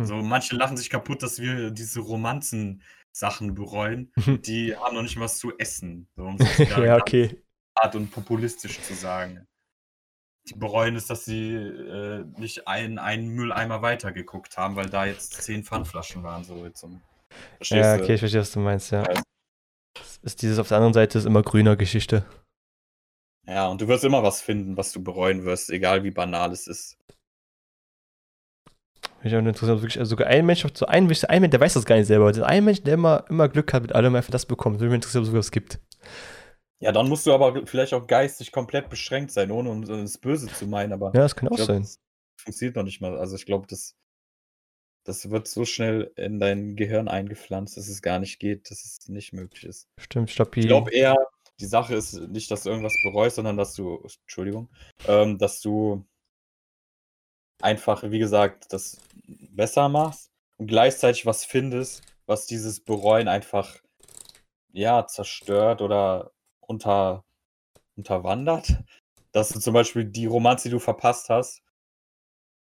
Hm. 0.01 0.07
So, 0.07 0.15
manche 0.17 0.55
lachen 0.57 0.77
sich 0.77 0.89
kaputt, 0.89 1.23
dass 1.23 1.41
wir 1.41 1.71
diese 1.71 2.01
Romanzen-Sachen 2.01 3.55
bereuen. 3.55 4.13
Die 4.47 4.77
haben 4.77 4.95
noch 4.95 5.03
nicht 5.03 5.17
mal 5.17 5.25
was 5.25 5.39
zu 5.39 5.59
essen. 5.59 6.09
So, 6.17 6.23
um 6.23 6.37
es 6.41 6.59
ja, 6.59 6.97
okay. 6.97 7.43
hart 7.79 7.97
und 7.97 8.11
populistisch 8.11 8.81
zu 8.81 8.95
sagen. 8.95 9.47
Die 10.49 10.55
bereuen 10.55 10.95
es, 10.95 11.09
dass 11.09 11.25
sie 11.25 11.55
äh, 11.55 12.25
nicht 12.39 12.69
einen, 12.69 12.99
einen 13.01 13.31
Mülleimer 13.31 13.83
weitergeguckt 13.83 14.57
haben, 14.57 14.77
weil 14.77 14.89
da 14.89 15.05
jetzt 15.05 15.43
zehn 15.43 15.65
Pfandflaschen 15.65 16.23
waren. 16.23 16.45
So 16.45 16.69
zum, 16.71 17.03
verstehst 17.57 17.85
Ja, 17.85 17.97
okay, 17.97 18.15
ich 18.15 18.21
verstehe, 18.21 18.43
was 18.43 18.53
du 18.53 18.61
meinst, 18.61 18.93
ja. 18.93 19.03
Es 19.99 20.19
Ist 20.23 20.43
dieses 20.43 20.61
auf 20.61 20.69
der 20.69 20.77
anderen 20.77 20.95
Seite 20.95 21.19
ist 21.19 21.25
immer 21.25 21.43
grüner 21.43 21.75
Geschichte. 21.75 22.25
Ja, 23.49 23.67
und 23.67 23.81
du 23.81 23.89
wirst 23.89 24.05
immer 24.05 24.23
was 24.23 24.41
finden, 24.41 24.77
was 24.77 24.93
du 24.93 25.03
bereuen 25.03 25.45
wirst, 25.45 25.71
egal 25.71 26.05
wie 26.05 26.13
banal 26.13 26.53
es 26.53 26.69
ist. 26.69 26.97
Mich 29.27 29.35
auch 29.35 29.39
interessiert, 29.41 29.77
ob 29.77 29.83
wirklich, 29.83 29.99
also 29.99 30.11
sogar 30.11 30.29
ein 30.29 30.47
Mensch, 30.47 30.65
so 30.75 30.87
ein, 30.87 31.05
ein 31.05 31.41
Mensch, 31.41 31.51
der 31.51 31.61
weiß 31.61 31.75
das 31.75 31.85
gar 31.85 31.97
nicht 31.97 32.07
selber. 32.07 32.31
Der 32.33 32.47
ein 32.47 32.65
Mensch, 32.65 32.83
der 32.83 32.95
immer, 32.95 33.25
immer 33.29 33.49
Glück 33.49 33.73
hat 33.73 33.83
mit 33.83 33.95
allem, 33.95 34.15
einfach 34.15 34.31
das 34.31 34.47
bekommt. 34.47 34.79
Würde 34.79 34.91
mich 34.91 34.97
interessieren, 34.97 35.23
ob 35.23 35.25
es 35.25 35.29
sogar 35.29 35.41
was 35.41 35.51
gibt. 35.51 35.81
Ja, 36.79 36.93
dann 36.93 37.09
musst 37.09 37.27
du 37.27 37.33
aber 37.33 37.67
vielleicht 37.67 37.95
auch 37.95 38.07
geistig 38.07 38.53
komplett 38.53 38.89
beschränkt 38.89 39.33
sein, 39.33 39.51
ohne 39.51 39.71
um 39.71 39.85
das 39.85 40.19
Böse 40.19 40.47
zu 40.47 40.67
meinen, 40.67 40.93
aber 40.93 41.07
Ja, 41.07 41.23
das 41.23 41.35
kann 41.35 41.49
auch 41.49 41.57
glaube, 41.57 41.73
sein. 41.73 41.83
das 41.83 41.99
funktioniert 42.41 42.77
noch 42.77 42.85
nicht 42.85 43.01
mal. 43.01 43.19
Also, 43.19 43.35
ich 43.35 43.47
glaube, 43.47 43.67
das 43.69 43.97
das 45.07 45.31
wird 45.31 45.47
so 45.47 45.65
schnell 45.65 46.13
in 46.17 46.41
dein 46.41 46.75
Gehirn 46.75 47.09
eingepflanzt, 47.09 47.77
dass 47.77 47.89
es 47.89 48.03
gar 48.03 48.19
nicht 48.19 48.41
geht, 48.41 48.71
dass 48.71 48.85
es 48.85 49.09
nicht 49.09 49.33
möglich 49.33 49.65
ist. 49.65 49.89
Stimmt, 50.01 50.35
glaube, 50.35 50.59
Ich 50.61 50.67
glaube 50.67 50.91
eher, 50.91 51.17
die 51.61 51.67
Sache 51.67 51.95
ist 51.95 52.15
nicht, 52.15 52.51
dass 52.51 52.65
du 52.65 52.71
irgendwas 52.71 52.95
bereust, 53.05 53.37
sondern 53.37 53.57
dass 53.57 53.75
du 53.75 54.05
Entschuldigung, 54.23 54.69
ähm, 55.07 55.39
dass 55.39 55.61
du 55.61 56.05
einfach, 57.63 58.03
wie 58.11 58.19
gesagt, 58.19 58.73
das 58.73 58.99
besser 59.27 59.89
machst 59.89 60.31
und 60.57 60.67
gleichzeitig 60.67 61.27
was 61.27 61.45
findest, 61.45 62.03
was 62.27 62.47
dieses 62.47 62.81
Bereuen 62.81 63.29
einfach, 63.29 63.77
ja, 64.73 65.07
zerstört 65.07 65.83
oder 65.83 66.33
unter 66.61 67.25
unterwandert. 67.97 68.79
Dass 69.33 69.51
du 69.51 69.61
zum 69.61 69.75
Beispiel 69.75 70.05
die 70.05 70.27
Romanze, 70.27 70.69
die 70.69 70.73
du 70.73 70.79
verpasst 70.79 71.29
hast, 71.29 71.63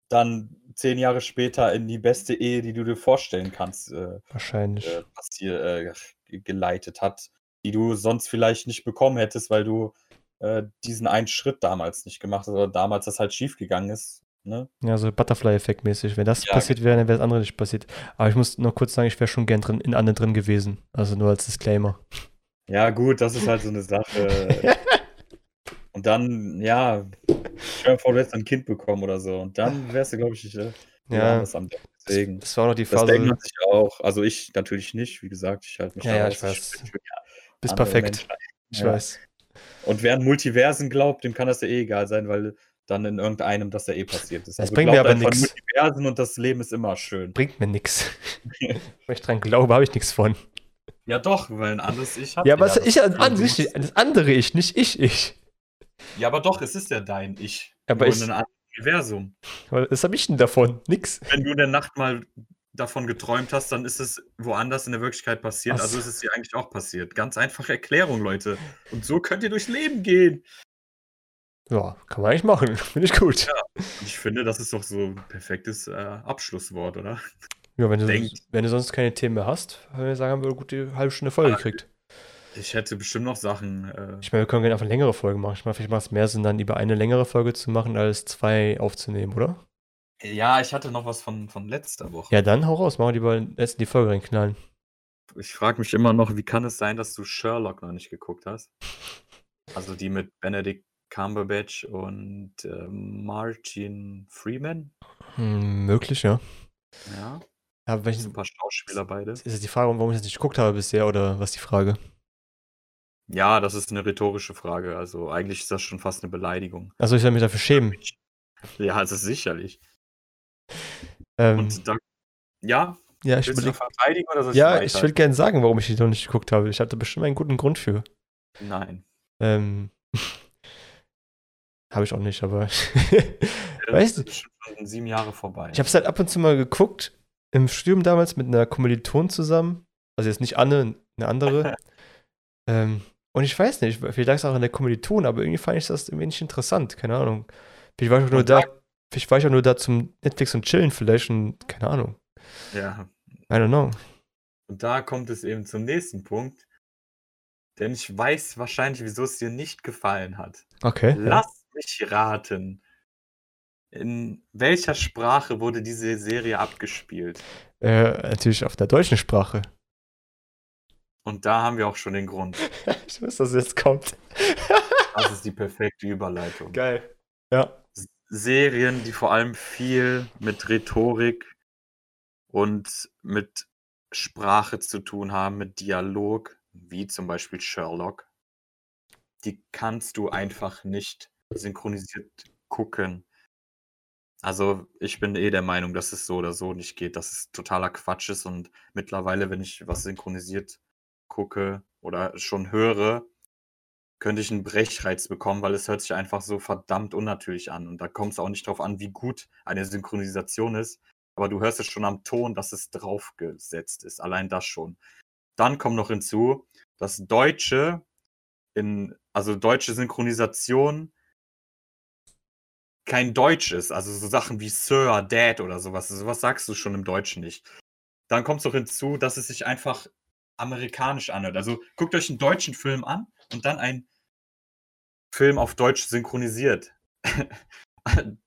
dann 0.08 0.56
10 0.74 0.98
Jahre 0.98 1.20
später 1.20 1.72
in 1.72 1.86
die 1.86 1.98
beste 1.98 2.34
Ehe, 2.34 2.62
die 2.62 2.72
du 2.72 2.84
dir 2.84 2.96
vorstellen 2.96 3.52
kannst, 3.52 3.92
äh, 3.92 4.20
wahrscheinlich. 4.30 4.86
äh, 4.86 5.02
passier 5.14 5.62
äh, 5.62 5.92
geleitet 6.40 7.02
hat, 7.02 7.30
die 7.64 7.70
du 7.70 7.94
sonst 7.94 8.28
vielleicht 8.28 8.66
nicht 8.66 8.84
bekommen 8.84 9.18
hättest, 9.18 9.50
weil 9.50 9.64
du, 9.64 9.92
äh, 10.40 10.64
diesen 10.84 11.06
einen 11.06 11.26
Schritt 11.26 11.62
damals 11.62 12.04
nicht 12.04 12.20
gemacht 12.20 12.46
hast 12.46 12.54
oder 12.54 12.68
damals 12.68 13.06
das 13.06 13.18
halt 13.18 13.34
schiefgegangen 13.34 13.90
ist, 13.90 14.22
ne? 14.48 14.68
Ja, 14.82 14.96
so 14.96 15.10
Butterfly-Effekt 15.10 15.84
mäßig. 15.84 16.16
Wenn 16.16 16.24
das 16.24 16.44
Ja, 16.44 16.54
passiert 16.54 16.84
wäre, 16.84 16.96
dann 16.96 17.08
wäre 17.08 17.18
das 17.18 17.24
andere 17.24 17.40
nicht 17.40 17.56
passiert. 17.56 17.86
Aber 18.16 18.28
ich 18.28 18.36
muss 18.36 18.58
noch 18.58 18.74
kurz 18.74 18.94
sagen, 18.94 19.08
ich 19.08 19.18
wäre 19.18 19.26
schon 19.28 19.46
gern 19.46 19.60
drin 19.60 19.80
in 19.80 19.94
Anne 19.94 20.14
drin 20.14 20.34
gewesen. 20.34 20.78
Also 20.92 21.16
nur 21.16 21.30
als 21.30 21.46
Disclaimer. 21.46 21.98
Ja 22.68 22.90
gut, 22.90 23.20
das 23.22 23.34
ist 23.34 23.46
halt 23.46 23.62
so 23.62 23.70
'ne 23.70 23.82
Sache. 23.82 24.60
Und 25.94 26.06
dann, 26.06 26.60
ja, 26.60 27.08
stell 27.78 27.94
dir 27.96 27.98
vor, 27.98 28.12
du 28.12 28.20
hättest 28.20 28.34
ein 28.34 28.44
Kind 28.44 28.66
bekommen 28.66 29.02
oder 29.02 29.20
so 29.20 29.40
und 29.40 29.58
dann 29.58 29.92
wärst 29.92 30.12
du, 30.12 30.18
glaube 30.18 30.34
ich, 30.34 30.44
äh, 30.54 30.58
wieder 30.58 30.74
Ja. 31.08 31.32
anders 31.32 31.54
am. 31.54 31.68
Deswegen. 32.06 32.40
Das 32.40 32.56
war 32.56 32.64
auch 32.64 32.68
noch 32.68 32.74
die 32.74 32.84
Das 32.84 33.00
Phase 33.00 33.12
denkt 33.12 33.28
man 33.28 33.38
sich 33.38 33.52
auch. 33.72 34.00
Also, 34.00 34.22
ich 34.22 34.52
natürlich 34.54 34.94
nicht, 34.94 35.22
wie 35.22 35.28
gesagt, 35.28 35.66
ich 35.66 35.78
halte 35.80 35.96
mich 35.96 36.04
Ja, 36.04 36.12
da 36.12 36.18
ja, 36.18 36.28
ich 36.28 36.42
weiß. 36.42 36.82
ja 36.84 36.90
Bist 37.60 37.76
perfekt. 37.76 38.06
Menschen. 38.16 38.28
Ich 38.70 38.80
Ja. 38.80 38.92
weiß. 38.92 39.18
Und 39.82 40.02
wer 40.02 40.14
an 40.14 40.24
Multiversen 40.24 40.90
glaubt, 40.90 41.24
dem 41.24 41.34
kann 41.34 41.48
das 41.48 41.60
ja 41.62 41.68
eh 41.68 41.82
egal 41.82 42.06
sein, 42.08 42.28
weil 42.28 42.54
dann 42.88 43.04
in 43.04 43.18
irgendeinem 43.18 43.70
das 43.70 43.86
ja 43.86 43.94
eh 43.94 44.04
passiert 44.04 44.48
ist. 44.48 44.58
Das 44.58 44.64
Also, 44.64 44.74
bringt 44.74 44.90
mir 44.90 45.00
aber 45.00 45.14
nix. 45.14 45.40
Multiversen 45.40 46.06
und 46.06 46.18
das 46.18 46.36
Leben 46.38 46.60
ist 46.60 46.72
immer 46.72 46.96
schön. 46.96 47.32
Bringt 47.32 47.60
mir 47.60 47.66
nix. 47.66 48.06
Wenn 48.60 48.80
ich 49.08 49.20
dran 49.20 49.40
glaube, 49.40 49.72
habe 49.74 49.84
ich 49.84 49.92
nichts 49.94 50.10
von. 50.12 50.34
Ja 51.06 51.18
doch, 51.18 51.48
weil 51.50 51.72
'n 51.72 51.80
anderes 51.80 52.16
Ich 52.16 52.36
hat 52.36 52.46
Ja, 52.46 52.54
aber 52.54 52.66
ja 52.66 52.74
das 52.74 52.84
das 52.84 52.86
ich 52.96 53.40
musst 53.40 53.76
das 53.76 53.96
andere 53.96 54.32
Ich, 54.32 54.54
nicht 54.54 54.76
ich 54.76 54.98
ich. 55.00 55.34
Ja, 56.18 56.28
aber 56.28 56.40
doch, 56.40 56.60
es 56.62 56.74
ist 56.74 56.90
ja 56.90 57.00
dein 57.00 57.36
Ich, 57.38 57.74
Aber 57.86 58.06
nur 58.06 58.14
ich 58.14 58.20
in 58.20 58.28
'nem 58.28 58.36
anderen 58.36 58.52
Universum. 58.76 59.36
was 59.70 60.04
habe 60.04 60.14
ich 60.14 60.26
denn 60.26 60.36
davon? 60.38 60.80
Nix. 60.88 61.20
Wenn 61.30 61.44
du 61.44 61.50
in 61.50 61.56
der 61.58 61.66
Nacht 61.66 61.96
mal 61.96 62.24
davon 62.72 63.06
geträumt 63.06 63.52
hast, 63.52 63.72
dann 63.72 63.84
ist 63.84 64.00
es 64.00 64.22
woanders 64.38 64.86
in 64.86 64.92
der 64.92 65.00
Wirklichkeit 65.00 65.42
passiert, 65.42 65.76
Ach 65.78 65.82
also 65.82 65.94
so. 65.94 65.98
ist 66.00 66.06
es 66.06 66.20
dir 66.20 66.30
eigentlich 66.34 66.54
auch 66.54 66.70
passiert. 66.70 67.14
Ganz 67.14 67.36
einfache 67.36 67.72
Erklärung, 67.72 68.20
Leute. 68.22 68.56
Und 68.92 69.04
so 69.04 69.18
könnt 69.20 69.42
ihr 69.42 69.50
durchs 69.50 69.68
Leben 69.68 70.02
gehen. 70.02 70.44
Ja, 71.70 71.96
kann 72.08 72.22
man 72.22 72.30
eigentlich 72.30 72.44
machen. 72.44 72.76
Finde 72.76 73.06
ich 73.06 73.18
gut. 73.18 73.46
Ja, 73.46 73.52
ich 74.02 74.18
finde, 74.18 74.44
das 74.44 74.58
ist 74.60 74.72
doch 74.72 74.82
so 74.82 74.98
'n 74.98 75.16
perfektes, 75.28 75.86
äh, 75.88 75.92
Abschlusswort, 75.92 76.96
oder? 76.96 77.20
Ja, 77.76 77.90
wenn 77.90 78.00
du 78.00 78.06
Denkt. 78.06 78.32
wenn 78.50 78.64
du 78.64 78.70
sonst 78.70 78.92
keine 78.92 79.14
Themen 79.14 79.34
mehr 79.36 79.46
hast, 79.46 79.78
würde 79.94 80.12
ich 80.12 80.18
sagen, 80.18 80.32
haben 80.32 80.44
wir 80.44 80.54
gut 80.54 80.72
die 80.72 80.88
halbe 80.94 81.10
Stunde 81.10 81.30
voll 81.30 81.52
Ah, 81.52 81.56
gekriegt. 81.56 81.88
ich 82.56 82.74
hätte 82.74 82.96
bestimmt 82.96 83.24
noch 83.26 83.36
Sachen, 83.36 83.84
äh 83.90 84.16
Ich 84.20 84.32
meine, 84.32 84.42
wir 84.42 84.46
können 84.46 84.62
gerne 84.62 84.74
einfach 84.74 84.86
längere 84.86 85.12
Folgen 85.14 85.40
machen. 85.40 85.54
Ich 85.54 85.64
meine, 85.64 85.74
vielleicht 85.74 85.90
macht 85.90 86.06
es 86.06 86.10
mehr 86.10 86.26
Sinn, 86.26 86.42
dann 86.42 86.58
lieber 86.58 86.76
eine 86.76 86.94
längere 86.96 87.24
Folge 87.24 87.52
zu 87.52 87.70
machen, 87.70 87.96
als 87.96 88.24
2 88.24 88.80
aufzunehmen, 88.80 89.34
oder? 89.34 89.64
Ja, 90.22 90.60
ich 90.60 90.74
hatte 90.74 90.90
noch 90.90 91.04
was 91.04 91.22
von 91.22 91.48
von 91.48 91.68
letzter 91.68 92.12
Woche. 92.12 92.34
Ja, 92.34 92.42
dann 92.42 92.66
hau 92.66 92.74
raus. 92.74 92.98
Machen 92.98 93.14
wir 93.22 93.36
lieber 93.36 93.46
erst 93.56 93.78
die 93.78 93.86
Folge 93.86 94.10
reinknallen. 94.10 94.56
Ich 95.36 95.52
frage 95.52 95.78
mich 95.78 95.92
immer 95.94 96.12
noch, 96.12 96.34
wie 96.34 96.42
kann 96.42 96.64
es 96.64 96.78
sein, 96.78 96.96
dass 96.96 97.14
du 97.14 97.22
Sherlock 97.22 97.82
noch 97.82 97.92
nicht 97.92 98.10
geguckt 98.10 98.46
hast? 98.46 98.70
Also, 99.76 99.94
die 99.94 100.08
mit 100.08 100.30
Benedict 100.40 100.82
Cumberbatch 101.10 101.84
und, 101.84 102.52
ähm, 102.64 103.24
Martin 103.24 104.26
Freeman? 104.28 104.90
Hm, 105.36 105.86
möglich, 105.86 106.22
ja. 106.22 106.40
Ja. 107.06 107.40
Wenn 107.86 108.12
ich 108.12 108.22
Super 108.22 108.44
Schauspieler 108.44 109.04
beide. 109.06 109.32
Ist 109.32 109.46
das 109.46 109.60
die 109.60 109.68
Frage, 109.68 109.88
warum 109.98 110.10
ich 110.10 110.16
das 110.18 110.24
nicht 110.24 110.34
geguckt 110.36 110.58
habe 110.58 110.74
bisher, 110.74 111.06
oder 111.06 111.40
was 111.40 111.50
ist 111.50 111.56
die 111.56 111.60
Frage? 111.66 111.94
Ja, 113.30 113.60
das 113.60 113.74
ist 113.74 113.92
'ne 113.92 114.04
rhetorische 114.06 114.54
Frage. 114.54 114.96
Also, 114.96 115.28
eigentlich 115.30 115.60
ist 115.60 115.70
das 115.70 115.82
schon 115.82 115.98
fast 115.98 116.22
'ne 116.22 116.30
Beleidigung. 116.30 116.94
Also, 116.98 117.14
ich 117.16 117.22
soll 117.22 117.30
mich 117.30 117.42
dafür 117.42 117.58
schämen? 117.60 117.94
Ja, 118.78 118.96
also 118.96 119.16
sicherlich. 119.16 119.78
Ähm, 121.38 121.58
Und 121.58 121.88
da 121.88 121.96
ja? 122.62 122.96
ja, 123.24 123.38
ich 123.38 123.48
überlege 123.48 123.74
verteidigen 123.74 124.26
oder 124.32 124.42
soll 124.44 124.52
ich 124.54 124.58
Ja, 124.58 124.82
ich 124.82 125.02
will 125.02 125.12
gerne 125.12 125.34
sagen, 125.34 125.62
warum 125.62 125.78
ich 125.78 125.86
die 125.86 125.96
noch 125.96 126.08
nicht 126.08 126.26
geguckt 126.26 126.52
habe. 126.52 126.68
Ich 126.70 126.80
hatte 126.80 126.96
bestimmt 126.96 127.26
einen 127.26 127.34
guten 127.34 127.56
Grund 127.56 127.78
für. 127.78 128.04
Nein. 128.60 129.04
Ähm, 129.40 129.90
habe 131.92 132.04
ich 132.04 132.12
auch 132.12 132.18
nicht, 132.18 132.42
aber 132.42 132.68
Ja, 133.88 133.94
weißt 133.94 134.18
das 134.18 134.24
du, 134.24 134.30
ist 134.30 134.44
schon 134.60 134.86
7 134.86 135.06
Jahre 135.06 135.32
vorbei. 135.32 135.70
ich 135.72 135.78
habe 135.78 135.86
es 135.86 135.94
halt 135.94 136.06
ab 136.06 136.18
und 136.20 136.28
zu 136.28 136.38
mal 136.38 136.56
geguckt, 136.56 137.18
im 137.54 137.68
Studium 137.68 138.02
damals 138.02 138.36
mit 138.36 138.46
einer 138.46 138.66
Kommilitonin 138.66 139.30
zusammen. 139.30 139.86
Also 140.18 140.28
jetzt 140.28 140.40
nicht 140.40 140.58
Anne, 140.58 140.94
eine 141.16 141.28
andere. 141.28 141.74
ähm, 142.68 143.00
und 143.34 143.44
ich 143.44 143.58
weiß 143.58 143.80
nicht, 143.82 144.00
vielleicht 144.00 144.26
lag 144.26 144.34
es 144.34 144.44
auch 144.44 144.54
an 144.54 144.60
der 144.60 144.70
Kommilitonin, 144.70 145.26
aber 145.26 145.40
irgendwie 145.42 145.58
fand 145.58 145.78
ich 145.78 145.86
das 145.86 146.08
irgendwie 146.08 146.26
nicht 146.26 146.42
interessant, 146.42 146.96
keine 146.96 147.16
Ahnung. 147.16 147.46
Vielleicht 147.98 148.10
war 148.10 148.18
ich 148.18 148.26
auch 148.26 148.30
nur 148.30 148.44
da, 148.44 148.62
vielleicht 149.12 149.30
war 149.30 149.38
ich 149.38 149.46
auch 149.46 149.50
nur 149.50 149.62
da 149.62 149.76
zum 149.76 150.12
Netflix 150.22 150.54
und 150.54 150.64
Chillen 150.64 150.90
vielleicht 150.90 151.30
und 151.30 151.66
keine 151.68 151.88
Ahnung. 151.88 152.16
Ja. 152.74 153.08
I 153.50 153.54
don't 153.54 153.68
know. 153.68 153.90
Und 154.68 154.82
da 154.82 155.00
kommt 155.00 155.30
es 155.30 155.44
eben 155.44 155.64
zum 155.64 155.84
nächsten 155.84 156.24
Punkt. 156.24 156.66
Denn 157.78 157.92
ich 157.92 158.16
weiß 158.16 158.58
wahrscheinlich, 158.58 159.02
wieso 159.02 159.22
es 159.22 159.38
dir 159.38 159.50
nicht 159.50 159.84
gefallen 159.84 160.36
hat. 160.36 160.66
Okay. 160.82 161.14
Lass 161.16 161.64
mich 161.74 162.04
raten. 162.10 162.82
In 163.90 164.46
welcher 164.52 164.94
Sprache 164.94 165.60
wurde 165.60 165.82
diese 165.82 166.18
Serie 166.18 166.58
abgespielt? 166.58 167.42
Äh, 167.80 168.10
natürlich 168.28 168.64
auf 168.64 168.76
der 168.76 168.86
deutschen 168.86 169.16
Sprache. 169.16 169.62
Und 171.24 171.44
da 171.46 171.62
haben 171.62 171.76
wir 171.76 171.86
auch 171.86 171.96
schon 171.96 172.14
den 172.14 172.26
Grund. 172.26 172.56
ich 173.06 173.22
weiß, 173.22 173.36
dass 173.36 173.50
es 173.50 173.54
jetzt 173.54 173.76
kommt. 173.76 174.16
Das 175.14 175.32
ist 175.32 175.44
die 175.44 175.50
perfekte 175.50 176.06
Überleitung. 176.06 176.72
Geil. 176.72 177.16
Ja. 177.52 177.82
Serien, 178.28 179.02
die 179.02 179.10
vor 179.10 179.32
allem 179.32 179.56
viel 179.56 180.28
mit 180.38 180.68
Rhetorik 180.68 181.56
und 182.52 183.10
mit 183.22 183.66
Sprache 184.12 184.78
zu 184.78 185.00
tun 185.00 185.32
haben, 185.32 185.58
mit 185.58 185.80
Dialog, 185.80 186.56
wie 186.72 187.08
zum 187.08 187.26
Beispiel 187.26 187.60
Sherlock, 187.60 188.28
die 189.44 189.64
kannst 189.72 190.16
du 190.16 190.28
einfach 190.28 190.84
nicht 190.84 191.32
synchronisiert 191.54 192.30
gucken. 192.68 193.24
Also, 194.42 194.86
ich 195.00 195.18
bin 195.18 195.34
eh 195.34 195.50
der 195.50 195.62
Meinung, 195.62 195.92
dass 195.94 196.12
es 196.12 196.24
so 196.26 196.36
oder 196.36 196.52
so 196.52 196.72
nicht 196.72 196.94
geht, 196.96 197.16
dass 197.16 197.32
es 197.32 197.50
totaler 197.50 197.90
Quatsch 197.90 198.28
ist 198.30 198.46
und 198.46 198.70
mittlerweile, 198.94 199.50
wenn 199.50 199.60
ich 199.60 199.84
was 199.88 200.04
synchronisiert 200.04 200.78
gucke 201.26 201.82
oder 202.00 202.32
schon 202.38 202.70
höre, 202.70 203.26
könnte 204.20 204.42
ich 204.42 204.50
'n 204.52 204.64
Brechreiz 204.64 205.28
bekommen, 205.28 205.62
weil 205.62 205.74
es 205.74 205.88
hört 205.88 206.02
sich 206.02 206.14
einfach 206.14 206.42
so 206.42 206.58
verdammt 206.60 207.14
unnatürlich 207.14 207.72
an. 207.72 207.88
Und 207.88 207.98
da 208.00 208.08
kommt's 208.08 208.38
auch 208.40 208.48
nicht 208.50 208.66
drauf 208.66 208.80
an, 208.80 209.00
wie 209.00 209.10
gut 209.10 209.48
eine 209.66 209.84
Synchronisation 209.84 210.74
ist, 210.76 211.00
aber 211.36 211.48
du 211.48 211.60
hörst 211.60 211.80
es 211.80 211.86
schon 211.86 212.04
am 212.06 212.24
Ton, 212.24 212.54
dass 212.54 212.72
es 212.72 212.90
draufgesetzt 212.90 214.04
ist, 214.04 214.20
allein 214.20 214.48
das 214.48 214.64
schon. 214.66 214.98
Dann 215.56 215.78
kommt 215.78 215.96
noch 215.96 216.08
hinzu, 216.10 216.66
dass 216.98 217.18
Deutsche 217.18 218.02
in 218.74 219.14
also 219.34 219.56
deutsche 219.56 219.94
Synchronisation 219.94 221.12
kein 223.08 223.34
Deutsch 223.34 223.72
ist, 223.72 223.92
also 223.92 224.12
so 224.12 224.28
Sachen 224.28 224.60
wie 224.60 224.70
Sir, 224.70 225.22
Dad 225.22 225.60
oder 225.60 225.80
so 225.80 225.92
was. 225.94 226.08
So 226.08 226.26
was 226.26 226.40
sagst 226.42 226.68
du 226.68 226.74
schon 226.74 226.94
im 226.94 227.04
Deutschen 227.04 227.42
nicht. 227.42 227.68
Dann 228.28 228.44
kommt's 228.44 228.64
noch 228.64 228.74
hinzu, 228.74 229.16
dass 229.18 229.36
es 229.38 229.48
sich 229.48 229.66
einfach 229.66 230.06
amerikanisch 230.58 231.30
anhört. 231.30 231.56
Also, 231.56 231.82
guckt 231.96 232.14
euch 232.14 232.30
'n 232.30 232.38
deutschen 232.38 232.74
Film 232.74 233.04
an 233.04 233.26
und 233.52 233.64
dann 233.66 233.78
einen 233.78 234.08
Film 235.32 235.58
auf 235.58 235.74
Deutsch 235.74 236.04
synchronisiert. 236.06 236.94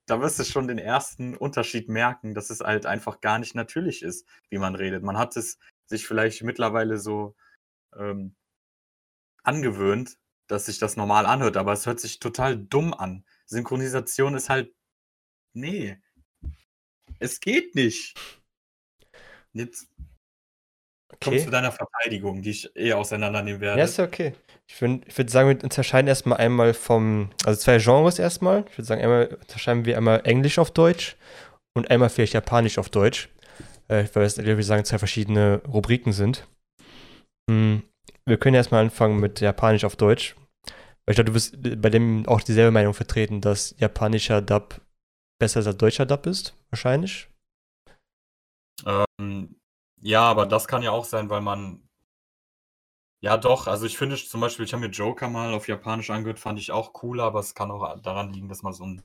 Da 0.06 0.20
wirst 0.20 0.40
du 0.40 0.44
schon 0.44 0.66
den 0.66 0.78
ersten 0.78 1.36
Unterschied 1.36 1.88
merken, 1.88 2.34
dass 2.34 2.50
es 2.50 2.60
halt 2.60 2.84
einfach 2.84 3.20
gar 3.20 3.38
nicht 3.38 3.54
natürlich 3.54 4.02
ist, 4.02 4.26
wie 4.50 4.58
man 4.58 4.74
redet. 4.74 5.04
Man 5.04 5.16
hat 5.16 5.36
es 5.36 5.56
sich 5.86 6.04
vielleicht 6.06 6.42
mittlerweile 6.42 6.98
so, 6.98 7.36
ähm, 7.96 8.36
angewöhnt, 9.44 10.18
dass 10.48 10.66
sich 10.66 10.78
das 10.78 10.96
normal 10.96 11.26
anhört, 11.26 11.56
aber 11.56 11.72
es 11.72 11.86
hört 11.86 12.00
sich 12.00 12.18
total 12.18 12.56
dumm 12.58 12.92
an. 12.94 13.24
Synchronisation 13.52 14.34
ist 14.34 14.48
halt 14.48 14.74
ne. 15.54 16.00
Es 17.20 17.38
geht 17.40 17.74
nicht. 17.74 18.14
Jetzt 19.52 19.88
Komm 21.20 21.34
zu 21.34 21.40
Okay. 21.40 21.50
deiner 21.50 21.70
Verteidigung, 21.70 22.42
die 22.42 22.50
ich 22.50 22.74
eh 22.76 22.94
auseinandernehmen 22.94 23.60
Ja, 23.60 23.68
werde. 23.68 23.82
ist 23.84 23.98
ja 23.98 24.04
okay. 24.04 24.34
Ich 24.66 24.80
würde 24.80 25.02
würd 25.14 25.30
sagen, 25.30 25.48
wir 25.50 25.62
unterscheiden 25.62 26.08
erstmal 26.08 26.38
einmal 26.38 26.74
vom, 26.74 27.30
also 27.44 27.60
zwei 27.60 27.78
Genres 27.78 28.18
erstmal. 28.18 28.64
Ich 28.70 28.78
würde 28.78 28.86
sagen, 28.86 29.02
einmal 29.02 29.26
unterscheiden 29.40 29.84
wir 29.84 29.96
einmal 29.96 30.22
Englisch 30.24 30.58
auf 30.58 30.70
Deutsch 30.70 31.16
und 31.74 31.90
einmal 31.90 32.08
vielleicht 32.08 32.32
Japanisch 32.32 32.78
auf 32.78 32.88
Deutsch. 32.88 33.28
Äh, 33.88 34.04
weil 34.14 34.24
es, 34.24 34.36
glaube 34.36 34.60
ich, 34.60 34.66
sagen, 34.66 34.84
zwei 34.84 34.98
verschiedene 34.98 35.60
Rubriken 35.68 36.12
sind. 36.12 36.46
Hm, 37.50 37.82
wir 38.24 38.38
können 38.38 38.54
erstmal 38.54 38.82
anfangen 38.82 39.20
mit 39.20 39.40
Japanisch 39.40 39.84
auf 39.84 39.96
Deutsch. 39.96 40.34
Weil 41.04 41.12
ich 41.12 41.16
glaube, 41.16 41.30
du 41.30 41.34
wirst 41.34 41.82
bei 41.82 41.90
dem 41.90 42.26
auch 42.26 42.40
dieselbe 42.40 42.70
Meinung 42.70 42.94
vertreten, 42.94 43.40
dass 43.40 43.74
japanischer 43.78 44.40
Dub 44.42 44.80
besser 45.40 45.64
als 45.66 45.76
deutscher 45.76 46.06
Dub 46.06 46.26
ist, 46.26 46.54
wahrscheinlich. 46.70 47.28
Ähm, 48.86 49.56
ja, 50.00 50.22
aber 50.22 50.46
das 50.46 50.66
kann 50.68 50.82
ja 50.82 50.90
auch 50.90 51.04
sein, 51.04 51.30
weil 51.30 51.40
man. 51.40 51.82
Ja, 53.20 53.36
doch. 53.36 53.68
Also 53.68 53.86
ich 53.86 53.96
finde 53.96 54.16
zum 54.16 54.40
Beispiel, 54.40 54.64
ich 54.64 54.72
habe 54.72 54.84
mir 54.86 54.90
Joker 54.92 55.28
mal 55.28 55.54
auf 55.54 55.68
Japanisch 55.68 56.10
angehört, 56.10 56.40
fand 56.40 56.58
ich 56.58 56.72
auch 56.72 56.92
cooler, 56.92 57.24
aber 57.24 57.38
es 57.40 57.54
kann 57.54 57.70
auch 57.70 58.00
daran 58.00 58.32
liegen, 58.32 58.48
dass 58.48 58.62
man 58.62 58.72
so, 58.72 58.84
ein, 58.84 59.02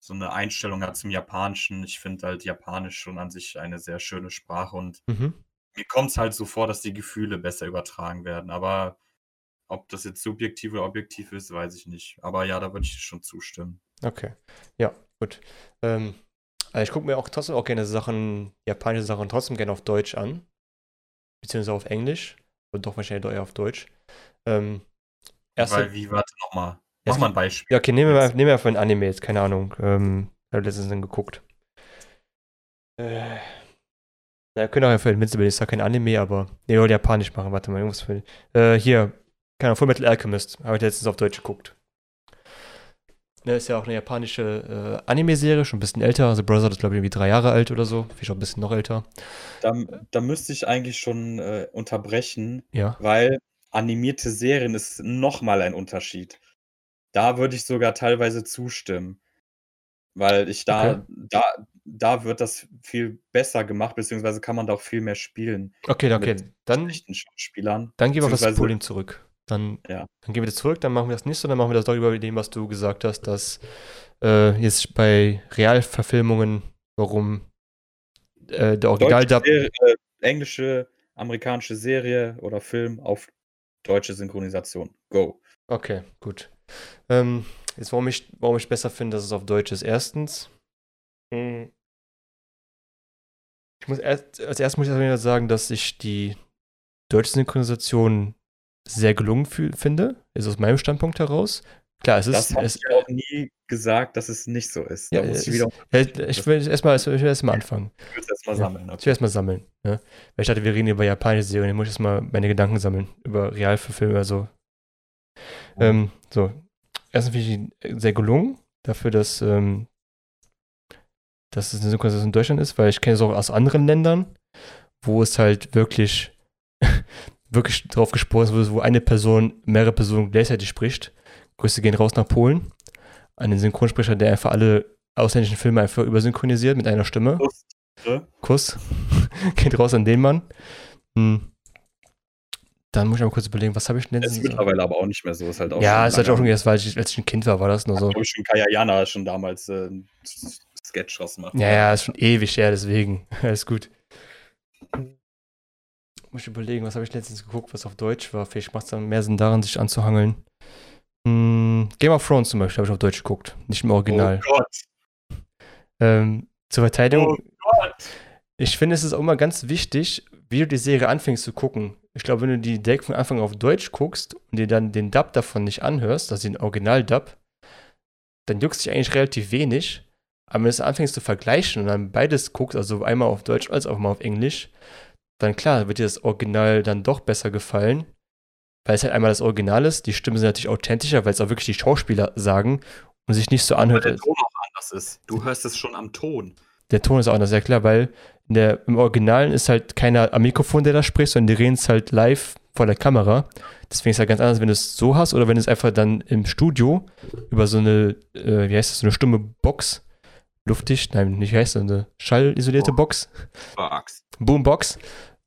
so 0.00 0.14
eine 0.14 0.32
Einstellung 0.32 0.82
hat 0.82 0.96
zum 0.96 1.10
Japanischen. 1.10 1.84
Ich 1.84 2.00
finde 2.00 2.26
halt 2.26 2.44
Japanisch 2.44 2.98
schon 2.98 3.18
an 3.18 3.30
sich 3.30 3.58
eine 3.60 3.78
sehr 3.78 4.00
schöne 4.00 4.30
Sprache 4.30 4.76
und 4.76 5.02
Mhm. 5.06 5.34
mir 5.76 5.84
kommt 5.86 6.10
es 6.10 6.18
halt 6.18 6.34
so 6.34 6.46
vor, 6.46 6.66
dass 6.68 6.82
die 6.82 6.94
Gefühle 6.94 7.38
besser 7.38 7.66
übertragen 7.66 8.24
werden. 8.24 8.50
Aber 8.50 8.98
ob 9.70 9.88
das 9.88 10.04
jetzt 10.04 10.22
subjektiv 10.22 10.72
oder 10.72 10.84
objektiv 10.84 11.32
ist, 11.32 11.52
weiß 11.52 11.76
ich 11.76 11.86
nicht. 11.86 12.18
Aber 12.22 12.44
ja, 12.44 12.58
da 12.58 12.72
würde 12.72 12.84
ich 12.84 12.92
schon 12.92 13.22
zustimmen. 13.22 13.80
Okay. 14.02 14.34
Ja, 14.78 14.94
gut. 15.20 15.40
Ähm, 15.82 16.14
also 16.72 16.82
ich 16.82 16.90
gucke 16.90 17.06
mir 17.06 17.16
auch 17.16 17.28
trotzdem 17.28 17.54
auch 17.54 17.64
gerne 17.64 17.86
Sachen, 17.86 18.52
japanische 18.68 19.04
Sachen 19.04 19.28
trotzdem 19.28 19.56
gerne 19.56 19.72
auf 19.72 19.82
Deutsch 19.82 20.14
an. 20.16 20.46
Beziehungsweise 21.42 21.72
auf 21.72 21.86
Englisch. 21.86 22.36
Und 22.74 22.86
doch 22.86 22.96
wahrscheinlich 22.96 23.32
eher 23.32 23.42
auf 23.42 23.54
Deutsch. 23.54 23.86
Ähm, 24.46 24.82
erste, 25.56 25.76
Weil, 25.76 25.92
wie, 25.92 26.10
warte 26.10 26.32
nochmal. 26.40 26.80
Mach 27.06 27.18
mal 27.18 27.26
ein 27.26 27.34
Beispiel. 27.34 27.74
ja, 27.74 27.78
okay, 27.78 27.92
nehmen 27.92 28.12
wir 28.12 28.28
nehmen 28.28 28.38
wir 28.38 28.54
mal 28.54 28.58
von 28.58 28.76
Anime 28.76 29.06
jetzt, 29.06 29.22
keine 29.22 29.40
Ahnung. 29.40 29.74
Ähm, 29.80 30.30
ich 30.50 30.56
habe 30.56 30.64
letztens 30.64 30.88
dann 30.88 31.02
geguckt. 31.02 31.42
Äh, 33.00 33.38
na, 34.56 34.62
wir 34.62 34.68
können 34.68 34.86
auch 34.86 34.90
ja 34.90 34.98
für 34.98 35.10
Invincible, 35.10 35.46
ist 35.46 35.60
ja 35.60 35.66
kein 35.66 35.80
Anime, 35.80 36.20
aber. 36.20 36.46
Nee, 36.66 36.74
wir 36.74 36.80
wollen 36.80 36.90
Japanisch 36.90 37.32
machen, 37.34 37.52
warte 37.52 37.70
mal, 37.70 37.78
irgendwas 37.78 38.02
für. 38.02 38.22
Äh, 38.52 38.78
hier, 38.78 39.12
keine 39.60 39.76
Full 39.76 39.86
Metal 39.86 40.06
Alchemist, 40.06 40.58
habe 40.64 40.76
ich 40.76 40.82
letztens 40.82 41.06
auf 41.06 41.16
Deutsch 41.16 41.36
geguckt. 41.36 41.76
Ne, 43.44 43.56
ist 43.56 43.68
ja 43.68 43.78
auch 43.78 43.84
eine 43.84 43.94
japanische 43.94 45.00
äh, 45.06 45.10
Anime-Serie, 45.10 45.64
schon 45.64 45.78
ein 45.78 45.80
bisschen 45.80 46.02
älter. 46.02 46.26
Also 46.28 46.42
Brother 46.42 46.68
ist, 46.70 46.78
glaube 46.78 46.94
ich, 46.94 46.98
irgendwie 46.98 47.08
drei 47.10 47.28
Jahre 47.28 47.52
alt 47.52 47.70
oder 47.70 47.86
so. 47.86 48.06
Vielleicht 48.14 48.30
auch 48.30 48.36
ein 48.36 48.38
bisschen 48.40 48.60
noch 48.60 48.72
älter. 48.72 49.04
Da, 49.62 49.72
da 50.10 50.20
müsste 50.20 50.52
ich 50.52 50.68
eigentlich 50.68 50.98
schon 50.98 51.38
äh, 51.38 51.66
unterbrechen, 51.72 52.62
Ja. 52.72 52.96
weil 53.00 53.38
animierte 53.70 54.30
Serien 54.30 54.74
ist 54.74 55.00
nochmal 55.02 55.62
ein 55.62 55.72
Unterschied. 55.72 56.38
Da 57.12 57.38
würde 57.38 57.56
ich 57.56 57.64
sogar 57.64 57.94
teilweise 57.94 58.44
zustimmen. 58.44 59.20
Weil 60.14 60.50
ich 60.50 60.66
da, 60.66 60.90
Okay. 60.90 61.02
da, 61.30 61.42
da 61.86 62.24
wird 62.24 62.42
das 62.42 62.66
viel 62.82 63.20
besser 63.32 63.64
gemacht, 63.64 63.96
beziehungsweise 63.96 64.42
kann 64.42 64.56
man 64.56 64.66
da 64.66 64.74
auch 64.74 64.80
viel 64.82 65.00
mehr 65.00 65.14
spielen. 65.14 65.74
Okay, 65.88 66.12
okay. 66.12 66.36
Dann, 66.66 66.90
Schauspielern. 66.92 67.94
dann 67.96 68.12
gehen 68.12 68.22
wir 68.22 68.30
auf 68.30 68.38
das 68.38 68.54
Pooling 68.56 68.80
zurück. 68.82 69.24
Dann, 69.50 69.78
Ja. 69.88 70.06
dann 70.24 70.32
gehen 70.32 70.44
wir 70.44 70.52
zurück, 70.52 70.80
dann 70.80 70.92
machen 70.92 71.08
wir 71.08 71.14
das 71.16 71.24
nicht 71.26 71.38
so, 71.38 71.48
dann 71.48 71.58
machen 71.58 71.70
wir 71.70 71.74
das 71.74 71.84
doch 71.84 71.94
über 71.94 72.16
dem, 72.18 72.36
was 72.36 72.50
du 72.50 72.68
gesagt 72.68 73.04
hast, 73.04 73.22
dass 73.22 73.58
äh, 74.22 74.56
jetzt 74.60 74.94
bei 74.94 75.42
Realverfilmungen, 75.52 76.62
warum 76.96 77.42
äh, 78.48 78.78
der 78.78 78.90
Originaldub. 78.90 79.44
Deutsche 79.44 79.50
Serie, 79.52 79.70
äh, 79.82 79.96
englische, 80.20 80.88
amerikanische 81.14 81.76
Serie 81.76 82.36
oder 82.40 82.60
Film 82.60 83.00
auf 83.00 83.28
deutsche 83.84 84.14
Synchronisation. 84.14 84.94
Go. 85.10 85.40
Okay, 85.68 86.02
gut. 86.20 86.50
Ähm, 87.08 87.44
jetzt, 87.76 87.92
warum 87.92 88.08
ich, 88.08 88.30
warum 88.38 88.56
ich 88.56 88.68
besser 88.68 88.90
finde, 88.90 89.16
dass 89.16 89.24
es 89.24 89.32
auf 89.32 89.44
Deutsch 89.46 89.72
ist. 89.72 89.82
Erstens, 89.82 90.50
mh, 91.32 91.68
ich 93.82 93.88
muss 93.88 93.98
erst, 93.98 94.40
als 94.40 94.60
erstes 94.60 94.76
muss 94.76 94.88
ich 94.88 95.20
sagen, 95.20 95.48
dass 95.48 95.70
ich 95.70 95.96
die 95.98 96.36
deutsche 97.10 97.32
Synchronisation 97.32 98.34
sehr 98.94 99.14
gelungen 99.14 99.46
finde. 99.46 100.16
Ist 100.36 100.46
aus 100.46 100.58
meinem 100.58 100.78
Standpunkt 100.78 101.18
heraus. 101.18 101.62
Klar, 102.02 102.18
es 102.18 102.26
Das 102.26 102.50
ist. 102.50 102.56
habe 102.56 102.66
Es, 102.66 102.76
ich 102.76 102.82
auch 102.94 103.06
nie 103.08 103.50
gesagt, 103.68 104.16
dass 104.16 104.28
es 104.28 104.46
nicht 104.46 104.72
so 104.72 104.82
ist. 104.84 105.12
ja, 105.12 105.20
Da 105.20 105.28
muss 105.28 105.38
es 105.38 105.46
ich 105.48 105.54
wieder 105.54 105.66
ist, 105.90 106.16
ja, 106.16 106.26
ich 106.26 106.46
will 106.46 106.66
erstmal 106.66 106.96
ich 106.96 107.06
will 107.06 107.24
erst 107.24 107.42
mal 107.44 107.52
anfangen. 107.52 107.90
erstmal 108.16 108.56
Ja. 108.56 108.62
sammeln. 108.64 108.90
Ich 108.98 109.06
will 109.06 109.10
erstmal 109.10 109.30
sammeln. 109.30 109.66
Ne? 109.84 110.00
Weil 110.34 110.42
ich 110.42 110.46
dachte, 110.46 110.64
wir 110.64 110.74
reden 110.74 110.88
über 110.88 111.04
japanische 111.04 111.44
Serien. 111.48 111.70
Ich 111.70 111.76
muss 111.76 111.88
erstmal 111.88 112.22
meine 112.22 112.48
Gedanken 112.48 112.78
sammeln 112.78 113.08
über 113.24 113.54
Realverfilme. 113.54 114.16
Also, 114.16 114.48
ähm, 115.78 116.10
so. 116.32 116.52
Erstens 117.12 117.34
finde 117.34 117.46
ich 117.46 117.84
ihn 117.88 117.98
sehr 118.00 118.12
gelungen 118.12 118.58
dafür, 118.86 119.10
dass, 119.10 119.42
ähm, 119.42 119.86
dass 121.52 121.72
es 121.72 121.80
eine 121.80 121.90
Synchronisation 121.90 122.28
in 122.28 122.32
Deutschland 122.32 122.60
ist, 122.60 122.78
weil 122.78 122.88
ich 122.88 123.00
kenne 123.00 123.14
es 123.14 123.20
auch 123.20 123.34
aus 123.34 123.50
anderen 123.50 123.86
Ländern, 123.86 124.36
wo 125.04 125.22
es 125.22 125.38
halt 125.38 125.74
wirklich, 125.74 126.32
wirklich 127.50 127.88
drauf 127.88 128.12
gesprochen 128.12 128.60
ist, 128.60 128.70
wo 128.70 128.80
eine 128.80 129.00
Person 129.00 129.54
mehrere 129.64 129.92
Personen 129.92 130.30
gleichzeitig 130.30 130.68
spricht. 130.68 131.12
Grüße 131.58 131.82
gehen 131.82 131.94
raus 131.94 132.14
nach 132.14 132.26
Polen. 132.26 132.72
An 133.36 133.50
den 133.50 133.58
Synchronsprecher, 133.58 134.16
der 134.16 134.32
einfach 134.32 134.50
alle 134.50 134.96
ausländischen 135.14 135.56
Filme 135.56 135.82
einfach 135.82 136.04
übersynchronisiert 136.04 136.76
mit 136.76 136.86
einer 136.86 137.04
Stimme. 137.04 137.38
Ne? 138.06 138.26
Kuss. 138.40 138.78
Geht 139.56 139.78
raus 139.78 139.94
an 139.94 140.04
den 140.04 140.20
Mann. 140.20 140.42
Hm. 141.16 141.50
Dann 142.92 143.06
muss 143.06 143.18
ich 143.18 143.24
mal 143.24 143.30
kurz 143.30 143.46
überlegen, 143.46 143.74
was 143.76 143.88
habe 143.88 144.00
ich 144.00 144.08
denn 144.08 144.20
Das 144.20 144.32
ist 144.32 144.42
mittlerweile 144.42 144.82
aber 144.82 144.96
auch 144.96 145.06
nicht 145.06 145.24
mehr 145.24 145.34
so. 145.34 145.48
Ist 145.48 145.60
halt 145.60 145.72
auch 145.72 145.80
Ja, 145.80 146.06
ist 146.06 146.16
halt 146.16 146.28
auch 146.28 146.36
schon 146.36 146.46
erst, 146.46 146.66
weil 146.66 146.76
ich, 146.76 146.96
als 146.96 147.10
ich 147.12 147.18
ein 147.18 147.24
Kind 147.24 147.46
war, 147.46 147.60
war 147.60 147.68
das 147.68 147.86
nur 147.86 147.96
so. 147.98 148.10
Ich 148.10 148.30
schon 148.30 148.44
Kaya 148.44 148.66
Jana 148.68 149.06
schon 149.06 149.24
damals 149.24 149.68
äh, 149.68 149.86
einen 149.86 150.08
Sketch 150.84 151.16
draus 151.16 151.36
gemacht. 151.36 151.54
Ja, 151.54 151.70
ja, 151.70 151.92
ist 151.92 152.04
schon 152.04 152.16
ewig 152.16 152.56
her, 152.56 152.70
deswegen. 152.70 153.26
Alles 153.42 153.64
gut. 153.64 153.90
Muss 156.30 156.42
ich 156.42 156.48
überlegen, 156.48 156.84
was 156.84 156.94
habe 156.94 157.04
ich 157.04 157.12
letztens 157.12 157.44
geguckt, 157.44 157.74
was 157.74 157.86
auf 157.86 157.96
Deutsch 157.96 158.32
war. 158.32 158.46
Vielleicht 158.46 158.72
macht 158.72 158.84
es 158.84 158.90
dann 158.90 159.08
mehr 159.08 159.22
Sinn 159.22 159.36
daran, 159.36 159.62
sich 159.62 159.78
anzuhangeln. 159.80 160.36
Hm, 161.26 161.88
Game 161.98 162.12
of 162.12 162.26
Thrones 162.26 162.50
zum 162.50 162.60
Beispiel 162.60 162.78
habe 162.78 162.86
ich 162.86 162.92
auf 162.92 162.98
Deutsch 162.98 163.22
geguckt, 163.22 163.56
nicht 163.66 163.84
im 163.84 163.90
Original. 163.90 164.40
Oh 164.46 164.52
Gott. 164.52 165.40
Ähm, 166.00 166.48
zur 166.70 166.84
Verteidigung, 166.84 167.36
Oh 167.38 167.70
Gott. 167.72 167.94
Ich 168.56 168.76
finde, 168.76 168.94
es 168.94 169.04
ist 169.04 169.12
auch 169.12 169.20
immer 169.20 169.36
ganz 169.36 169.68
wichtig, 169.68 170.24
wie 170.50 170.60
du 170.60 170.66
die 170.66 170.76
Serie 170.76 171.08
anfängst 171.08 171.44
zu 171.44 171.52
gucken. 171.52 171.96
Ich 172.14 172.22
glaube, 172.24 172.42
wenn 172.42 172.50
du 172.50 172.58
die 172.58 172.82
direkt 172.82 173.04
von 173.04 173.14
Anfang 173.14 173.40
auf 173.40 173.56
Deutsch 173.56 173.90
guckst 173.92 174.34
und 174.34 174.58
dir 174.58 174.66
dann 174.66 174.92
den 174.92 175.10
Dub 175.10 175.32
davon 175.32 175.64
nicht 175.64 175.82
anhörst, 175.82 176.32
also 176.32 176.48
den 176.48 176.56
Original-Dub, 176.56 177.36
dann 178.46 178.60
juckst 178.60 178.84
dich 178.84 178.92
eigentlich 178.92 179.14
relativ 179.14 179.52
wenig. 179.52 180.02
Aber 180.46 180.64
wenn 180.64 180.72
du 180.72 180.84
anfängst 180.84 181.14
zu 181.14 181.20
vergleichen 181.20 181.82
und 181.82 181.88
dann 181.88 182.10
beides 182.10 182.52
guckst, 182.52 182.76
also 182.76 183.04
einmal 183.04 183.28
auf 183.28 183.44
Deutsch 183.44 183.70
als 183.70 183.86
auch 183.86 183.98
mal 183.98 184.10
auf 184.10 184.20
Englisch, 184.20 184.68
dann 185.40 185.56
klar, 185.56 185.88
wird 185.88 185.98
dir 185.98 186.04
das 186.04 186.22
Original 186.24 186.82
dann 186.82 187.02
doch 187.02 187.20
besser 187.20 187.50
gefallen. 187.50 188.04
Weil 188.86 188.94
es 188.94 189.02
halt 189.02 189.12
einmal 189.12 189.30
das 189.30 189.42
Original 189.42 189.84
ist, 189.84 190.06
die 190.06 190.14
Stimmen 190.14 190.38
sind 190.38 190.46
natürlich 190.48 190.68
authentischer, 190.68 191.24
weil 191.24 191.32
es 191.32 191.40
auch 191.40 191.50
wirklich 191.50 191.66
die 191.66 191.74
Schauspieler 191.74 192.32
sagen 192.36 192.80
und 193.26 193.34
sich 193.34 193.50
nicht 193.50 193.62
so 193.64 193.74
Weil 193.74 193.82
anhört. 193.82 194.04
der 194.06 194.12
als- 194.12 194.20
Ton 194.22 194.34
auch 194.38 194.60
anders 194.74 194.92
ist. 194.92 195.20
Du 195.26 195.44
hörst 195.44 195.64
es 195.66 195.76
schon 195.76 195.94
am 195.94 196.12
Ton. 196.12 196.54
der 196.90 197.02
Ton 197.02 197.20
ist 197.20 197.28
auch 197.28 197.34
anders, 197.34 197.50
ja 197.52 197.60
klar, 197.60 197.84
weil 197.84 198.08
der, 198.48 198.80
im 198.88 198.96
Originalen 198.96 199.52
ist 199.52 199.68
halt 199.68 199.94
keiner 199.96 200.32
am 200.32 200.42
Mikrofon, 200.42 200.82
der 200.82 200.92
da 200.92 201.02
spricht, 201.04 201.32
sondern 201.32 201.54
die 201.54 201.62
reden 201.62 201.74
es 201.74 201.88
halt 201.88 202.10
live 202.10 202.56
vor 202.74 202.86
der 202.86 202.96
Kamera. 202.96 203.48
Deswegen 203.90 204.10
ist 204.10 204.16
es 204.16 204.18
halt 204.20 204.28
ganz 204.28 204.40
anders, 204.40 204.58
wenn 204.60 204.66
du 204.68 204.72
es 204.72 204.96
so 204.96 205.14
hast 205.14 205.34
oder 205.34 205.46
wenn 205.46 205.54
du 205.56 205.60
es 205.60 205.68
einfach 205.68 205.92
dann 205.92 206.20
im 206.22 206.46
Studio 206.46 207.04
über 207.50 207.66
so 207.68 207.78
eine, 207.78 208.16
äh, 208.34 208.68
wie 208.68 208.76
heißt 208.76 208.90
das, 208.90 208.98
so 209.00 209.06
eine 209.06 209.12
stumme 209.12 209.38
Box, 209.38 210.04
luftdicht, 210.64 211.14
nein, 211.14 211.32
nicht 211.32 211.52
heißt 211.54 211.76
das, 211.76 211.82
eine 211.82 212.06
schallisolierte 212.18 212.90
Oh. 212.92 212.96
Box, 212.96 213.28
Bugs. 213.76 214.24
Boombox 214.40 214.98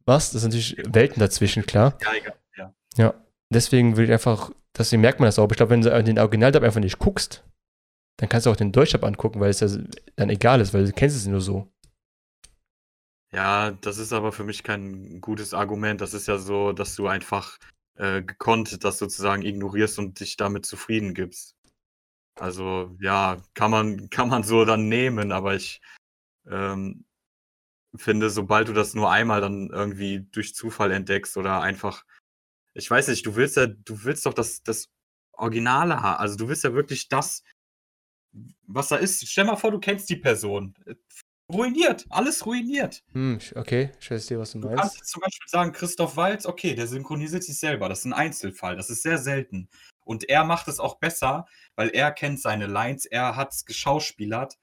machst, 0.05 0.33
das 0.33 0.41
sind 0.41 0.51
natürlich 0.51 0.77
Welten 0.93 1.19
dazwischen, 1.19 1.65
klar. 1.65 1.97
Ja, 2.01 2.13
egal. 2.13 2.35
Ja. 2.57 2.73
Ja, 2.97 3.13
deswegen 3.49 3.97
will 3.97 4.05
ich 4.05 4.11
einfach, 4.11 4.51
deswegen 4.77 5.01
merkt 5.01 5.19
man 5.19 5.27
das 5.27 5.39
auch. 5.39 5.43
Aber 5.43 5.53
ich 5.53 5.57
glaube, 5.57 5.71
wenn 5.71 5.81
du 5.81 6.03
den 6.03 6.19
Originaldub 6.19 6.63
einfach 6.63 6.79
nicht 6.81 6.99
guckst, 6.99 7.43
dann 8.17 8.29
kannst 8.29 8.45
du 8.45 8.51
auch 8.51 8.55
den 8.55 8.71
Deutschdub 8.71 9.03
angucken, 9.03 9.39
weil 9.39 9.49
es 9.49 9.59
ja 9.59 9.67
dann 10.15 10.29
egal 10.29 10.61
ist, 10.61 10.73
weil 10.73 10.85
du 10.85 10.91
kennst 10.91 11.15
es 11.17 11.25
nur 11.25 11.41
so. 11.41 11.67
ja, 13.33 13.71
das 13.71 13.97
ist 13.97 14.13
aber 14.13 14.31
für 14.31 14.43
mich 14.43 14.63
kein 14.63 15.19
gutes 15.19 15.53
Argument. 15.53 15.99
Das 16.01 16.13
ist 16.13 16.27
ja 16.27 16.37
so, 16.37 16.71
dass 16.71 16.95
du 16.95 17.07
einfach 17.07 17.57
äh, 17.95 18.21
gekonnt 18.21 18.83
das 18.83 18.99
sozusagen 18.99 19.41
ignorierst 19.43 19.97
und 19.99 20.19
dich 20.19 20.37
damit 20.37 20.65
zufrieden 20.65 21.13
gibst. 21.13 21.55
Also 22.39 22.95
ja, 23.01 23.41
kann 23.55 23.71
man, 23.71 24.09
kann 24.09 24.29
man 24.29 24.43
so 24.43 24.65
dann 24.65 24.87
nehmen, 24.89 25.31
aber 25.31 25.55
ich 25.55 25.81
ähm, 26.49 27.05
finde, 27.95 28.29
sobald 28.29 28.67
du 28.69 28.73
das 28.73 28.93
nur 28.93 29.11
einmal 29.11 29.41
dann 29.41 29.69
irgendwie 29.71 30.21
durch 30.31 30.55
Zufall 30.55 30.91
entdeckst 30.91 31.37
oder 31.37 31.61
einfach, 31.61 32.05
ich 32.73 32.89
weiß 32.89 33.07
nicht, 33.09 33.25
du 33.25 33.35
willst 33.35 33.57
ja, 33.57 33.67
du 33.67 34.03
willst 34.03 34.25
doch 34.25 34.33
das, 34.33 34.63
das 34.63 34.89
Originale 35.33 36.01
haben. 36.01 36.19
Also 36.19 36.35
du 36.37 36.47
willst 36.47 36.63
ja 36.63 36.73
wirklich 36.73 37.07
das, 37.09 37.43
was 38.67 38.87
da 38.89 38.95
ist. 38.97 39.27
Stell 39.27 39.45
mal 39.45 39.55
vor, 39.55 39.71
du 39.71 39.79
kennst 39.79 40.09
die 40.09 40.15
Person. 40.15 40.73
ruiniert, 41.51 42.05
alles 42.09 42.45
ruiniert. 42.45 43.03
Hm, 43.11 43.39
okay, 43.55 43.91
ich 43.99 44.09
weiß 44.09 44.25
dir, 44.27 44.39
was 44.39 44.51
du 44.53 44.59
Du 44.59 44.67
meinst. 44.67 44.81
kannst 44.81 44.95
jetzt 44.97 45.09
zum 45.11 45.21
Beispiel 45.21 45.47
sagen, 45.49 45.71
Christoph 45.71 46.17
Waltz, 46.17 46.45
okay, 46.45 46.73
der 46.73 46.87
synchronisiert 46.87 47.43
sich 47.43 47.59
selber. 47.59 47.89
Das 47.89 47.99
ist 47.99 48.05
ein 48.05 48.13
Einzelfall, 48.13 48.75
das 48.75 48.89
ist 48.89 49.03
sehr 49.03 49.17
selten. 49.19 49.69
Und 50.05 50.27
er 50.29 50.43
macht 50.45 50.67
es 50.67 50.79
auch 50.79 50.95
besser, 50.99 51.45
weil 51.75 51.89
er 51.89 52.11
kennt 52.11 52.39
seine 52.41 52.67
Lines, 52.67 53.05
er 53.05 53.35
hat 53.35 53.53
es 53.53 53.65
geschauspielert. 53.65 54.57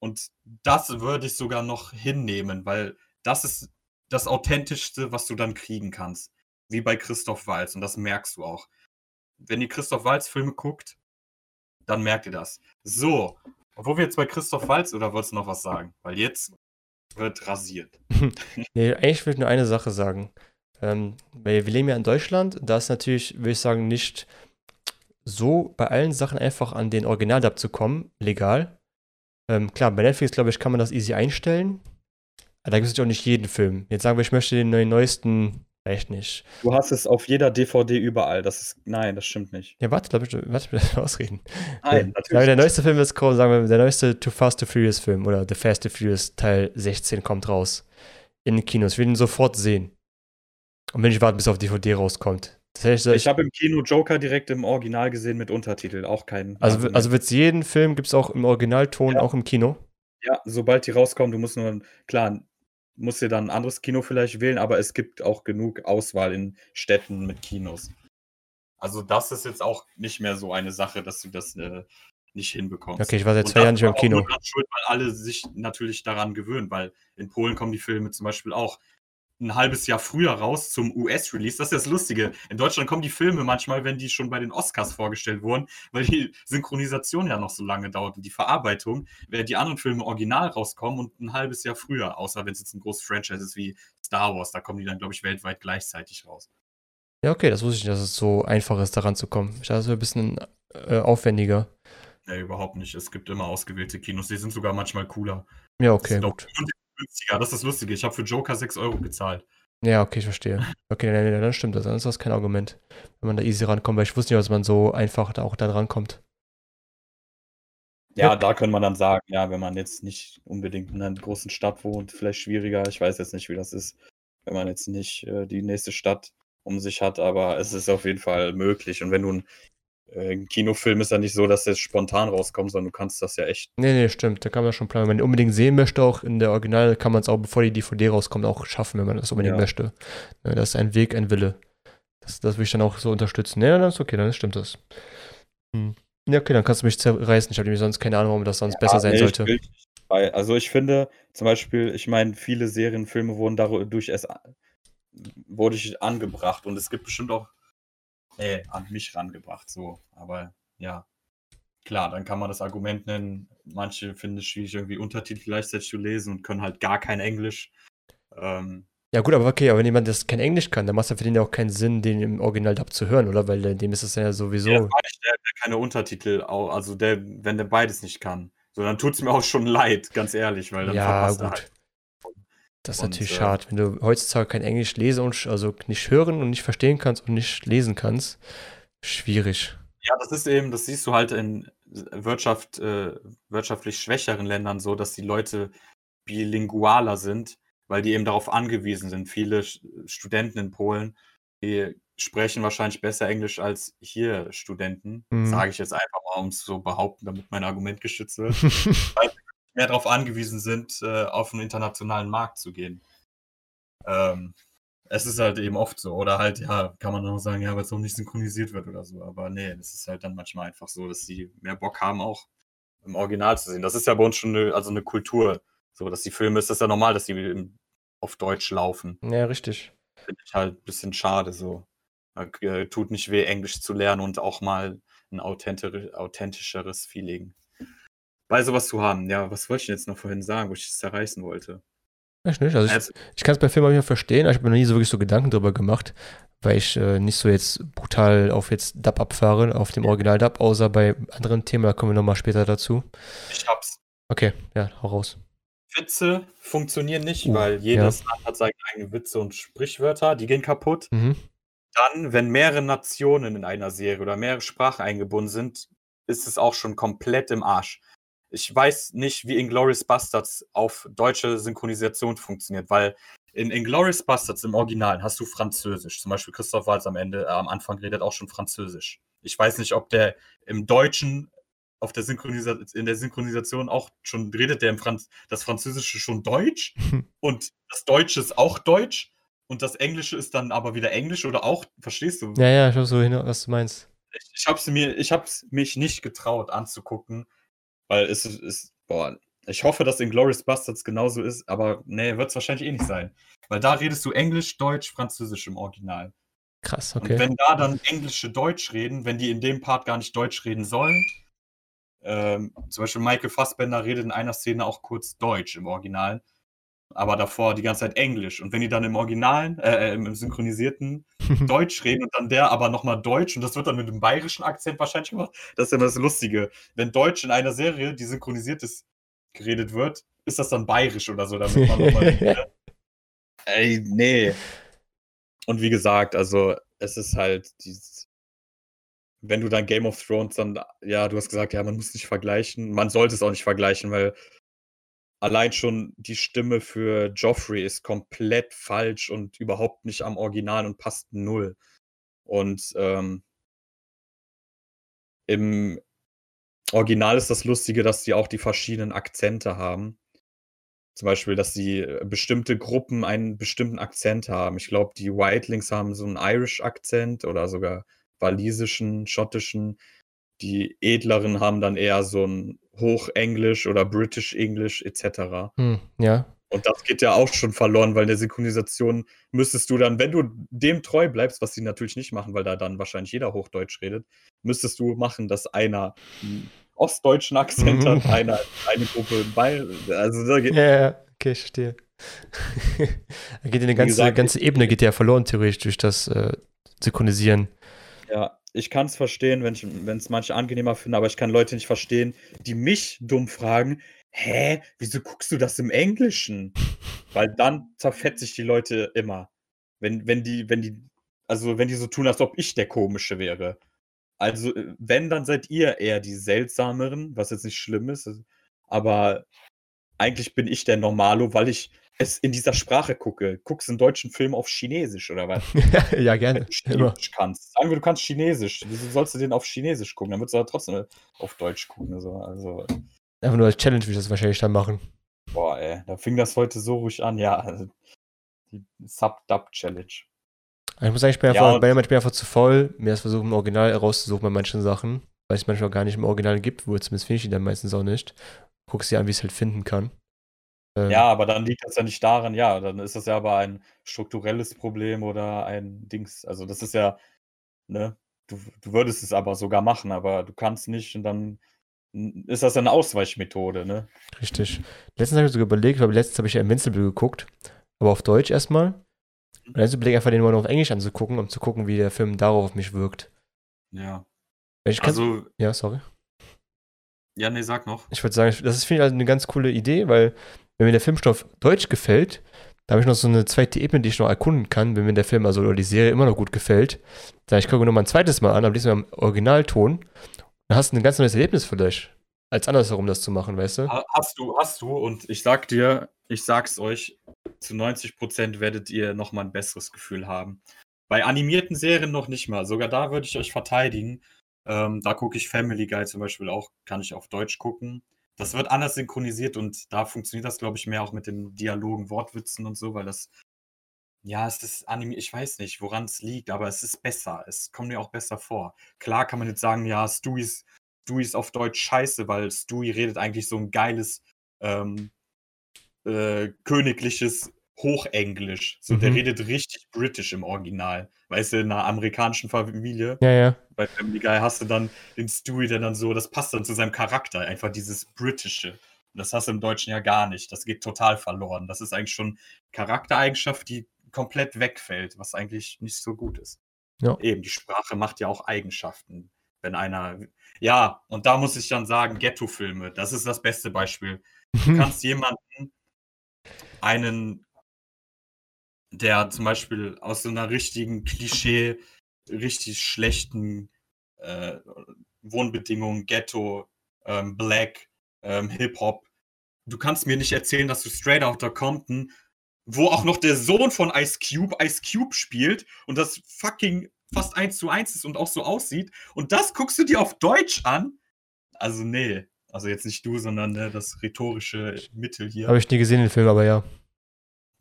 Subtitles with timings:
[0.00, 3.70] Und das würde ich sogar noch hinnehmen, weil das ist
[4.08, 6.32] das Authentischste, was du dann kriegen kannst.
[6.68, 7.74] Wie bei Christoph Waltz.
[7.74, 8.68] Und das merkst du auch.
[9.38, 10.98] Wenn ihr Christoph Waltz-Filme guckt,
[11.86, 12.60] dann merkt ihr das.
[12.84, 13.38] So,
[13.76, 15.94] obwohl wir jetzt bei Christoph Waltz, oder wolltest du noch was sagen?
[16.02, 16.52] Weil jetzt
[17.16, 17.98] wird rasiert.
[18.74, 20.30] Nee, eigentlich will ich nur eine Sache sagen.
[20.82, 24.26] Ähm, weil wir leben ja in Deutschland, da ist natürlich, würde ich sagen, nicht
[25.24, 28.79] so bei allen Sachen einfach an den Originaldub zu kommen, legal.
[29.50, 31.80] Ähm, klar, bei Netflix, glaube ich, kann man das easy einstellen.
[32.62, 33.86] Aber da gibt es natürlich auch nicht jeden Film.
[33.88, 36.44] Jetzt sagen wir, ich möchte den neuen, neuesten, vielleicht nicht.
[36.62, 38.42] Du hast es auf jeder DVD überall.
[38.42, 38.76] Das ist.
[38.84, 39.76] Nein, das stimmt nicht.
[39.80, 41.40] Ja, warte, lass mich, warte, ich ausreden.
[41.82, 44.66] Nein, Sagen wir, der neueste Film ist kommen, sagen wir, der neueste Too Fast, Too
[44.66, 47.84] Furious Film oder The Fast, Too Furious Teil 16 kommt raus.
[48.44, 48.92] In den Kinos.
[48.92, 49.90] Ich will ihn sofort sehen.
[50.92, 52.59] Und wenn ich warte, bis er auf DVD rauskommt.
[52.78, 56.04] Heißt, Ich habe im Kino Joker direkt im Original gesehen mit Untertitel.
[56.04, 56.56] Auch kein.
[56.60, 59.20] also, also wird es jeden Film, gibt es auch im Originalton, Ja.
[59.20, 59.76] auch im Kino.
[60.22, 61.80] ja, sobald die rauskommen, du musst nur.
[62.06, 62.40] Klar,
[62.96, 66.56] musst dir dann ein anderes Kino vielleicht wählen, aber es gibt auch genug Auswahl in
[66.74, 67.90] Städten mit Kinos.
[68.78, 71.82] Also, das ist jetzt auch nicht mehr so eine Sache, dass du das äh,
[72.34, 73.00] nicht hinbekommst.
[73.00, 74.24] Okay, ich war seit zwei Jahren nicht mehr im Kino.
[74.42, 78.52] Schuld, weil alle sich natürlich daran gewöhnen, weil in Polen kommen die Filme zum Beispiel
[78.52, 78.78] auch
[79.40, 81.56] ein halbes Jahr früher raus zum US-Release.
[81.58, 82.32] Das ist das Lustige.
[82.48, 86.04] In Deutschland kommen die Filme manchmal, wenn die schon bei den Oscars vorgestellt wurden, weil
[86.04, 90.48] die Synchronisation ja noch so lange dauert und die Verarbeitung, während die anderen Filme original
[90.48, 93.76] rauskommen und ein halbes Jahr früher, außer wenn es jetzt ein großes Franchise ist wie
[94.04, 96.50] Star Wars, da kommen die dann, glaube ich, weltweit gleichzeitig raus.
[97.24, 99.50] Ja, okay, das wusste ich nicht, dass es so einfach ist, daran zu kommen.
[99.60, 100.38] Ich dachte, es wäre ein bisschen
[100.74, 101.68] äh, aufwendiger.
[102.26, 102.94] Nee, überhaupt nicht.
[102.94, 105.46] Es gibt immer ausgewählte Kinos, die sind sogar manchmal cooler.
[105.80, 106.46] Ja, okay, gut.
[107.00, 107.38] Günstiger.
[107.38, 107.94] Das ist das Lustige.
[107.94, 109.44] Ich habe für Joker 6 Euro gezahlt.
[109.82, 110.64] Ja, okay, ich verstehe.
[110.90, 111.84] Okay, dann, dann, dann stimmt das.
[111.84, 112.78] Dann ist das kein Argument,
[113.20, 115.56] wenn man da easy rankommt, weil ich wusste nicht, dass man so einfach da auch
[115.56, 116.22] da rankommt.
[118.16, 118.36] Ja, Ja.
[118.36, 121.84] da könnte man dann sagen, ja, wenn man jetzt nicht unbedingt in einer großen Stadt
[121.84, 122.86] wohnt, vielleicht schwieriger.
[122.88, 123.96] Ich weiß jetzt nicht, wie das ist,
[124.44, 126.32] wenn man jetzt nicht äh, die nächste Stadt
[126.62, 129.02] um sich hat, aber es ist auf jeden Fall möglich.
[129.02, 129.48] Und wenn du ein,
[130.14, 133.36] äh, ein Kinofilm ist ja nicht so, dass der spontan rauskommt, sondern du kannst das
[133.36, 133.70] ja echt.
[133.76, 134.44] Nee, nee, stimmt.
[134.44, 135.08] Da kann man schon planen.
[135.08, 137.72] Wenn man unbedingt sehen möchte, auch in der Original, kann man es auch, bevor die
[137.72, 139.60] DVD rauskommt, auch schaffen, wenn man das unbedingt Ja.
[139.60, 139.92] möchte.
[140.44, 141.54] Ja, das ist ein Weg, ein Wille.
[142.20, 143.62] Das, das will ich dann auch so unterstützen.
[143.62, 144.78] Ja, dann ist okay, dann stimmt das.
[145.74, 145.94] Hm.
[146.28, 147.50] Ja, okay, dann kannst du mich zerreißen.
[147.50, 149.46] Ich habe nämlich sonst keine Ahnung, warum das sonst besser Ah, sein nee, ich sollte.
[149.46, 149.60] will
[150.08, 154.26] bei- Also ich finde zum Beispiel, ich meine, viele Serien, Filme wurden dadurch erst
[155.48, 157.48] wurde ich angebracht und es gibt bestimmt auch
[158.40, 160.00] nee, an mich rangebracht, so.
[160.12, 161.06] Aber ja,
[161.84, 165.98] klar, dann kann man das Argument nennen, manche finden es schwierig, irgendwie Untertitel gleichzeitig zu
[165.98, 167.70] lesen und können halt gar kein Englisch.
[168.36, 171.10] Ähm, Ja, gut, aber okay, aber wenn jemand das kein Englisch kann, dann macht es
[171.10, 173.48] ja für den ja auch keinen Sinn, den im Original dub zu hören, oder?
[173.48, 174.70] Weil äh, dem ist es ja sowieso.
[174.70, 178.52] Ja, das ich, der, der keine Untertitel, also der, wenn der beides nicht kann.
[178.72, 181.50] So, dann tut es mir auch schon leid, ganz ehrlich, weil dann Ja, verpasst er
[181.50, 181.52] gut.
[181.58, 181.72] halt.
[182.82, 186.10] Das ist Und, natürlich äh, schade, wenn du heutzutage kein Englisch lesen und also nicht
[186.10, 188.38] hören und nicht verstehen kannst und nicht lesen kannst.
[189.02, 189.76] Schwierig.
[190.02, 193.14] Ja, das ist eben, das siehst du halt in Wirtschaft, äh,
[193.48, 195.70] wirtschaftlich schwächeren Ländern so, dass die Leute
[196.24, 199.28] bilingualer sind, weil die eben darauf angewiesen sind.
[199.28, 201.18] Viele Sch- Studenten in Polen,
[201.62, 205.26] die sprechen wahrscheinlich besser Englisch als hier Studenten.
[205.30, 205.46] Mhm.
[205.46, 208.54] Sage ich jetzt einfach mal, um es so behaupten, damit mein Argument gestützt wird.
[209.80, 213.00] mehr darauf angewiesen sind, äh, auf einen internationalen Markt zu gehen.
[214.06, 214.52] Ähm,
[215.08, 216.14] es ist halt eben oft so.
[216.14, 219.04] Oder halt, ja, kann man auch sagen, ja, weil es auch nicht synchronisiert wird oder
[219.04, 219.24] so.
[219.24, 222.46] Aber nee, es ist halt dann manchmal einfach so, dass sie mehr Bock haben, auch
[223.06, 223.80] im Original zu sehen.
[223.80, 225.62] Das ist ja bei uns schon eine, also eine Kultur.
[225.94, 227.78] So, dass die Filme, ist das ja normal, dass die im,
[228.20, 229.18] auf Deutsch laufen.
[229.22, 229.94] ja, richtig.
[230.14, 231.86] Finde ich halt ein bisschen schade so.
[232.34, 235.00] Äh, tut nicht weh, Englisch zu lernen und auch mal
[235.32, 237.54] ein authentischeres, authentischeres Feeling
[238.50, 239.30] bei sowas zu haben.
[239.30, 241.82] Ja, was wollte ich denn jetzt noch vorhin sagen, wo ich es zerreißen wollte?
[242.46, 242.74] Ich nicht.
[242.74, 244.76] Also ich, Also, ich kann es bei Filmen nicht verstehen, aber ich habe mir noch
[244.76, 246.14] nie so wirklich so Gedanken drüber gemacht,
[246.60, 250.60] weil ich äh, nicht so jetzt brutal auf jetzt Dub abfahre, auf dem Original Dub,
[250.60, 253.04] außer bei anderen Themen, da kommen wir nochmal später dazu.
[253.52, 253.98] ich hab's.
[254.28, 255.38] Okay, ja, hau raus.
[255.96, 260.62] Witze funktionieren nicht, Uh, weil jedes Land hat seine eigenen Witze und Sprichwörter, die gehen
[260.62, 261.06] kaputt.
[261.10, 261.36] Mhm.
[261.94, 265.88] Dann, wenn mehrere Nationen in einer Serie oder mehrere Sprachen eingebunden sind,
[266.26, 268.00] ist es auch schon komplett im Arsch.
[268.50, 273.16] Ich weiß nicht, wie Inglourious Bastards auf deutsche Synchronisation funktioniert, weil
[273.52, 276.20] in Inglourious Bastards im Original hast du Französisch.
[276.20, 279.20] Zum Beispiel Christoph Waltz am Ende, äh, am Anfang redet auch schon Französisch.
[279.42, 280.36] Ich weiß nicht, ob der
[280.66, 281.50] im Deutschen
[282.00, 286.42] auf der Synchronisation, in der Synchronisation auch schon redet der im Franz das Französische schon
[286.42, 286.94] Deutsch
[287.40, 289.32] und das Deutsche ist auch Deutsch
[289.66, 292.54] und das Englische ist dann aber wieder Englisch oder auch, verstehst du?
[292.56, 294.08] Ja, ja, ich weiß so hin, was du meinst.
[294.32, 297.46] Ich, ich hab's mir, ich hab's mich nicht getraut anzugucken,
[298.10, 302.48] weil es ist, boah, ich hoffe, dass in Glorious Bastards genauso ist, aber nee, wird
[302.48, 303.32] es wahrscheinlich eh nicht sein.
[303.68, 306.32] Weil da redest du Englisch, Deutsch, Französisch im Original.
[306.82, 307.34] Krass, okay.
[307.34, 310.64] Und wenn da dann Englische Deutsch reden, wenn die in dem Part gar nicht Deutsch
[310.64, 311.24] reden sollen,
[312.22, 316.42] ähm, zum Beispiel Michael Fassbender redet in einer Szene auch kurz Deutsch im Original,
[317.14, 318.62] aber davor die ganze Zeit Englisch.
[318.62, 321.24] Und wenn die dann im Originalen, äh, im, im synchronisierten
[321.66, 324.62] Deutsch reden und dann der aber nochmal Deutsch und das wird dann mit einem bayerischen
[324.62, 326.70] Akzent wahrscheinlich gemacht, das ist ja das Lustige.
[326.94, 329.04] Wenn Deutsch in einer Serie, die synchronisiert ist,
[329.52, 332.66] geredet wird, ist das dann bayerisch oder so, damit man nochmal.
[333.66, 334.54] Ey, nee.
[335.66, 338.28] Und wie gesagt, also es ist halt dieses.
[339.42, 342.26] Wenn du dann Game of Thrones dann, ja, du hast gesagt, ja, man muss nicht
[342.26, 342.92] vergleichen.
[342.92, 344.34] Man sollte es auch nicht vergleichen, weil
[345.40, 350.98] allein schon die Stimme für Joffrey ist komplett falsch und überhaupt nicht am Original und
[350.98, 351.76] passt null.
[352.44, 353.42] Und ähm,
[355.46, 356.00] im
[356.92, 360.18] Original ist das Lustige, dass sie auch die verschiedenen Akzente haben.
[361.14, 364.76] Zum Beispiel, dass die äh, bestimmte Gruppen einen bestimmten Akzent haben.
[364.76, 368.04] Ich glaube, die Whitelings haben so einen Irish-Akzent oder sogar
[368.38, 369.98] walisischen, schottischen.
[370.60, 375.72] Die Edleren haben dann eher so ein Hochenglisch oder British English etc.
[375.76, 376.46] Hm, ja.
[376.72, 380.30] Und das geht ja auch schon verloren, weil in der Synchronisation müsstest du dann, wenn
[380.30, 384.00] du dem treu bleibst, was sie natürlich nicht machen, weil da dann wahrscheinlich jeder Hochdeutsch
[384.00, 384.24] redet,
[384.62, 388.30] müsstest du machen, dass einer einen ostdeutschen Akzent hat, mhm.
[388.30, 389.82] einer eine Gruppe bei.
[390.10, 391.96] Also da geht ja, ja, okay, ich verstehe.
[392.98, 396.52] da geht eine ganze, gesagt, ganze Ebene geht ja verloren, theoretisch, durch das äh,
[397.02, 397.68] Synchronisieren.
[398.30, 401.86] Ja, ich kann es verstehen, wenn es manche angenehmer finden, aber ich kann Leute nicht
[401.86, 402.34] verstehen,
[402.66, 404.00] die mich dumm fragen,
[404.30, 406.72] hä, wieso guckst du das im Englischen?
[407.32, 409.50] Weil dann zerfetze ich die Leute immer.
[409.98, 410.96] Wenn, wenn die, wenn die,
[411.46, 413.78] also wenn die so tun, als ob ich der Komische wäre.
[414.38, 418.28] Also, äh, wenn, dann seid ihr eher die seltsameren, was jetzt nicht schlimm ist.
[418.88, 419.44] Aber
[420.18, 421.90] eigentlich bin ich der Normalo, weil ich
[422.20, 423.58] es in dieser Sprache gucke.
[423.64, 425.62] Guckst du einen deutschen Film auf Chinesisch oder was?
[426.18, 426.60] ja, gerne.
[426.60, 427.72] Wenn du Chinesisch kannst.
[427.72, 428.82] Sagen wir, du kannst Chinesisch.
[428.86, 430.32] Wieso sollst du den auf Chinesisch gucken?
[430.32, 431.04] Dann würdest du aber trotzdem
[431.38, 432.12] auf Deutsch gucken.
[432.14, 432.86] Also, also
[433.42, 435.00] Einfach nur als Challenge wie ich das wahrscheinlich dann machen.
[435.52, 437.38] Boah, ey, da fing das heute so ruhig an.
[437.38, 437.88] Ja, also
[438.70, 440.06] die Sub-Dub-Challenge.
[441.00, 443.46] Ich muss sagen, ich bin, ja, einfach, ich bin einfach zu voll, mir das versuchen,
[443.46, 446.98] im Original rauszusuchen bei manchen Sachen, weil es manchmal gar nicht im Original gibt, wo
[446.98, 448.34] zumindest finde ich die dann meistens auch nicht.
[448.90, 450.10] Guck sie an, wie ich es halt finden kann.
[450.96, 453.56] Ähm, ja, aber dann liegt das ja nicht daran, ja, dann ist das ja aber
[453.56, 456.44] ein strukturelles Problem oder ein Dings.
[456.44, 457.16] Also das ist ja,
[457.88, 458.16] ne,
[458.48, 461.58] du, du würdest es aber sogar machen, aber du kannst nicht und dann
[462.12, 464.08] ist das eine Ausweichmethode, ne?
[464.40, 464.80] Richtig.
[465.16, 467.46] Letztens habe ich sogar überlegt, weil letztens habe ich ja Invincible geguckt,
[468.00, 468.94] aber auf Deutsch erstmal.
[469.66, 472.10] Und dann überlegt einfach den mal noch auf Englisch anzugucken, um zu gucken, wie der
[472.10, 473.30] Film darauf auf mich wirkt.
[473.92, 474.26] Ja.
[474.84, 475.46] Ich also.
[475.58, 476.00] Ja, sorry.
[477.38, 478.10] Ja, nee, sag noch.
[478.10, 480.34] Ich würde sagen, das ist, finde ich, also eine ganz coole Idee, weil,
[480.80, 482.42] wenn mir der Film schon auf Deutsch gefällt,
[482.86, 485.12] da habe ich noch so eine zweite Ebene, die ich noch erkunden kann, wenn mir
[485.12, 486.98] der Film, also oder die Serie immer noch gut gefällt.
[487.46, 490.04] Dann ich gucke noch mal ein zweites Mal an, aber diesmal im Originalton
[490.70, 492.16] dann hast du ein ganz neues Erlebnis vielleicht,
[492.48, 493.88] als andersherum das zu machen, weißt du?
[493.88, 494.96] Hast du, hast du.
[494.96, 497.18] Und ich sag dir, ich sag's euch,
[497.58, 500.62] zu 90 Prozent werdet ihr nochmal ein besseres Gefühl haben.
[501.08, 502.66] Bei animierten Serien noch nicht mal.
[502.66, 504.22] Sogar da würde ich euch verteidigen.
[504.64, 508.04] Ähm, da gucke ich Family Guy zum Beispiel auch, kann ich auf Deutsch gucken.
[508.36, 512.10] Das wird anders synchronisiert und da funktioniert das, glaube ich, mehr auch mit den Dialogen,
[512.10, 513.30] Wortwitzen und so, weil das,
[514.22, 517.44] ja, es ist animiert, ich weiß nicht, woran es liegt, aber es ist besser.
[517.46, 518.74] Es kommt mir auch besser vor.
[518.98, 520.66] Klar kann man jetzt sagen, ja, Stewie ist,
[521.06, 524.22] Stewie ist auf Deutsch scheiße, weil Stewie redet eigentlich so ein geiles,
[524.60, 525.10] ähm,
[526.04, 527.52] äh, königliches
[527.82, 528.78] Hochenglisch.
[528.80, 529.00] So, mhm.
[529.00, 531.10] der redet richtig britisch im Original.
[531.28, 533.18] Weißt du, in einer amerikanischen Familie.
[533.20, 533.56] Ja, ja.
[533.76, 536.74] Bei Family Guy hast du dann den Stewie, der dann so, das passt dann zu
[536.74, 538.72] seinem Charakter, einfach dieses britische.
[538.72, 540.52] Und das hast du im Deutschen ja gar nicht.
[540.52, 541.66] Das geht total verloren.
[541.66, 542.38] Das ist eigentlich schon
[542.72, 546.60] Charaktereigenschaft, die komplett wegfällt, was eigentlich nicht so gut ist.
[547.00, 547.16] Ja.
[547.20, 549.30] Eben, die Sprache macht ja auch Eigenschaften.
[549.62, 550.18] Wenn einer,
[550.58, 554.22] ja, und da muss ich dann sagen, Ghetto-Filme, das ist das beste Beispiel.
[554.52, 555.72] Du kannst jemanden,
[556.80, 557.46] einen,
[558.90, 561.78] der zum Beispiel aus so einer richtigen Klischee,
[562.28, 563.70] richtig schlechten
[564.18, 564.58] äh,
[565.22, 566.68] Wohnbedingungen, Ghetto,
[567.06, 567.88] ähm, Black,
[568.22, 569.06] ähm, Hip-Hop,
[569.66, 572.12] du kannst mir nicht erzählen, dass du Straight Outta Compton
[572.76, 577.36] wo auch noch der Sohn von Ice Cube Ice Cube spielt und das fucking fast
[577.36, 578.90] eins zu eins ist und auch so aussieht.
[579.14, 580.98] Und das guckst du dir auf Deutsch an.
[581.54, 582.26] Also, nee.
[582.52, 585.48] Also jetzt nicht du, sondern ne, das rhetorische Mittel hier.
[585.48, 586.64] Habe ich nie gesehen, den Film, aber ja.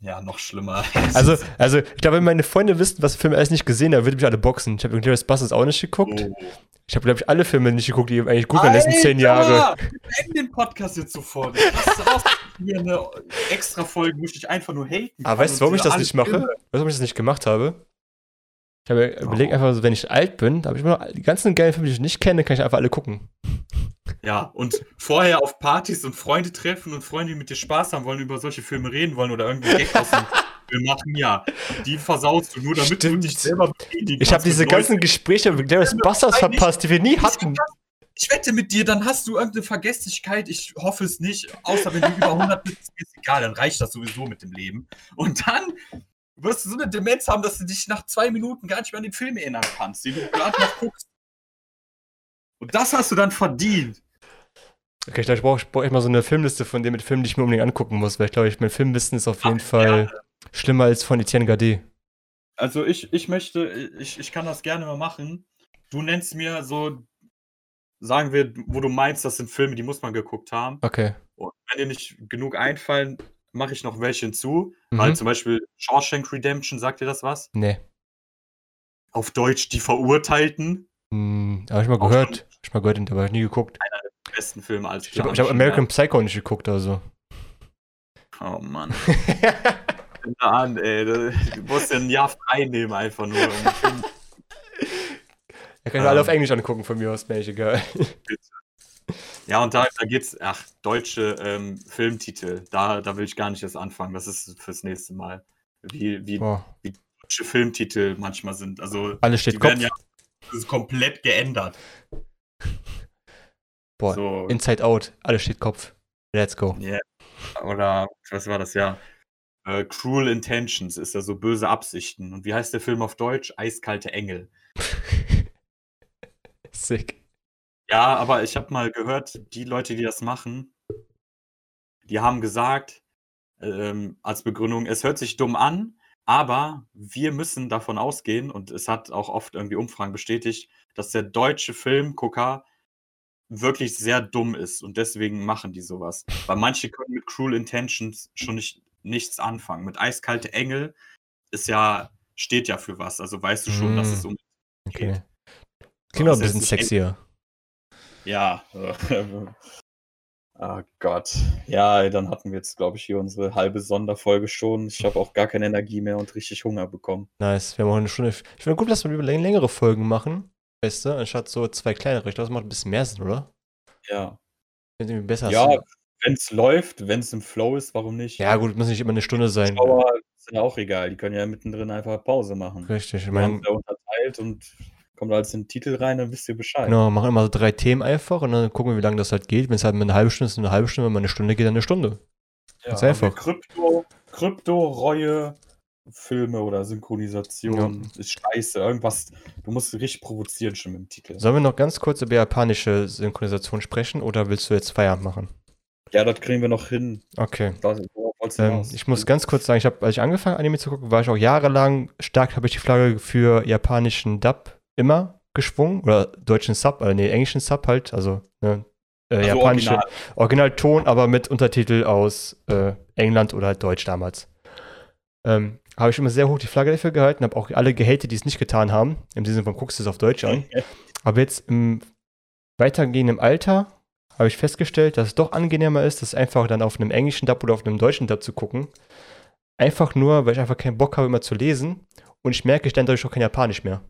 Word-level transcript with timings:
Ja, 0.02 0.22
noch 0.22 0.40
schlimmer. 0.40 0.84
Also, 1.14 1.36
also 1.58 1.80
ich 1.80 1.96
glaube, 1.98 2.18
wenn 2.18 2.24
meine 2.24 2.44
Freunde 2.44 2.80
wissen, 2.80 3.02
was 3.02 3.16
Filme 3.16 3.36
alles 3.36 3.50
nicht 3.52 3.66
gesehen 3.66 3.94
haben, 3.94 4.06
würde 4.06 4.16
mich 4.16 4.26
alle 4.26 4.38
boxen. 4.38 4.76
Ich 4.78 4.84
habe 4.86 4.96
Inglourious 4.96 5.24
Basterds 5.26 5.52
auch 5.52 5.66
nicht 5.66 5.82
geguckt. 5.82 6.28
Oh. 6.30 6.36
Ich 6.88 6.96
habe, 6.96 7.04
glaube 7.06 7.20
ich, 7.20 7.30
alle 7.30 7.46
Filme 7.46 7.72
nicht 7.72 7.88
geguckt, 7.88 8.10
die 8.10 8.22
eigentlich 8.22 8.48
gut 8.48 8.62
waren 8.62 8.68
in 8.68 8.74
den 8.74 8.84
letzten 8.86 9.02
zehn 9.02 9.20
Jahre. 9.20 9.76
Beenden 9.78 10.34
den 10.34 10.52
Podcast 10.52 10.98
jetzt 10.98 11.14
sofort. 11.14 11.56
Das 11.56 11.98
ist 11.98 12.08
auch 12.08 12.24
hier 12.58 12.80
eine 12.80 13.00
extra 13.52 13.84
Folge, 13.84 14.18
wo 14.20 14.24
ich 14.26 14.34
dich 14.34 14.50
einfach 14.50 14.74
nur 14.74 14.86
haten 14.88 15.24
kann. 15.24 15.32
Aber 15.34 15.42
weißt 15.44 15.58
du, 15.58 15.62
warum 15.62 15.76
ich 15.76 15.82
das 15.82 15.98
nicht 15.98 16.14
mache? 16.14 16.30
Filme- 16.32 16.48
Weißt 16.48 16.58
du, 16.58 16.66
warum 16.72 16.88
ich 16.88 16.96
das 16.96 17.02
nicht 17.02 17.16
gemacht 17.16 17.46
habe? 17.46 17.86
Ich 18.86 18.92
habe 18.92 19.02
mir 19.02 19.20
überlegt, 19.20 19.54
einfach 19.54 19.74
so, 19.76 19.84
wenn 19.84 19.94
ich 19.94 20.10
alt 20.10 20.38
bin, 20.38 20.66
habe 20.66 20.78
ich 20.78 20.84
immer 20.84 20.98
noch 20.98 21.12
die 21.12 21.22
ganzen 21.22 21.54
geilen 21.54 21.74
Filme, 21.74 21.88
die 21.88 21.94
ich 21.94 22.00
nicht 22.00 22.20
kenne, 22.22 22.44
kann 22.44 22.56
ich 22.56 22.64
einfach 22.64 22.78
alle 22.80 22.90
gucken. 22.90 23.30
Ja, 24.22 24.42
und 24.54 24.84
vorher 24.98 25.42
auf 25.42 25.60
Partys 25.60 26.04
und 26.04 26.14
Freunde 26.14 26.52
treffen 26.52 26.94
und 26.94 27.04
Freunde, 27.04 27.34
die 27.34 27.40
mit 27.40 27.50
dir 27.50 27.56
Spaß 27.56 27.94
haben 27.94 28.04
wollen, 28.06 28.20
über 28.20 28.38
solche 28.40 28.62
Filme 28.62 28.92
reden 28.92 29.16
wollen 29.16 29.32
oder 29.32 29.48
irgendwie 29.48 29.70
Gag 29.78 29.96
aus 29.96 30.10
dem 30.10 30.26
Film 30.70 30.84
machen, 30.84 31.16
ja. 31.16 31.46
Die 31.86 31.98
versaust 31.98 32.56
du 32.56 32.62
nur, 32.62 32.76
damit 32.76 32.88
Stimmt. 32.98 33.24
du 33.24 33.28
dich 33.28 33.38
selber 33.38 33.72
befriedigen 33.72 34.22
Ich 34.22 34.34
habe 34.34 34.44
diese 34.44 34.66
ganzen 34.66 34.94
Leuten. 34.94 35.02
Gespräche 35.02 35.52
mit 35.52 35.62
Inglourious 35.62 35.96
Basterds 36.04 36.44
Eigentlich- 36.44 36.60
verpasst, 36.60 36.84
die 36.84 36.90
wir 36.90 37.00
nie 37.02 37.18
hatten. 37.18 37.56
Ich 38.22 38.30
wette 38.30 38.52
mit 38.52 38.74
dir, 38.74 38.84
dann 38.84 39.06
hast 39.06 39.26
du 39.28 39.38
irgendeine 39.38 39.64
Vergesslichkeit. 39.64 40.50
Ich 40.50 40.74
hoffe 40.78 41.06
es 41.06 41.22
nicht. 41.22 41.48
Außer 41.64 41.94
wenn 41.94 42.02
du 42.02 42.10
über 42.10 42.34
100 42.34 42.62
bist, 42.66 42.92
ist 42.98 43.16
egal, 43.18 43.44
dann 43.44 43.54
reicht 43.54 43.80
das 43.80 43.94
sowieso 43.94 44.26
mit 44.26 44.42
dem 44.42 44.52
Leben. 44.52 44.90
Und 45.16 45.48
dann 45.48 45.72
wirst 46.36 46.66
du 46.66 46.70
so 46.72 46.76
eine 46.78 46.90
Demenz 46.90 47.30
haben, 47.30 47.42
dass 47.42 47.58
du 47.58 47.64
dich 47.64 47.88
nach 47.88 48.06
zwei 48.06 48.30
Minuten 48.30 48.68
gar 48.68 48.82
nicht 48.82 48.92
mehr 48.92 48.98
an 48.98 49.04
den 49.04 49.14
Film 49.14 49.38
erinnern 49.38 49.64
kannst, 49.78 50.04
den 50.04 50.16
du 50.16 50.28
gerade 50.28 50.60
noch 50.60 50.78
guckst. 50.80 51.08
Und 52.60 52.76
das 52.76 52.92
hast 52.92 53.10
du 53.12 53.16
dann 53.16 53.32
verdient. 53.32 54.04
Okay, 55.08 55.22
ich 55.22 55.26
glaube, 55.26 55.38
ich 55.38 55.42
brauche 55.42 55.66
brauch 55.72 55.84
echt 55.84 55.94
mal 55.94 56.02
so 56.02 56.10
eine 56.10 56.24
Filmliste 56.24 56.66
von 56.66 56.84
dem 56.84 56.92
mit 56.92 57.02
Filmen, 57.02 57.24
die 57.24 57.30
ich 57.30 57.38
mir 57.38 57.44
unbedingt 57.44 57.64
angucken 57.64 57.96
muss, 57.96 58.20
weil 58.20 58.26
ich 58.26 58.32
glaube, 58.32 58.48
ich, 58.48 58.60
mein 58.60 58.70
Filmwissen 58.70 59.18
ist 59.18 59.28
auf 59.28 59.44
jeden 59.44 59.60
Ach, 59.60 59.66
Fall 59.66 60.22
schlimmer 60.52 60.86
als 60.86 61.04
von 61.04 61.20
Etienne 61.20 61.46
Gade. 61.46 61.82
Also 62.56 62.86
ich, 62.86 63.12
ich 63.14 63.30
möchte, 63.30 63.68
ich, 64.00 64.20
ich 64.20 64.32
kann 64.32 64.46
das 64.46 64.62
gerne 64.62 64.86
mal 64.86 64.98
machen. 64.98 65.46
Du 65.90 66.02
nennst 66.02 66.36
mir 66.36 66.64
so, 66.64 67.02
sagen 68.00 68.34
wir, 68.34 68.54
wo 68.68 68.82
du 68.82 68.90
meinst, 68.90 69.24
das 69.24 69.38
sind 69.38 69.50
Filme, 69.50 69.76
die 69.76 69.84
muss 69.84 70.02
man 70.02 70.14
geguckt 70.14 70.52
haben. 70.52 70.80
Okay. 70.82 71.16
Und 71.36 71.54
wenn 71.70 71.80
dir 71.80 71.86
nicht 71.88 72.18
genug 72.30 72.56
einfallen, 72.56 73.18
mache 73.54 73.74
ich 73.74 73.84
noch 73.84 74.00
welche 74.00 74.26
hinzu. 74.28 74.74
Mhm. 74.92 74.98
Weil 74.98 75.16
zum 75.16 75.26
Beispiel 75.26 75.66
Shawshank 75.78 76.32
Redemption, 76.32 76.80
sagt 76.80 77.00
dir 77.02 77.06
das 77.06 77.24
was? 77.24 77.50
Nee. 77.54 77.80
Auf 79.12 79.32
Deutsch 79.32 79.70
die 79.70 79.80
Verurteilten. 79.80 80.88
Hm, 81.14 81.66
habe 81.72 81.82
ich 81.82 81.88
mal 81.88 81.98
gehört. 81.98 82.42
Hab 82.42 82.66
ich 82.66 82.74
mal 82.74 82.82
gehört, 82.82 83.12
aber 83.12 83.22
hab 83.22 83.28
ich 83.28 83.34
nie 83.34 83.42
geguckt. 83.42 83.80
Besten 84.36 84.62
Film 84.62 84.86
als 84.86 85.08
Ich 85.08 85.20
habe 85.20 85.32
hab 85.32 85.50
American 85.50 85.88
Psycho 85.88 86.22
nicht 86.22 86.36
geguckt, 86.36 86.68
also. 86.70 87.02
Oh 88.42 88.60
Mann. 88.62 88.94
An, 90.40 90.78
ey. 90.78 91.06
Du 91.06 91.32
musst 91.68 91.92
ja 91.92 91.98
ein 91.98 92.10
Jahr 92.10 92.30
frei 92.30 92.66
nehmen, 92.66 92.94
einfach 92.94 93.26
nur. 93.26 93.42
Um 93.42 94.04
Da 95.84 95.92
kann 95.92 96.02
ich 96.02 96.08
alle 96.08 96.20
Ähm. 96.20 96.22
auf 96.22 96.28
Englisch 96.28 96.52
angucken, 96.52 96.84
von 96.84 96.98
mir 96.98 97.12
aus, 97.12 97.28
mir 97.28 97.38
egal. 97.38 97.82
Ja, 99.48 99.64
und 99.64 99.74
da, 99.74 99.88
da 99.98 100.06
geht's, 100.06 100.40
ach, 100.40 100.64
deutsche 100.82 101.36
ähm, 101.40 101.80
Filmtitel. 101.80 102.66
Da, 102.70 103.02
da 103.02 103.18
will 103.18 103.26
ich 103.26 103.36
gar 103.36 103.50
nicht 103.50 103.64
erst 103.64 103.78
anfangen. 103.78 104.14
Das 104.14 104.28
ist 104.28 104.62
fürs 104.62 104.84
nächste 104.84 105.14
Mal. 105.14 105.44
Wie, 105.82 106.26
wie 106.28 106.38
Boah, 106.38 106.64
deutsche 107.24 107.44
Filmtitel 107.44 108.16
manchmal 108.20 108.54
sind. 108.54 108.82
Also, 108.82 109.18
alles 109.22 109.42
steht 109.42 109.56
die 109.56 109.58
Kopf. 109.58 109.72
werden 109.72 109.82
ja 109.82 109.90
das 110.42 110.60
ist 110.60 110.68
komplett 110.68 111.24
geändert. 111.24 111.78
Boah, 114.00 114.14
So, 114.16 114.48
Inside 114.48 114.84
Out, 114.84 115.14
alles 115.24 115.44
steht 115.44 115.60
Kopf. 115.60 115.94
Let's 116.34 116.56
go. 116.56 116.76
ja. 116.80 117.00
Oder, 117.64 118.08
was 118.32 118.48
war 118.48 118.58
das, 118.60 118.74
ja? 118.74 118.98
Äh, 119.66 119.86
Cruel 119.86 120.28
Intentions 120.28 120.98
ist 120.98 121.14
ja 121.16 121.22
so 121.22 121.36
böse 121.36 121.68
Absichten. 121.68 122.34
Und 122.34 122.46
wie 122.46 122.54
heißt 122.54 122.74
der 122.74 122.82
Film 122.82 123.02
auf 123.02 123.16
Deutsch? 123.16 123.54
Eiskalte 123.58 124.12
Engel. 124.12 124.50
Sick. 126.72 127.24
Ja, 127.90 128.16
aber 128.16 128.44
ich 128.44 128.56
habe 128.56 128.72
mal 128.74 128.92
gehört, 128.92 129.54
die 129.54 129.64
Leute, 129.64 129.96
die 129.96 130.04
das 130.04 130.22
machen, 130.22 130.74
die 132.04 132.20
haben 132.20 132.40
gesagt, 132.42 133.04
ähm, 133.62 134.18
als 134.22 134.44
Begründung, 134.44 134.86
es 134.86 135.04
hört 135.04 135.18
sich 135.18 135.38
dumm 135.38 135.56
an, 135.56 136.00
aber 136.26 136.86
wir 136.94 137.32
müssen 137.32 137.68
davon 137.70 137.98
ausgehen, 137.98 138.52
und 138.52 138.70
es 138.72 138.88
hat 138.88 139.12
auch 139.12 139.30
oft 139.30 139.56
irgendwie 139.56 139.76
Umfragen 139.76 140.12
bestätigt, 140.12 140.70
dass 140.94 141.12
der 141.12 141.24
deutsche 141.24 141.74
Filmgucker 141.74 142.64
wirklich 143.50 143.98
sehr 143.98 144.22
dumm 144.22 144.56
ist 144.56 144.84
und 144.84 144.98
deswegen 144.98 145.44
machen 145.44 145.74
die 145.74 145.82
sowas. 145.82 146.26
Weil 146.46 146.58
manche 146.58 146.90
können 146.90 147.14
mit 147.14 147.26
Cruel 147.26 147.56
Intentions 147.56 148.30
schon 148.36 148.56
nicht, 148.56 148.82
nichts 149.04 149.40
anfangen. 149.40 149.86
Mit 149.86 150.00
Eiskalte 150.00 150.54
Engel 150.54 150.94
ist 151.52 151.68
ja, 151.68 152.12
steht 152.36 152.68
ja 152.68 152.78
für 152.78 153.00
was. 153.00 153.20
Also 153.20 153.42
weißt 153.42 153.68
du 153.68 153.72
schon, 153.72 153.96
dass 153.96 154.10
Mm. 154.10 154.14
es 154.14 154.26
um 154.26 154.36
Okay. 154.88 155.22
Klingt 156.14 156.30
auch 156.30 156.34
ein 156.34 156.40
bisschen 156.40 156.62
sexier. 156.62 157.18
Ja. 158.26 158.64
Ah 160.62 160.84
Gott. 161.00 161.38
Ja, 161.68 162.10
dann 162.10 162.30
hatten 162.30 162.52
wir 162.52 162.58
jetzt, 162.58 162.76
glaube 162.76 162.98
ich, 162.98 163.06
hier 163.06 163.18
unsere 163.18 163.56
halbe 163.56 163.80
Sonderfolge 163.80 164.50
schon. 164.50 164.88
Ich 164.88 165.06
habe 165.06 165.18
auch 165.18 165.32
gar 165.32 165.48
keine 165.48 165.66
Energie 165.66 166.02
mehr 166.02 166.18
und 166.18 166.36
richtig 166.36 166.66
Hunger 166.66 166.86
bekommen. 166.86 167.30
Nice. 167.40 167.78
Wir 167.78 167.86
haben 167.86 167.92
auch 167.94 167.96
eine 167.96 168.10
Stunde. 168.10 168.32
Ich 168.32 168.44
finde 168.64 168.76
gut, 168.76 168.92
dass 168.92 169.06
wir 169.06 169.18
längere 169.24 169.70
Folgen 169.70 170.06
machen. 170.06 170.52
Weißt 170.84 171.06
du, 171.06 171.18
anstatt 171.18 171.50
so 171.50 171.68
zwei 171.68 171.94
kleinere. 171.94 172.30
Ich 172.30 172.36
glaube, 172.36 172.48
das 172.48 172.54
macht 172.54 172.66
ein 172.66 172.70
bisschen 172.70 172.92
mehr 172.92 173.06
Sinn, 173.06 173.24
oder? 173.24 173.52
Ja. 174.08 174.38
Finde 174.98 175.14
irgendwie 175.14 175.28
besser. 175.28 175.50
Ja, 175.52 175.68
wenn 176.24 176.34
es 176.34 176.52
läuft, 176.52 177.08
wenn 177.08 177.20
es 177.22 177.34
im 177.34 177.42
Flow 177.42 177.76
ist, 177.76 177.94
warum 177.94 178.18
nicht? 178.18 178.40
ja, 178.40 178.56
gut, 178.56 178.76
muss 178.78 178.88
nicht 178.88 179.00
immer 179.00 179.12
eine 179.12 179.22
Stunde 179.22 179.50
sein. 179.50 179.76
Zuschauer 179.76 180.12
ist 180.38 180.52
ja 180.52 180.62
auch 180.62 180.78
egal. 180.78 181.10
Die 181.10 181.18
können 181.18 181.36
ja 181.36 181.46
mittendrin 181.46 181.92
einfach 181.92 182.24
Pause 182.24 182.56
machen. 182.56 182.86
Richtig. 182.86 183.24
Ich 183.24 183.32
meine, 183.32 183.62
da 183.62 183.72
unterteilt 183.72 184.40
und 184.40 184.66
kommt 185.16 185.32
in 185.32 185.62
den 185.62 185.68
Titel 185.68 185.96
rein, 185.96 186.18
dann 186.18 186.32
wisst 186.32 186.48
ihr 186.48 186.56
Bescheid. 186.56 186.86
genau, 186.86 187.10
machen 187.10 187.30
immer 187.30 187.44
so 187.44 187.50
drei 187.50 187.72
Themen 187.72 188.02
einfach 188.02 188.42
und 188.42 188.52
dann 188.52 188.72
gucken 188.72 188.94
wir, 188.94 188.98
wie 188.98 189.02
lange 189.02 189.18
das 189.18 189.32
halt 189.32 189.48
geht. 189.48 189.70
Wenn 189.70 189.76
es 189.76 189.84
halt 189.84 189.96
eine 189.96 190.14
halbe 190.14 190.32
Stunde 190.32 190.52
ist, 190.52 190.58
eine 190.58 190.72
halbe 190.72 190.88
Stunde. 190.88 191.08
Wenn 191.08 191.14
man 191.14 191.22
eine 191.22 191.30
Stunde 191.30 191.56
geht, 191.56 191.66
dann 191.66 191.74
eine 191.74 191.82
Stunde. 191.82 192.20
Ja, 192.86 192.98
einfach. 192.98 193.36
Krypto, 193.36 194.06
Krypto, 194.32 194.88
Reue, 194.88 195.56
Filme 196.12 196.62
oder 196.62 196.86
Synchronisation 196.86 198.10
ist 198.18 198.40
scheiße. 198.40 198.80
Irgendwas, 198.80 199.32
du 199.64 199.72
musst 199.72 199.94
richtig 199.94 200.22
provozieren 200.22 200.76
schon 200.76 200.94
mit 200.94 201.02
dem 201.02 201.10
Titel. 201.10 201.40
Sollen 201.40 201.56
wir 201.56 201.62
noch 201.62 201.76
ganz 201.76 202.00
kurz 202.00 202.22
über 202.22 202.36
japanische 202.36 203.08
Synchronisation 203.08 203.82
sprechen 203.82 204.22
oder 204.22 204.50
willst 204.50 204.70
du 204.70 204.74
jetzt 204.74 204.92
Feierabend 204.92 205.24
machen? 205.24 205.50
Ja, 206.12 206.24
das 206.24 206.42
kriegen 206.42 206.62
wir 206.62 206.70
noch 206.70 206.88
hin. 206.88 207.22
Okay. 207.38 207.74
Du 207.82 207.96
Ähm, 208.58 208.84
ich 208.94 209.08
muss 209.08 209.26
ganz 209.26 209.46
kurz 209.48 209.66
sagen, 209.66 209.78
ich 209.78 209.86
habe, 209.86 210.04
als 210.06 210.16
ich 210.16 210.22
angefangen 210.22 210.58
Anime 210.58 210.78
zu 210.78 210.90
gucken, 210.90 211.12
war 211.12 211.22
ich 211.22 211.30
auch 211.30 211.38
jahrelang 211.38 212.12
stark, 212.20 212.56
habe 212.56 212.68
ich 212.68 212.74
die 212.74 212.80
Flagge 212.80 213.20
für 213.20 213.68
japanischen 213.68 214.40
Dub 214.40 214.80
immer 214.96 215.40
geschwungen 215.54 216.02
oder 216.02 216.28
deutschen 216.28 216.74
Sub, 216.74 217.02
äh, 217.02 217.14
nee, 217.14 217.30
englischen 217.30 217.60
Sub 217.60 217.86
halt, 217.88 218.14
also 218.14 218.42
ne, 218.62 218.86
äh, 219.32 219.38
Also 219.38 219.48
japanische 219.50 219.90
original. 219.92 220.10
Originalton, 220.36 221.08
aber 221.08 221.28
mit 221.28 221.48
Untertitel 221.50 222.04
aus 222.04 222.62
äh, 222.68 222.94
England 223.16 223.54
oder 223.54 223.68
halt 223.68 223.84
Deutsch 223.84 224.06
damals. 224.06 224.48
Ähm, 225.46 225.80
habe 226.00 226.12
ich 226.12 226.18
immer 226.18 226.30
sehr 226.30 226.48
hoch 226.48 226.60
die 226.60 226.68
Flagge 226.68 226.92
dafür 226.92 227.12
gehalten, 227.12 227.44
habe 227.44 227.58
auch 227.58 227.70
alle 227.72 227.94
gehatet, 227.94 228.32
die 228.32 228.36
es 228.36 228.46
nicht 228.46 228.58
getan 228.58 228.92
haben. 228.92 229.18
Im 229.36 229.46
Sinne 229.46 229.64
von 229.64 229.76
guckst 229.76 230.00
du 230.00 230.04
es 230.04 230.08
auf 230.08 230.18
Deutsch 230.18 230.46
an. 230.46 230.64
Aber 231.24 231.42
jetzt 231.42 231.68
im 231.68 232.00
weitergehenden 232.78 233.40
Alter 233.40 233.88
habe 234.38 234.48
ich 234.48 234.56
festgestellt, 234.56 235.18
dass 235.18 235.28
es 235.28 235.36
doch 235.36 235.52
angenehmer 235.52 236.04
ist, 236.06 236.22
das 236.22 236.34
einfach 236.34 236.68
dann 236.68 236.82
auf 236.82 237.00
einem 237.00 237.12
englischen 237.12 237.46
Dub 237.46 237.62
oder 237.64 237.74
auf 237.74 237.86
einem 237.86 237.98
deutschen 237.98 238.28
Dub 238.28 238.42
zu 238.42 238.54
gucken. 238.54 238.88
Einfach 239.78 240.16
nur, 240.16 240.46
weil 240.46 240.54
ich 240.54 240.60
einfach 240.60 240.78
keinen 240.78 240.98
Bock 240.98 241.18
habe, 241.18 241.28
immer 241.28 241.42
zu 241.42 241.56
lesen. 241.56 242.08
Und 242.42 242.54
ich 242.54 242.64
merke, 242.64 242.88
ich 242.88 242.96
lerne 242.96 243.08
dadurch 243.08 243.26
auch 243.26 243.32
kein 243.32 243.42
Japanisch 243.42 243.84
mehr. 243.84 244.02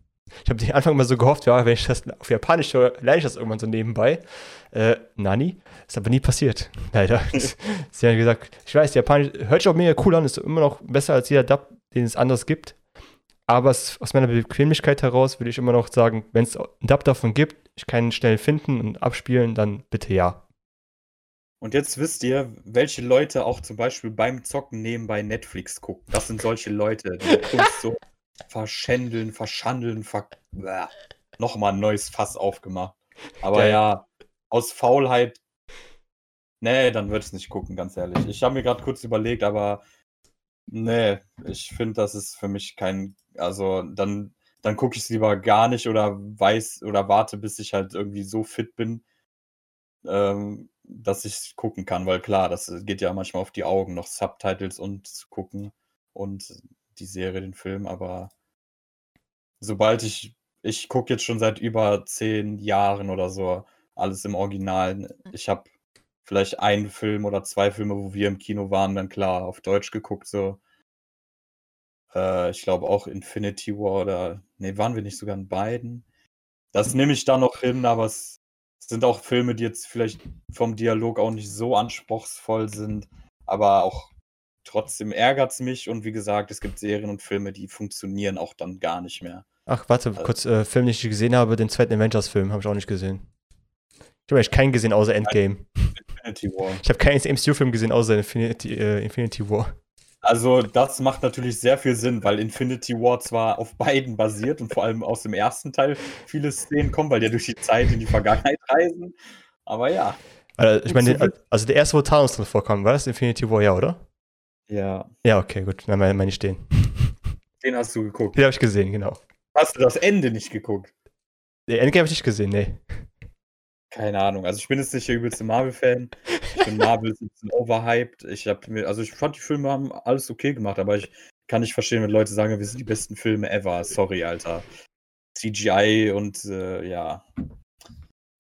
Ich 0.44 0.50
habe 0.52 0.64
am 0.64 0.76
Anfang 0.76 0.94
immer 0.94 1.06
so 1.06 1.18
gehofft, 1.18 1.48
ja, 1.48 1.66
wenn 1.66 1.74
ich 1.74 1.88
das 1.88 2.04
auf 2.20 2.30
Japanisch 2.30 2.76
höre, 2.76 2.94
lerne 3.02 3.18
ich 3.18 3.24
das 3.24 3.36
irgendwann 3.36 3.58
so 3.58 3.66
nebenbei. 3.66 4.20
Äh, 4.70 4.98
Nani? 5.16 5.58
Ist 5.88 5.98
aber 5.98 6.12
nie 6.12 6.20
passiert, 6.20 6.70
leider. 6.94 7.22
Sie 7.92 8.08
haben 8.08 8.18
gesagt, 8.18 8.56
ich 8.68 8.76
weiß, 8.76 8.94
Japanisch 8.94 9.32
hört 9.48 9.64
sich 9.64 9.70
auch 9.70 9.76
mega 9.76 10.00
cool 10.06 10.14
an, 10.14 10.26
ist 10.26 10.38
immer 10.38 10.62
noch 10.62 10.80
besser 10.82 11.16
als 11.16 11.30
jeder 11.30 11.44
Dub, 11.44 11.68
den 11.96 12.04
es 12.04 12.16
anders 12.16 12.46
gibt. 12.46 12.76
Aber 13.48 13.72
aus 13.72 14.14
meiner 14.14 14.28
Bequemlichkeit 14.28 15.02
heraus 15.02 15.40
würde 15.40 15.50
ich 15.50 15.58
immer 15.58 15.72
noch 15.72 15.92
sagen, 15.92 16.26
wenn 16.34 16.44
es 16.44 16.56
einen 16.56 16.68
Dub 16.82 17.04
davon 17.04 17.34
gibt, 17.34 17.70
ich 17.76 17.88
kann 17.88 18.06
ihn 18.06 18.12
schnell 18.12 18.38
finden 18.38 18.80
und 18.80 19.02
abspielen, 19.02 19.56
dann 19.56 19.84
bitte 19.90 20.14
ja. 20.14 20.48
Und 21.62 21.74
jetzt 21.74 21.98
wisst 21.98 22.24
ihr, 22.24 22.54
welche 22.64 23.02
Leute 23.02 23.46
auch 23.46 23.60
zum 23.60 23.76
Beispiel 23.76 24.12
beim 24.12 24.44
Zocken 24.44 24.82
nebenbei 24.82 25.24
Netflix 25.24 25.82
gucken. 25.82 26.06
Das 26.12 26.28
sind 26.28 26.42
solche 26.42 26.70
Leute, 26.70 27.18
die 27.18 27.38
Kunst 27.50 27.82
so 27.82 27.98
verschändeln, 28.48 29.34
verschandeln, 29.34 30.04
ver 30.04 30.30
nochmal 31.38 31.74
ein 31.74 31.80
neues 31.80 32.10
Fass 32.10 32.38
aufgemacht. 32.38 32.96
Aber 33.42 33.58
Geil. 33.58 33.72
ja, 33.72 34.08
aus 34.50 34.72
Faulheit, 34.72 35.40
nee, 36.62 36.92
dann 36.92 37.10
würde 37.10 37.20
ich 37.20 37.28
es 37.28 37.34
nicht 37.34 37.50
gucken, 37.50 37.76
ganz 37.76 37.98
ehrlich. 37.98 38.28
Ich 38.28 38.44
habe 38.44 38.54
mir 38.54 38.64
gerade 38.64 38.84
kurz 38.84 39.04
überlegt, 39.04 39.44
aber 39.44 39.82
nee, 40.72 41.20
ich 41.46 41.70
finde, 41.70 41.94
das 41.96 42.16
ist 42.16 42.36
für 42.38 42.48
mich 42.48 42.76
kein, 42.76 43.16
also 43.38 43.84
dann, 43.84 44.34
dann 44.62 44.76
gucke 44.76 44.98
ich 44.98 45.04
es 45.04 45.10
lieber 45.10 45.38
gar 45.38 45.68
nicht 45.68 45.88
oder 45.88 46.18
weiß 46.20 46.84
oder 46.84 47.08
warte, 47.08 47.38
bis 47.38 47.60
ich 47.60 47.74
halt 47.74 47.94
irgendwie 47.94 48.24
so 48.24 48.44
fit 48.44 48.76
bin, 48.76 49.04
ähm, 50.06 50.70
dass 50.84 51.26
ich 51.26 51.56
gucken 51.56 51.86
kann, 51.86 52.06
weil 52.06 52.22
klar, 52.22 52.50
das 52.50 52.72
geht 52.84 53.02
ja 53.02 53.14
manchmal 53.14 53.42
auf 53.42 53.52
die 53.52 53.64
Augen, 53.64 53.94
noch 53.94 54.08
Subtitles 54.08 54.80
und 54.80 55.08
zu 55.08 55.28
gucken 55.30 55.72
und 56.14 56.62
die 57.00 57.06
Serie, 57.06 57.42
den 57.42 57.54
Film, 57.54 57.88
aber 57.88 58.30
sobald 59.60 60.04
ich, 60.04 60.36
ich 60.62 60.90
gucke 60.90 61.14
jetzt 61.14 61.24
schon 61.24 61.40
seit 61.40 61.60
über 61.60 62.06
zehn 62.06 62.58
Jahren 62.60 63.10
oder 63.10 63.30
so, 63.30 63.66
alles 63.96 64.26
im 64.26 64.36
Original. 64.36 65.16
Ich 65.32 65.50
habe 65.50 65.70
vielleicht 66.30 66.60
einen 66.60 66.92
Film 66.92 67.26
oder 67.26 67.44
zwei 67.44 67.72
Filme, 67.72 67.96
wo 67.96 68.14
wir 68.14 68.28
im 68.28 68.38
Kino 68.38 68.70
waren, 68.70 68.94
dann 68.94 69.10
klar 69.10 69.46
auf 69.46 69.62
Deutsch 69.62 69.90
geguckt, 69.90 70.28
so. 70.28 70.60
Äh, 72.14 72.52
ich 72.52 72.62
glaube 72.62 72.88
auch 72.88 73.08
Infinity 73.08 73.76
War 73.76 74.04
oder, 74.04 74.44
nee, 74.60 74.78
waren 74.78 74.94
wir 74.94 75.02
nicht 75.02 75.18
sogar 75.18 75.36
in 75.36 75.48
beiden? 75.48 76.06
Das 76.72 76.94
nehme 76.94 77.14
ich 77.14 77.26
da 77.26 77.40
noch 77.40 77.62
hin, 77.62 77.84
aber 77.84 78.06
es 78.06 78.42
sind 78.78 79.04
auch 79.04 79.22
Filme, 79.22 79.56
die 79.56 79.64
jetzt 79.64 79.88
vielleicht 79.88 80.22
vom 80.54 80.76
Dialog 80.76 81.18
auch 81.18 81.32
nicht 81.32 81.52
so 81.52 81.76
anspruchsvoll 81.76 82.70
sind, 82.70 83.10
aber 83.48 83.84
auch 83.84 84.12
trotzdem 84.66 85.12
ärgert 85.12 85.52
es 85.52 85.60
mich 85.62 85.90
und 85.90 86.04
wie 86.04 86.12
gesagt, 86.12 86.52
es 86.52 86.62
gibt 86.62 86.78
Serien 86.78 87.10
und 87.10 87.24
Filme, 87.24 87.54
die 87.54 87.68
funktionieren 87.68 88.38
auch 88.38 88.54
dann 88.54 88.80
gar 88.80 89.02
nicht 89.02 89.24
mehr. 89.24 89.48
Ach, 89.66 89.90
warte, 89.90 90.10
also, 90.10 90.22
kurz, 90.22 90.46
äh, 90.46 90.64
Film, 90.64 90.86
den 90.86 90.92
ich 90.92 91.02
gesehen 91.02 91.36
habe, 91.36 91.56
den 91.56 91.70
zweiten 91.70 91.94
Avengers-Film, 91.94 92.52
habe 92.52 92.62
ich 92.62 92.68
auch 92.68 92.76
nicht 92.76 92.86
gesehen. 92.86 93.26
Ich 94.30 94.32
habe 94.32 94.42
eigentlich 94.42 94.52
keinen 94.52 94.72
gesehen 94.72 94.94
außer 94.94 95.16
Endgame. 95.16 95.58
Infinity 96.08 96.50
War. 96.50 96.70
Ich 96.84 96.90
habe 96.90 97.00
keinen 97.00 97.20
MCU-Film 97.20 97.72
gesehen 97.72 97.92
außer 97.92 98.16
Infinity, 98.16 98.76
äh, 98.76 99.04
Infinity 99.04 99.50
War. 99.50 99.74
Also, 100.22 100.62
das 100.62 101.00
macht 101.00 101.24
natürlich 101.24 101.60
sehr 101.60 101.80
viel 101.80 101.96
Sinn, 101.96 102.24
weil 102.24 102.40
Infinity 102.40 102.94
War 102.94 103.20
zwar 103.22 103.58
auf 103.58 103.76
beiden 103.76 104.18
basiert 104.18 104.62
und 104.62 104.72
vor 104.72 104.84
allem 104.84 105.02
aus 105.02 105.24
dem 105.24 105.34
ersten 105.34 105.74
Teil 105.74 105.96
viele 106.28 106.52
Szenen 106.52 106.92
kommen, 106.92 107.10
weil 107.10 107.22
die 107.22 107.26
ja 107.26 107.32
durch 107.32 107.48
die 107.48 107.56
Zeit 107.56 107.92
in 107.92 108.00
die 108.00 108.06
Vergangenheit 108.06 108.60
reisen. 108.70 109.16
Aber 109.66 109.90
ja. 109.90 110.16
Also, 110.58 110.86
ich 110.86 110.94
meine, 110.94 111.34
also 111.50 111.66
der 111.66 111.78
erste, 111.78 111.98
wo 111.98 112.04
Thanos 112.04 112.36
drin 112.36 112.46
vorkam, 112.46 112.84
war 112.84 112.94
das 112.94 113.08
Infinity 113.08 113.50
War, 113.50 113.64
ja, 113.64 113.76
oder? 113.76 114.08
Ja. 114.70 115.10
Ja, 115.26 115.40
okay, 115.40 115.64
gut. 115.64 115.88
Dann 115.88 115.98
meine 115.98 116.30
ich 116.30 116.38
den. 116.38 116.56
Den 117.64 117.76
hast 117.76 117.96
du 117.96 118.04
geguckt. 118.04 118.38
Den 118.38 118.44
habe 118.44 118.52
ich 118.52 118.60
gesehen, 118.60 118.92
genau. 118.92 119.18
Hast 119.56 119.76
du 119.76 119.80
das 119.80 119.96
Ende 119.96 120.30
nicht 120.30 120.52
geguckt? 120.52 120.94
Den 121.68 121.80
Ende 121.80 121.98
habe 121.98 122.06
ich 122.06 122.12
nicht 122.12 122.24
gesehen, 122.24 122.52
nee. 122.52 122.78
Keine 123.92 124.22
Ahnung. 124.22 124.46
Also 124.46 124.60
ich 124.60 124.68
bin 124.68 124.80
jetzt 124.80 124.94
nicht 124.94 125.08
der 125.08 125.16
übelste 125.16 125.44
Marvel-Fan. 125.44 126.10
Ich 126.56 126.64
finde 126.64 126.86
Marvel 126.86 127.12
ein 127.12 127.30
bisschen 127.30 127.52
overhyped. 127.52 128.24
Ich 128.26 128.48
habe 128.48 128.72
mir, 128.72 128.88
also 128.88 129.02
ich 129.02 129.12
fand 129.12 129.36
die 129.36 129.42
Filme 129.42 129.70
haben 129.70 129.92
alles 129.92 130.30
okay 130.30 130.54
gemacht, 130.54 130.78
aber 130.78 130.96
ich 130.98 131.12
kann 131.48 131.62
nicht 131.62 131.74
verstehen, 131.74 132.04
wenn 132.04 132.12
Leute 132.12 132.32
sagen, 132.34 132.58
wir 132.58 132.66
sind 132.66 132.80
die 132.80 132.84
besten 132.84 133.16
Filme 133.16 133.50
ever. 133.50 133.84
Sorry, 133.84 134.24
Alter. 134.24 134.64
CGI 135.36 136.12
und 136.12 136.46
äh, 136.46 136.88
ja. 136.88 137.26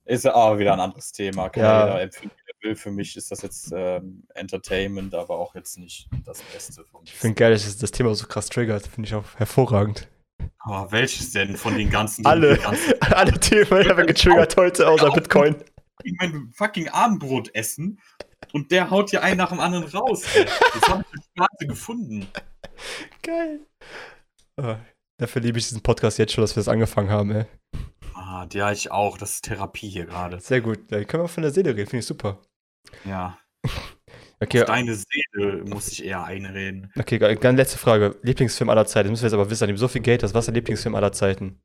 Ist 0.05 0.25
aber 0.25 0.59
wieder 0.59 0.73
ein 0.73 0.79
anderes 0.79 1.11
Thema. 1.11 1.49
Kann 1.49 1.63
ja. 1.63 1.85
jeder 1.85 2.01
empfinden, 2.01 2.35
will. 2.61 2.75
Für 2.75 2.91
mich 2.91 3.15
ist 3.15 3.31
das 3.31 3.41
jetzt 3.41 3.71
ähm, 3.75 4.23
Entertainment, 4.35 5.13
aber 5.15 5.37
auch 5.37 5.55
jetzt 5.55 5.77
nicht 5.77 6.09
das 6.25 6.41
Beste. 6.41 6.85
Ich 7.03 7.13
finde 7.13 7.35
geil, 7.35 7.51
dass 7.51 7.77
das 7.77 7.91
Thema 7.91 8.13
so 8.15 8.27
krass 8.27 8.49
triggert. 8.49 8.87
Finde 8.87 9.07
ich 9.07 9.15
auch 9.15 9.35
hervorragend. 9.37 10.07
Oh, 10.71 10.85
welches 10.91 11.31
denn 11.31 11.57
von 11.57 11.75
den 11.75 11.89
ganzen? 11.89 12.23
Alle, 12.27 12.55
ganzen 12.55 12.93
alle 13.01 13.31
Themen 13.39 13.89
haben 13.89 14.05
getriggert 14.05 14.55
heute, 14.55 14.87
außer 14.87 15.09
Bitcoin. 15.09 15.55
Ich 16.03 16.13
mein 16.19 16.51
fucking 16.53 16.89
Abendbrot 16.89 17.55
essen 17.55 17.99
und 18.53 18.69
der 18.69 18.91
haut 18.91 19.09
hier 19.09 19.23
einen 19.23 19.37
nach 19.37 19.49
dem 19.49 19.59
anderen 19.59 19.85
raus. 19.85 20.25
Ey. 20.35 20.45
Das 20.45 20.89
habe 20.89 21.03
ich 21.11 21.33
gerade 21.33 21.67
gefunden. 21.67 22.27
Geil. 23.23 23.61
Oh, 24.57 24.75
dafür 25.17 25.41
liebe 25.41 25.57
ich 25.57 25.67
diesen 25.67 25.81
Podcast 25.81 26.19
jetzt 26.19 26.33
schon, 26.33 26.43
dass 26.43 26.55
wir 26.55 26.61
das 26.61 26.67
angefangen 26.67 27.09
haben, 27.09 27.31
ey. 27.31 27.45
Ah, 28.13 28.47
ja, 28.53 28.71
ich 28.71 28.91
auch. 28.91 29.17
Das 29.17 29.31
ist 29.31 29.45
Therapie 29.45 29.89
hier 29.89 30.05
gerade. 30.05 30.39
Sehr 30.39 30.61
gut. 30.61 30.91
Da 30.91 31.03
können 31.03 31.23
wir 31.23 31.29
von 31.29 31.41
der 31.41 31.51
Seele 31.51 31.71
reden, 31.71 31.89
finde 31.89 32.01
ich 32.01 32.05
super. 32.05 32.39
Ja. 33.05 33.39
Okay. 34.41 34.61
Auf 34.61 34.67
deine 34.67 34.95
Seele 34.95 35.63
muss 35.65 35.89
ich 35.89 36.03
eher 36.03 36.23
einreden. 36.23 36.91
Okay, 36.97 37.19
dann 37.19 37.57
letzte 37.57 37.77
Frage. 37.77 38.17
Lieblingsfilm 38.21 38.69
aller 38.69 38.85
Zeiten. 38.85 39.07
Das 39.07 39.11
müssen 39.11 39.23
wir 39.23 39.27
jetzt 39.27 39.33
aber 39.33 39.49
wissen, 39.49 39.63
an 39.65 39.67
dem 39.69 39.77
so 39.77 39.87
viel 39.87 40.01
Geld 40.01 40.23
hast. 40.23 40.33
Was 40.33 40.43
ist 40.43 40.47
der 40.47 40.53
Lieblingsfilm 40.55 40.95
aller 40.95 41.11
Zeiten? 41.11 41.61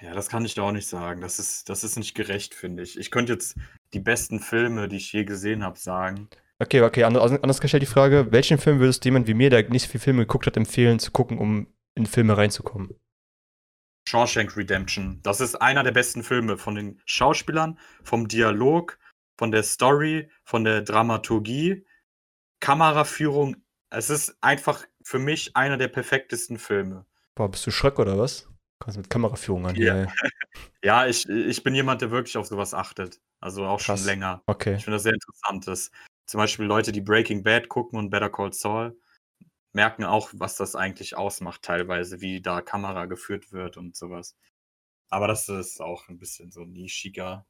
Ja, 0.00 0.12
das 0.12 0.28
kann 0.28 0.44
ich 0.44 0.54
da 0.54 0.62
auch 0.62 0.72
nicht 0.72 0.88
sagen. 0.88 1.20
Das 1.20 1.38
ist, 1.38 1.68
das 1.68 1.84
ist 1.84 1.96
nicht 1.96 2.14
gerecht, 2.14 2.54
finde 2.54 2.82
ich. 2.82 2.98
Ich 2.98 3.10
könnte 3.10 3.32
jetzt 3.32 3.56
die 3.94 4.00
besten 4.00 4.40
Filme, 4.40 4.88
die 4.88 4.96
ich 4.96 5.12
je 5.12 5.24
gesehen 5.24 5.62
habe, 5.62 5.78
sagen. 5.78 6.28
Okay, 6.58 6.82
okay, 6.82 7.04
anders, 7.04 7.32
anders 7.32 7.60
gestellt 7.60 7.82
die 7.82 7.86
Frage, 7.86 8.32
welchen 8.32 8.58
Film 8.58 8.78
würdest 8.78 9.04
du 9.04 9.08
jemand 9.08 9.26
wie 9.26 9.34
mir, 9.34 9.50
der 9.50 9.68
nicht 9.68 9.82
so 9.82 9.88
viele 9.88 10.02
Filme 10.02 10.22
geguckt 10.22 10.46
hat, 10.46 10.56
empfehlen 10.56 10.98
zu 10.98 11.10
gucken, 11.12 11.38
um 11.38 11.66
in 11.94 12.06
Filme 12.06 12.36
reinzukommen? 12.36 12.94
Shawshank 14.08 14.56
Redemption. 14.56 15.20
Das 15.22 15.40
ist 15.40 15.56
einer 15.56 15.82
der 15.82 15.92
besten 15.92 16.22
Filme 16.22 16.56
von 16.56 16.74
den 16.74 17.00
Schauspielern, 17.04 17.78
vom 18.02 18.28
Dialog, 18.28 18.98
von 19.36 19.50
der 19.50 19.62
Story, 19.62 20.30
von 20.44 20.64
der 20.64 20.82
Dramaturgie, 20.82 21.86
Kameraführung. 22.60 23.56
Es 23.90 24.10
ist 24.10 24.36
einfach 24.40 24.84
für 25.02 25.18
mich 25.18 25.56
einer 25.56 25.76
der 25.76 25.88
perfektesten 25.88 26.58
Filme. 26.58 27.06
Boah, 27.34 27.50
bist 27.50 27.66
du 27.66 27.70
Schreck 27.70 27.98
oder 27.98 28.18
was? 28.18 28.48
Kannst 28.80 28.98
mit 28.98 29.10
Kameraführung 29.10 29.66
an. 29.66 29.76
Ja, 29.76 30.06
ja 30.82 31.06
ich, 31.06 31.28
ich 31.28 31.62
bin 31.62 31.74
jemand, 31.74 32.02
der 32.02 32.10
wirklich 32.10 32.36
auf 32.36 32.46
sowas 32.46 32.74
achtet. 32.74 33.20
Also 33.40 33.64
auch 33.66 33.80
Krass. 33.80 34.00
schon 34.00 34.06
länger. 34.06 34.42
Okay. 34.46 34.76
Ich 34.76 34.84
finde 34.84 34.96
das 34.96 35.02
sehr 35.02 35.14
interessant. 35.14 35.66
Dass 35.66 35.90
zum 36.26 36.38
Beispiel 36.38 36.66
Leute, 36.66 36.92
die 36.92 37.00
Breaking 37.00 37.42
Bad 37.42 37.68
gucken 37.68 37.98
und 37.98 38.10
Better 38.10 38.30
Call 38.30 38.52
Saul, 38.52 38.98
merken 39.72 40.04
auch, 40.04 40.30
was 40.32 40.56
das 40.56 40.74
eigentlich 40.74 41.16
ausmacht, 41.16 41.62
teilweise, 41.62 42.20
wie 42.20 42.40
da 42.40 42.62
Kamera 42.62 43.04
geführt 43.04 43.52
wird 43.52 43.76
und 43.76 43.94
sowas. 43.94 44.34
Aber 45.10 45.28
das 45.28 45.48
ist 45.48 45.80
auch 45.80 46.08
ein 46.08 46.18
bisschen 46.18 46.50
so 46.50 46.64
nischiger. 46.64 47.46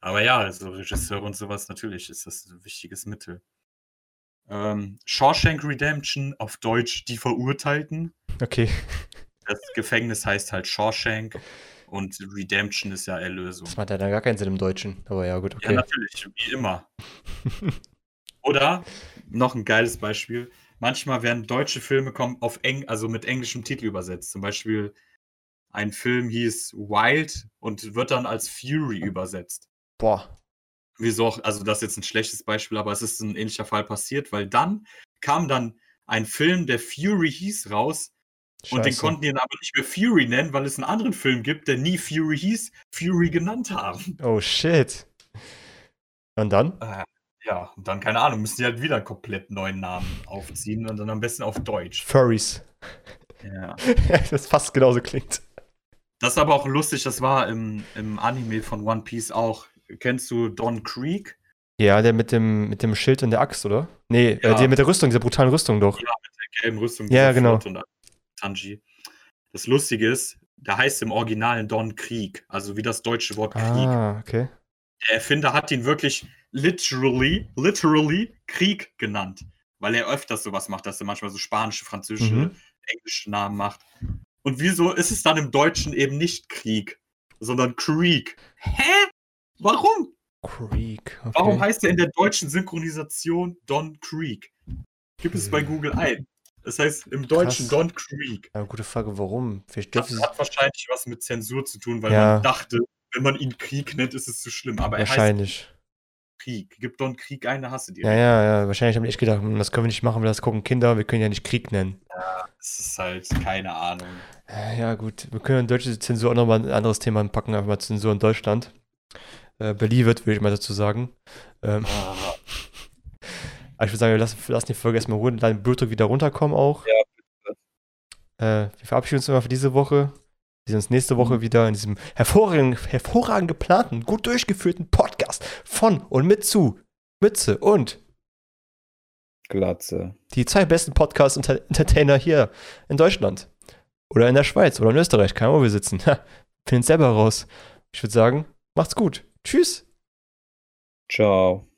Aber 0.00 0.22
ja, 0.22 0.38
also 0.38 0.70
Regisseur 0.70 1.22
und 1.22 1.36
sowas, 1.36 1.68
natürlich 1.68 2.08
ist 2.08 2.26
das 2.26 2.46
ein 2.46 2.64
wichtiges 2.64 3.06
Mittel. 3.06 3.42
Ähm, 4.48 4.98
Shawshank 5.04 5.62
Redemption, 5.62 6.34
auf 6.38 6.56
Deutsch 6.56 7.04
Die 7.04 7.16
Verurteilten. 7.16 8.14
Okay. 8.42 8.68
Das 9.46 9.60
Gefängnis 9.74 10.24
heißt 10.26 10.52
halt 10.52 10.66
Shawshank 10.66 11.38
und 11.86 12.16
Redemption 12.34 12.92
ist 12.92 13.06
ja 13.06 13.18
Erlösung. 13.18 13.66
Das 13.66 13.76
macht 13.76 13.90
ja 13.90 13.98
dann 13.98 14.10
gar 14.10 14.20
keinen 14.20 14.38
Sinn 14.38 14.48
im 14.48 14.58
Deutschen, 14.58 15.02
aber 15.06 15.26
ja, 15.26 15.38
gut, 15.38 15.54
okay. 15.54 15.66
Ja, 15.66 15.72
natürlich, 15.72 16.28
wie 16.36 16.52
immer. 16.52 16.88
Oder, 18.42 18.84
noch 19.28 19.54
ein 19.54 19.64
geiles 19.64 19.98
Beispiel, 19.98 20.50
manchmal 20.78 21.22
werden 21.22 21.46
deutsche 21.46 21.80
Filme 21.80 22.12
kommen 22.12 22.38
auf 22.40 22.58
Eng, 22.62 22.88
also 22.88 23.08
mit 23.08 23.24
englischem 23.24 23.64
Titel 23.64 23.86
übersetzt. 23.86 24.30
Zum 24.32 24.40
Beispiel 24.40 24.94
ein 25.70 25.92
Film 25.92 26.28
hieß 26.28 26.74
Wild 26.74 27.46
und 27.60 27.94
wird 27.94 28.10
dann 28.10 28.26
als 28.26 28.48
Fury 28.48 28.98
übersetzt. 28.98 29.69
Boah. 30.00 30.40
Wieso 30.98 31.26
auch, 31.26 31.42
also 31.44 31.62
das 31.62 31.78
ist 31.78 31.82
jetzt 31.82 31.96
ein 31.98 32.02
schlechtes 32.02 32.42
Beispiel, 32.42 32.78
aber 32.78 32.92
es 32.92 33.02
ist 33.02 33.20
ein 33.20 33.36
ähnlicher 33.36 33.64
Fall 33.64 33.84
passiert, 33.84 34.32
weil 34.32 34.46
dann 34.46 34.86
kam 35.20 35.46
dann 35.46 35.78
ein 36.06 36.26
Film, 36.26 36.66
der 36.66 36.78
Fury 36.78 37.30
hieß, 37.30 37.70
raus. 37.70 38.12
Scheiße. 38.64 38.74
Und 38.74 38.84
den 38.84 38.96
konnten 38.96 39.20
die 39.22 39.28
dann 39.28 39.38
aber 39.38 39.56
nicht 39.60 39.74
mehr 39.74 39.84
Fury 39.84 40.26
nennen, 40.26 40.52
weil 40.52 40.66
es 40.66 40.76
einen 40.76 40.84
anderen 40.84 41.12
Film 41.12 41.42
gibt, 41.42 41.68
der 41.68 41.78
nie 41.78 41.96
Fury 41.96 42.36
hieß, 42.36 42.72
Fury 42.92 43.30
genannt 43.30 43.70
haben. 43.70 44.18
Oh 44.22 44.40
shit. 44.40 45.06
Und 46.36 46.50
dann? 46.50 46.78
Äh, 46.80 47.04
ja, 47.44 47.72
und 47.76 47.88
dann, 47.88 48.00
keine 48.00 48.20
Ahnung, 48.20 48.42
müssen 48.42 48.56
die 48.58 48.64
halt 48.64 48.82
wieder 48.82 48.96
einen 48.96 49.04
komplett 49.04 49.50
neuen 49.50 49.80
Namen 49.80 50.06
aufziehen 50.26 50.86
und 50.88 50.98
dann 50.98 51.08
am 51.08 51.20
besten 51.20 51.42
auf 51.42 51.58
Deutsch. 51.60 52.04
Furries. 52.04 52.62
Ja. 53.42 53.76
das 54.30 54.46
fast 54.46 54.74
genauso 54.74 55.00
klingt. 55.00 55.42
Das 56.20 56.34
ist 56.34 56.38
aber 56.38 56.54
auch 56.54 56.66
lustig, 56.66 57.02
das 57.02 57.22
war 57.22 57.48
im, 57.48 57.82
im 57.94 58.18
Anime 58.18 58.62
von 58.62 58.86
One 58.86 59.02
Piece 59.02 59.32
auch. 59.32 59.66
Kennst 59.98 60.30
du 60.30 60.48
Don 60.48 60.82
Creek? 60.82 61.38
Ja, 61.80 62.02
der 62.02 62.12
mit 62.12 62.30
dem, 62.30 62.68
mit 62.68 62.82
dem 62.82 62.94
Schild 62.94 63.22
und 63.22 63.30
der 63.30 63.40
Axt, 63.40 63.64
oder? 63.64 63.88
Nee, 64.08 64.32
äh, 64.32 64.40
ja. 64.42 64.52
äh, 64.52 64.58
der 64.58 64.68
mit 64.68 64.78
der 64.78 64.86
Rüstung, 64.86 65.08
dieser 65.08 65.20
brutalen 65.20 65.50
Rüstung 65.50 65.80
doch. 65.80 65.98
Ja, 65.98 66.12
mit 66.22 66.36
der 66.36 66.62
gelben 66.62 66.78
Rüstung. 66.78 67.08
Ja, 67.08 67.32
genau. 67.32 67.54
Und 67.54 67.82
Tanji. 68.36 68.82
Das 69.52 69.66
Lustige 69.66 70.10
ist, 70.10 70.38
da 70.56 70.76
heißt 70.76 71.02
im 71.02 71.10
Original 71.10 71.66
Don 71.66 71.96
Krieg, 71.96 72.44
also 72.48 72.76
wie 72.76 72.82
das 72.82 73.02
deutsche 73.02 73.36
Wort 73.36 73.54
Krieg. 73.54 73.62
Ah, 73.64 74.18
okay. 74.18 74.48
Der 75.08 75.16
Erfinder 75.16 75.52
hat 75.52 75.70
ihn 75.70 75.84
wirklich 75.84 76.26
literally, 76.52 77.48
literally 77.56 78.34
Krieg 78.46 78.92
genannt, 78.98 79.44
weil 79.78 79.94
er 79.94 80.06
öfters 80.06 80.42
sowas 80.42 80.68
macht, 80.68 80.86
dass 80.86 81.00
er 81.00 81.06
manchmal 81.06 81.30
so 81.30 81.38
spanische, 81.38 81.84
französische, 81.84 82.34
mhm. 82.34 82.56
englische 82.86 83.30
Namen 83.30 83.56
macht. 83.56 83.80
Und 84.42 84.60
wieso 84.60 84.92
ist 84.92 85.10
es 85.10 85.22
dann 85.22 85.36
im 85.36 85.50
Deutschen 85.50 85.92
eben 85.92 86.18
nicht 86.18 86.48
Krieg, 86.48 87.00
sondern 87.38 87.76
Krieg? 87.76 88.36
Hä? 88.56 89.09
Warum? 89.60 90.14
Creek. 90.42 91.20
Okay. 91.20 91.32
Warum 91.34 91.60
heißt 91.60 91.84
er 91.84 91.90
in 91.90 91.96
der 91.96 92.10
deutschen 92.16 92.48
Synchronisation 92.48 93.56
Don 93.66 93.98
Creek? 94.00 94.50
Gib 95.18 95.34
es 95.34 95.50
bei 95.50 95.60
hm. 95.60 95.66
Google 95.66 95.92
ein. 95.92 96.26
Das 96.62 96.78
heißt 96.78 97.08
im 97.08 97.26
Deutschen 97.26 97.68
Krass. 97.68 97.78
Don 97.78 97.94
Creek. 97.94 98.50
Ja, 98.54 98.62
gute 98.62 98.84
Frage, 98.84 99.16
warum? 99.18 99.64
Vielleicht 99.66 99.94
das 99.94 100.10
hat 100.20 100.38
wahrscheinlich 100.38 100.86
was 100.90 101.06
mit 101.06 101.22
Zensur 101.22 101.64
zu 101.64 101.78
tun, 101.78 102.02
weil 102.02 102.12
ja. 102.12 102.34
man 102.34 102.42
dachte, 102.42 102.78
wenn 103.14 103.22
man 103.22 103.36
ihn 103.36 103.56
Krieg 103.56 103.96
nennt, 103.96 104.14
ist 104.14 104.28
es 104.28 104.40
zu 104.40 104.50
schlimm. 104.50 104.78
Aber 104.78 104.98
wahrscheinlich. 104.98 105.60
er 105.60 105.66
heißt 105.66 105.80
Krieg. 106.38 106.76
Gib 106.78 106.96
Don 106.98 107.16
Krieg 107.16 107.46
eine 107.46 107.70
Hasse 107.70 107.92
dir. 107.92 108.06
Ja, 108.06 108.14
ja, 108.14 108.44
ja. 108.44 108.66
Wahrscheinlich 108.66 108.96
haben 108.96 109.02
die 109.02 109.08
echt 109.10 109.18
gedacht, 109.18 109.42
hm, 109.42 109.58
das 109.58 109.72
können 109.72 109.84
wir 109.84 109.88
nicht 109.88 110.02
machen, 110.02 110.22
weil 110.22 110.28
das 110.28 110.42
gucken 110.42 110.64
Kinder, 110.64 110.96
wir 110.96 111.04
können 111.04 111.22
ja 111.22 111.28
nicht 111.28 111.44
Krieg 111.44 111.70
nennen. 111.72 112.00
Ja, 112.08 112.46
das 112.58 112.78
ist 112.78 112.98
halt 112.98 113.28
keine 113.42 113.74
Ahnung. 113.74 114.08
Ja, 114.78 114.94
gut. 114.94 115.28
Wir 115.30 115.40
können 115.40 115.60
in 115.60 115.66
deutsche 115.66 115.98
Zensur 115.98 116.30
auch 116.30 116.34
nochmal 116.34 116.60
ein 116.60 116.70
anderes 116.70 116.98
Thema 116.98 117.26
packen, 117.28 117.54
einfach 117.54 117.68
mal 117.68 117.78
Zensur 117.78 118.12
in 118.12 118.18
Deutschland. 118.18 118.72
Äh, 119.60 119.74
believet, 119.74 120.26
würde 120.26 120.34
ich 120.36 120.40
mal 120.40 120.50
dazu 120.50 120.72
sagen. 120.72 121.10
Ähm, 121.62 121.84
Ah, 121.86 122.14
aber 123.76 123.86
ich 123.86 123.90
würde 123.92 123.96
sagen, 123.98 124.12
wir 124.12 124.18
lassen, 124.18 124.38
lassen 124.48 124.66
die 124.66 124.74
Folge 124.74 124.98
erstmal 124.98 125.18
ruhen, 125.18 125.36
dann 125.38 125.62
Blutdruck 125.62 125.90
wieder 125.90 126.06
runterkommen 126.06 126.56
auch. 126.56 126.84
Ja, 126.86 126.94
Äh, 128.42 128.70
wir 128.78 128.86
verabschieden 128.86 129.18
uns 129.18 129.28
immer 129.28 129.42
für 129.42 129.48
diese 129.48 129.72
Woche. 129.74 130.12
Wir 130.66 130.72
sehen 130.72 130.76
uns 130.76 130.90
nächste 130.90 131.16
Woche 131.18 131.34
Mhm. 131.36 131.40
wieder 131.42 131.68
in 131.68 131.74
diesem 131.74 131.96
hervorragend, 132.14 132.90
hervorragend 132.92 133.48
geplanten, 133.48 134.04
gut 134.04 134.26
durchgeführten 134.26 134.88
Podcast 134.90 135.44
von 135.64 136.00
und 136.08 136.26
mit 136.26 136.44
zu 136.46 136.78
Mütze 137.22 137.58
und 137.58 137.98
Glatze. 139.48 140.14
die 140.34 140.44
zwei 140.44 140.64
besten 140.64 140.92
Podcast-Entertainer 140.94 142.16
hier 142.16 142.50
in 142.88 142.96
Deutschland. 142.96 143.48
Oder 144.12 144.28
in 144.28 144.34
der 144.34 144.44
Schweiz 144.44 144.80
oder 144.80 144.90
in 144.90 144.96
Österreich, 144.96 145.34
keine 145.34 145.48
Ahnung, 145.50 145.60
wo 145.60 145.64
wir 145.64 145.70
sitzen. 145.70 146.00
Es 146.72 146.86
selber 146.86 147.08
raus. 147.08 147.46
Ich 147.92 148.00
würde 148.02 148.12
sagen, 148.12 148.44
macht's 148.76 148.94
gut. 148.94 149.24
Tschüss. 149.44 149.86
Ciao. 151.08 151.69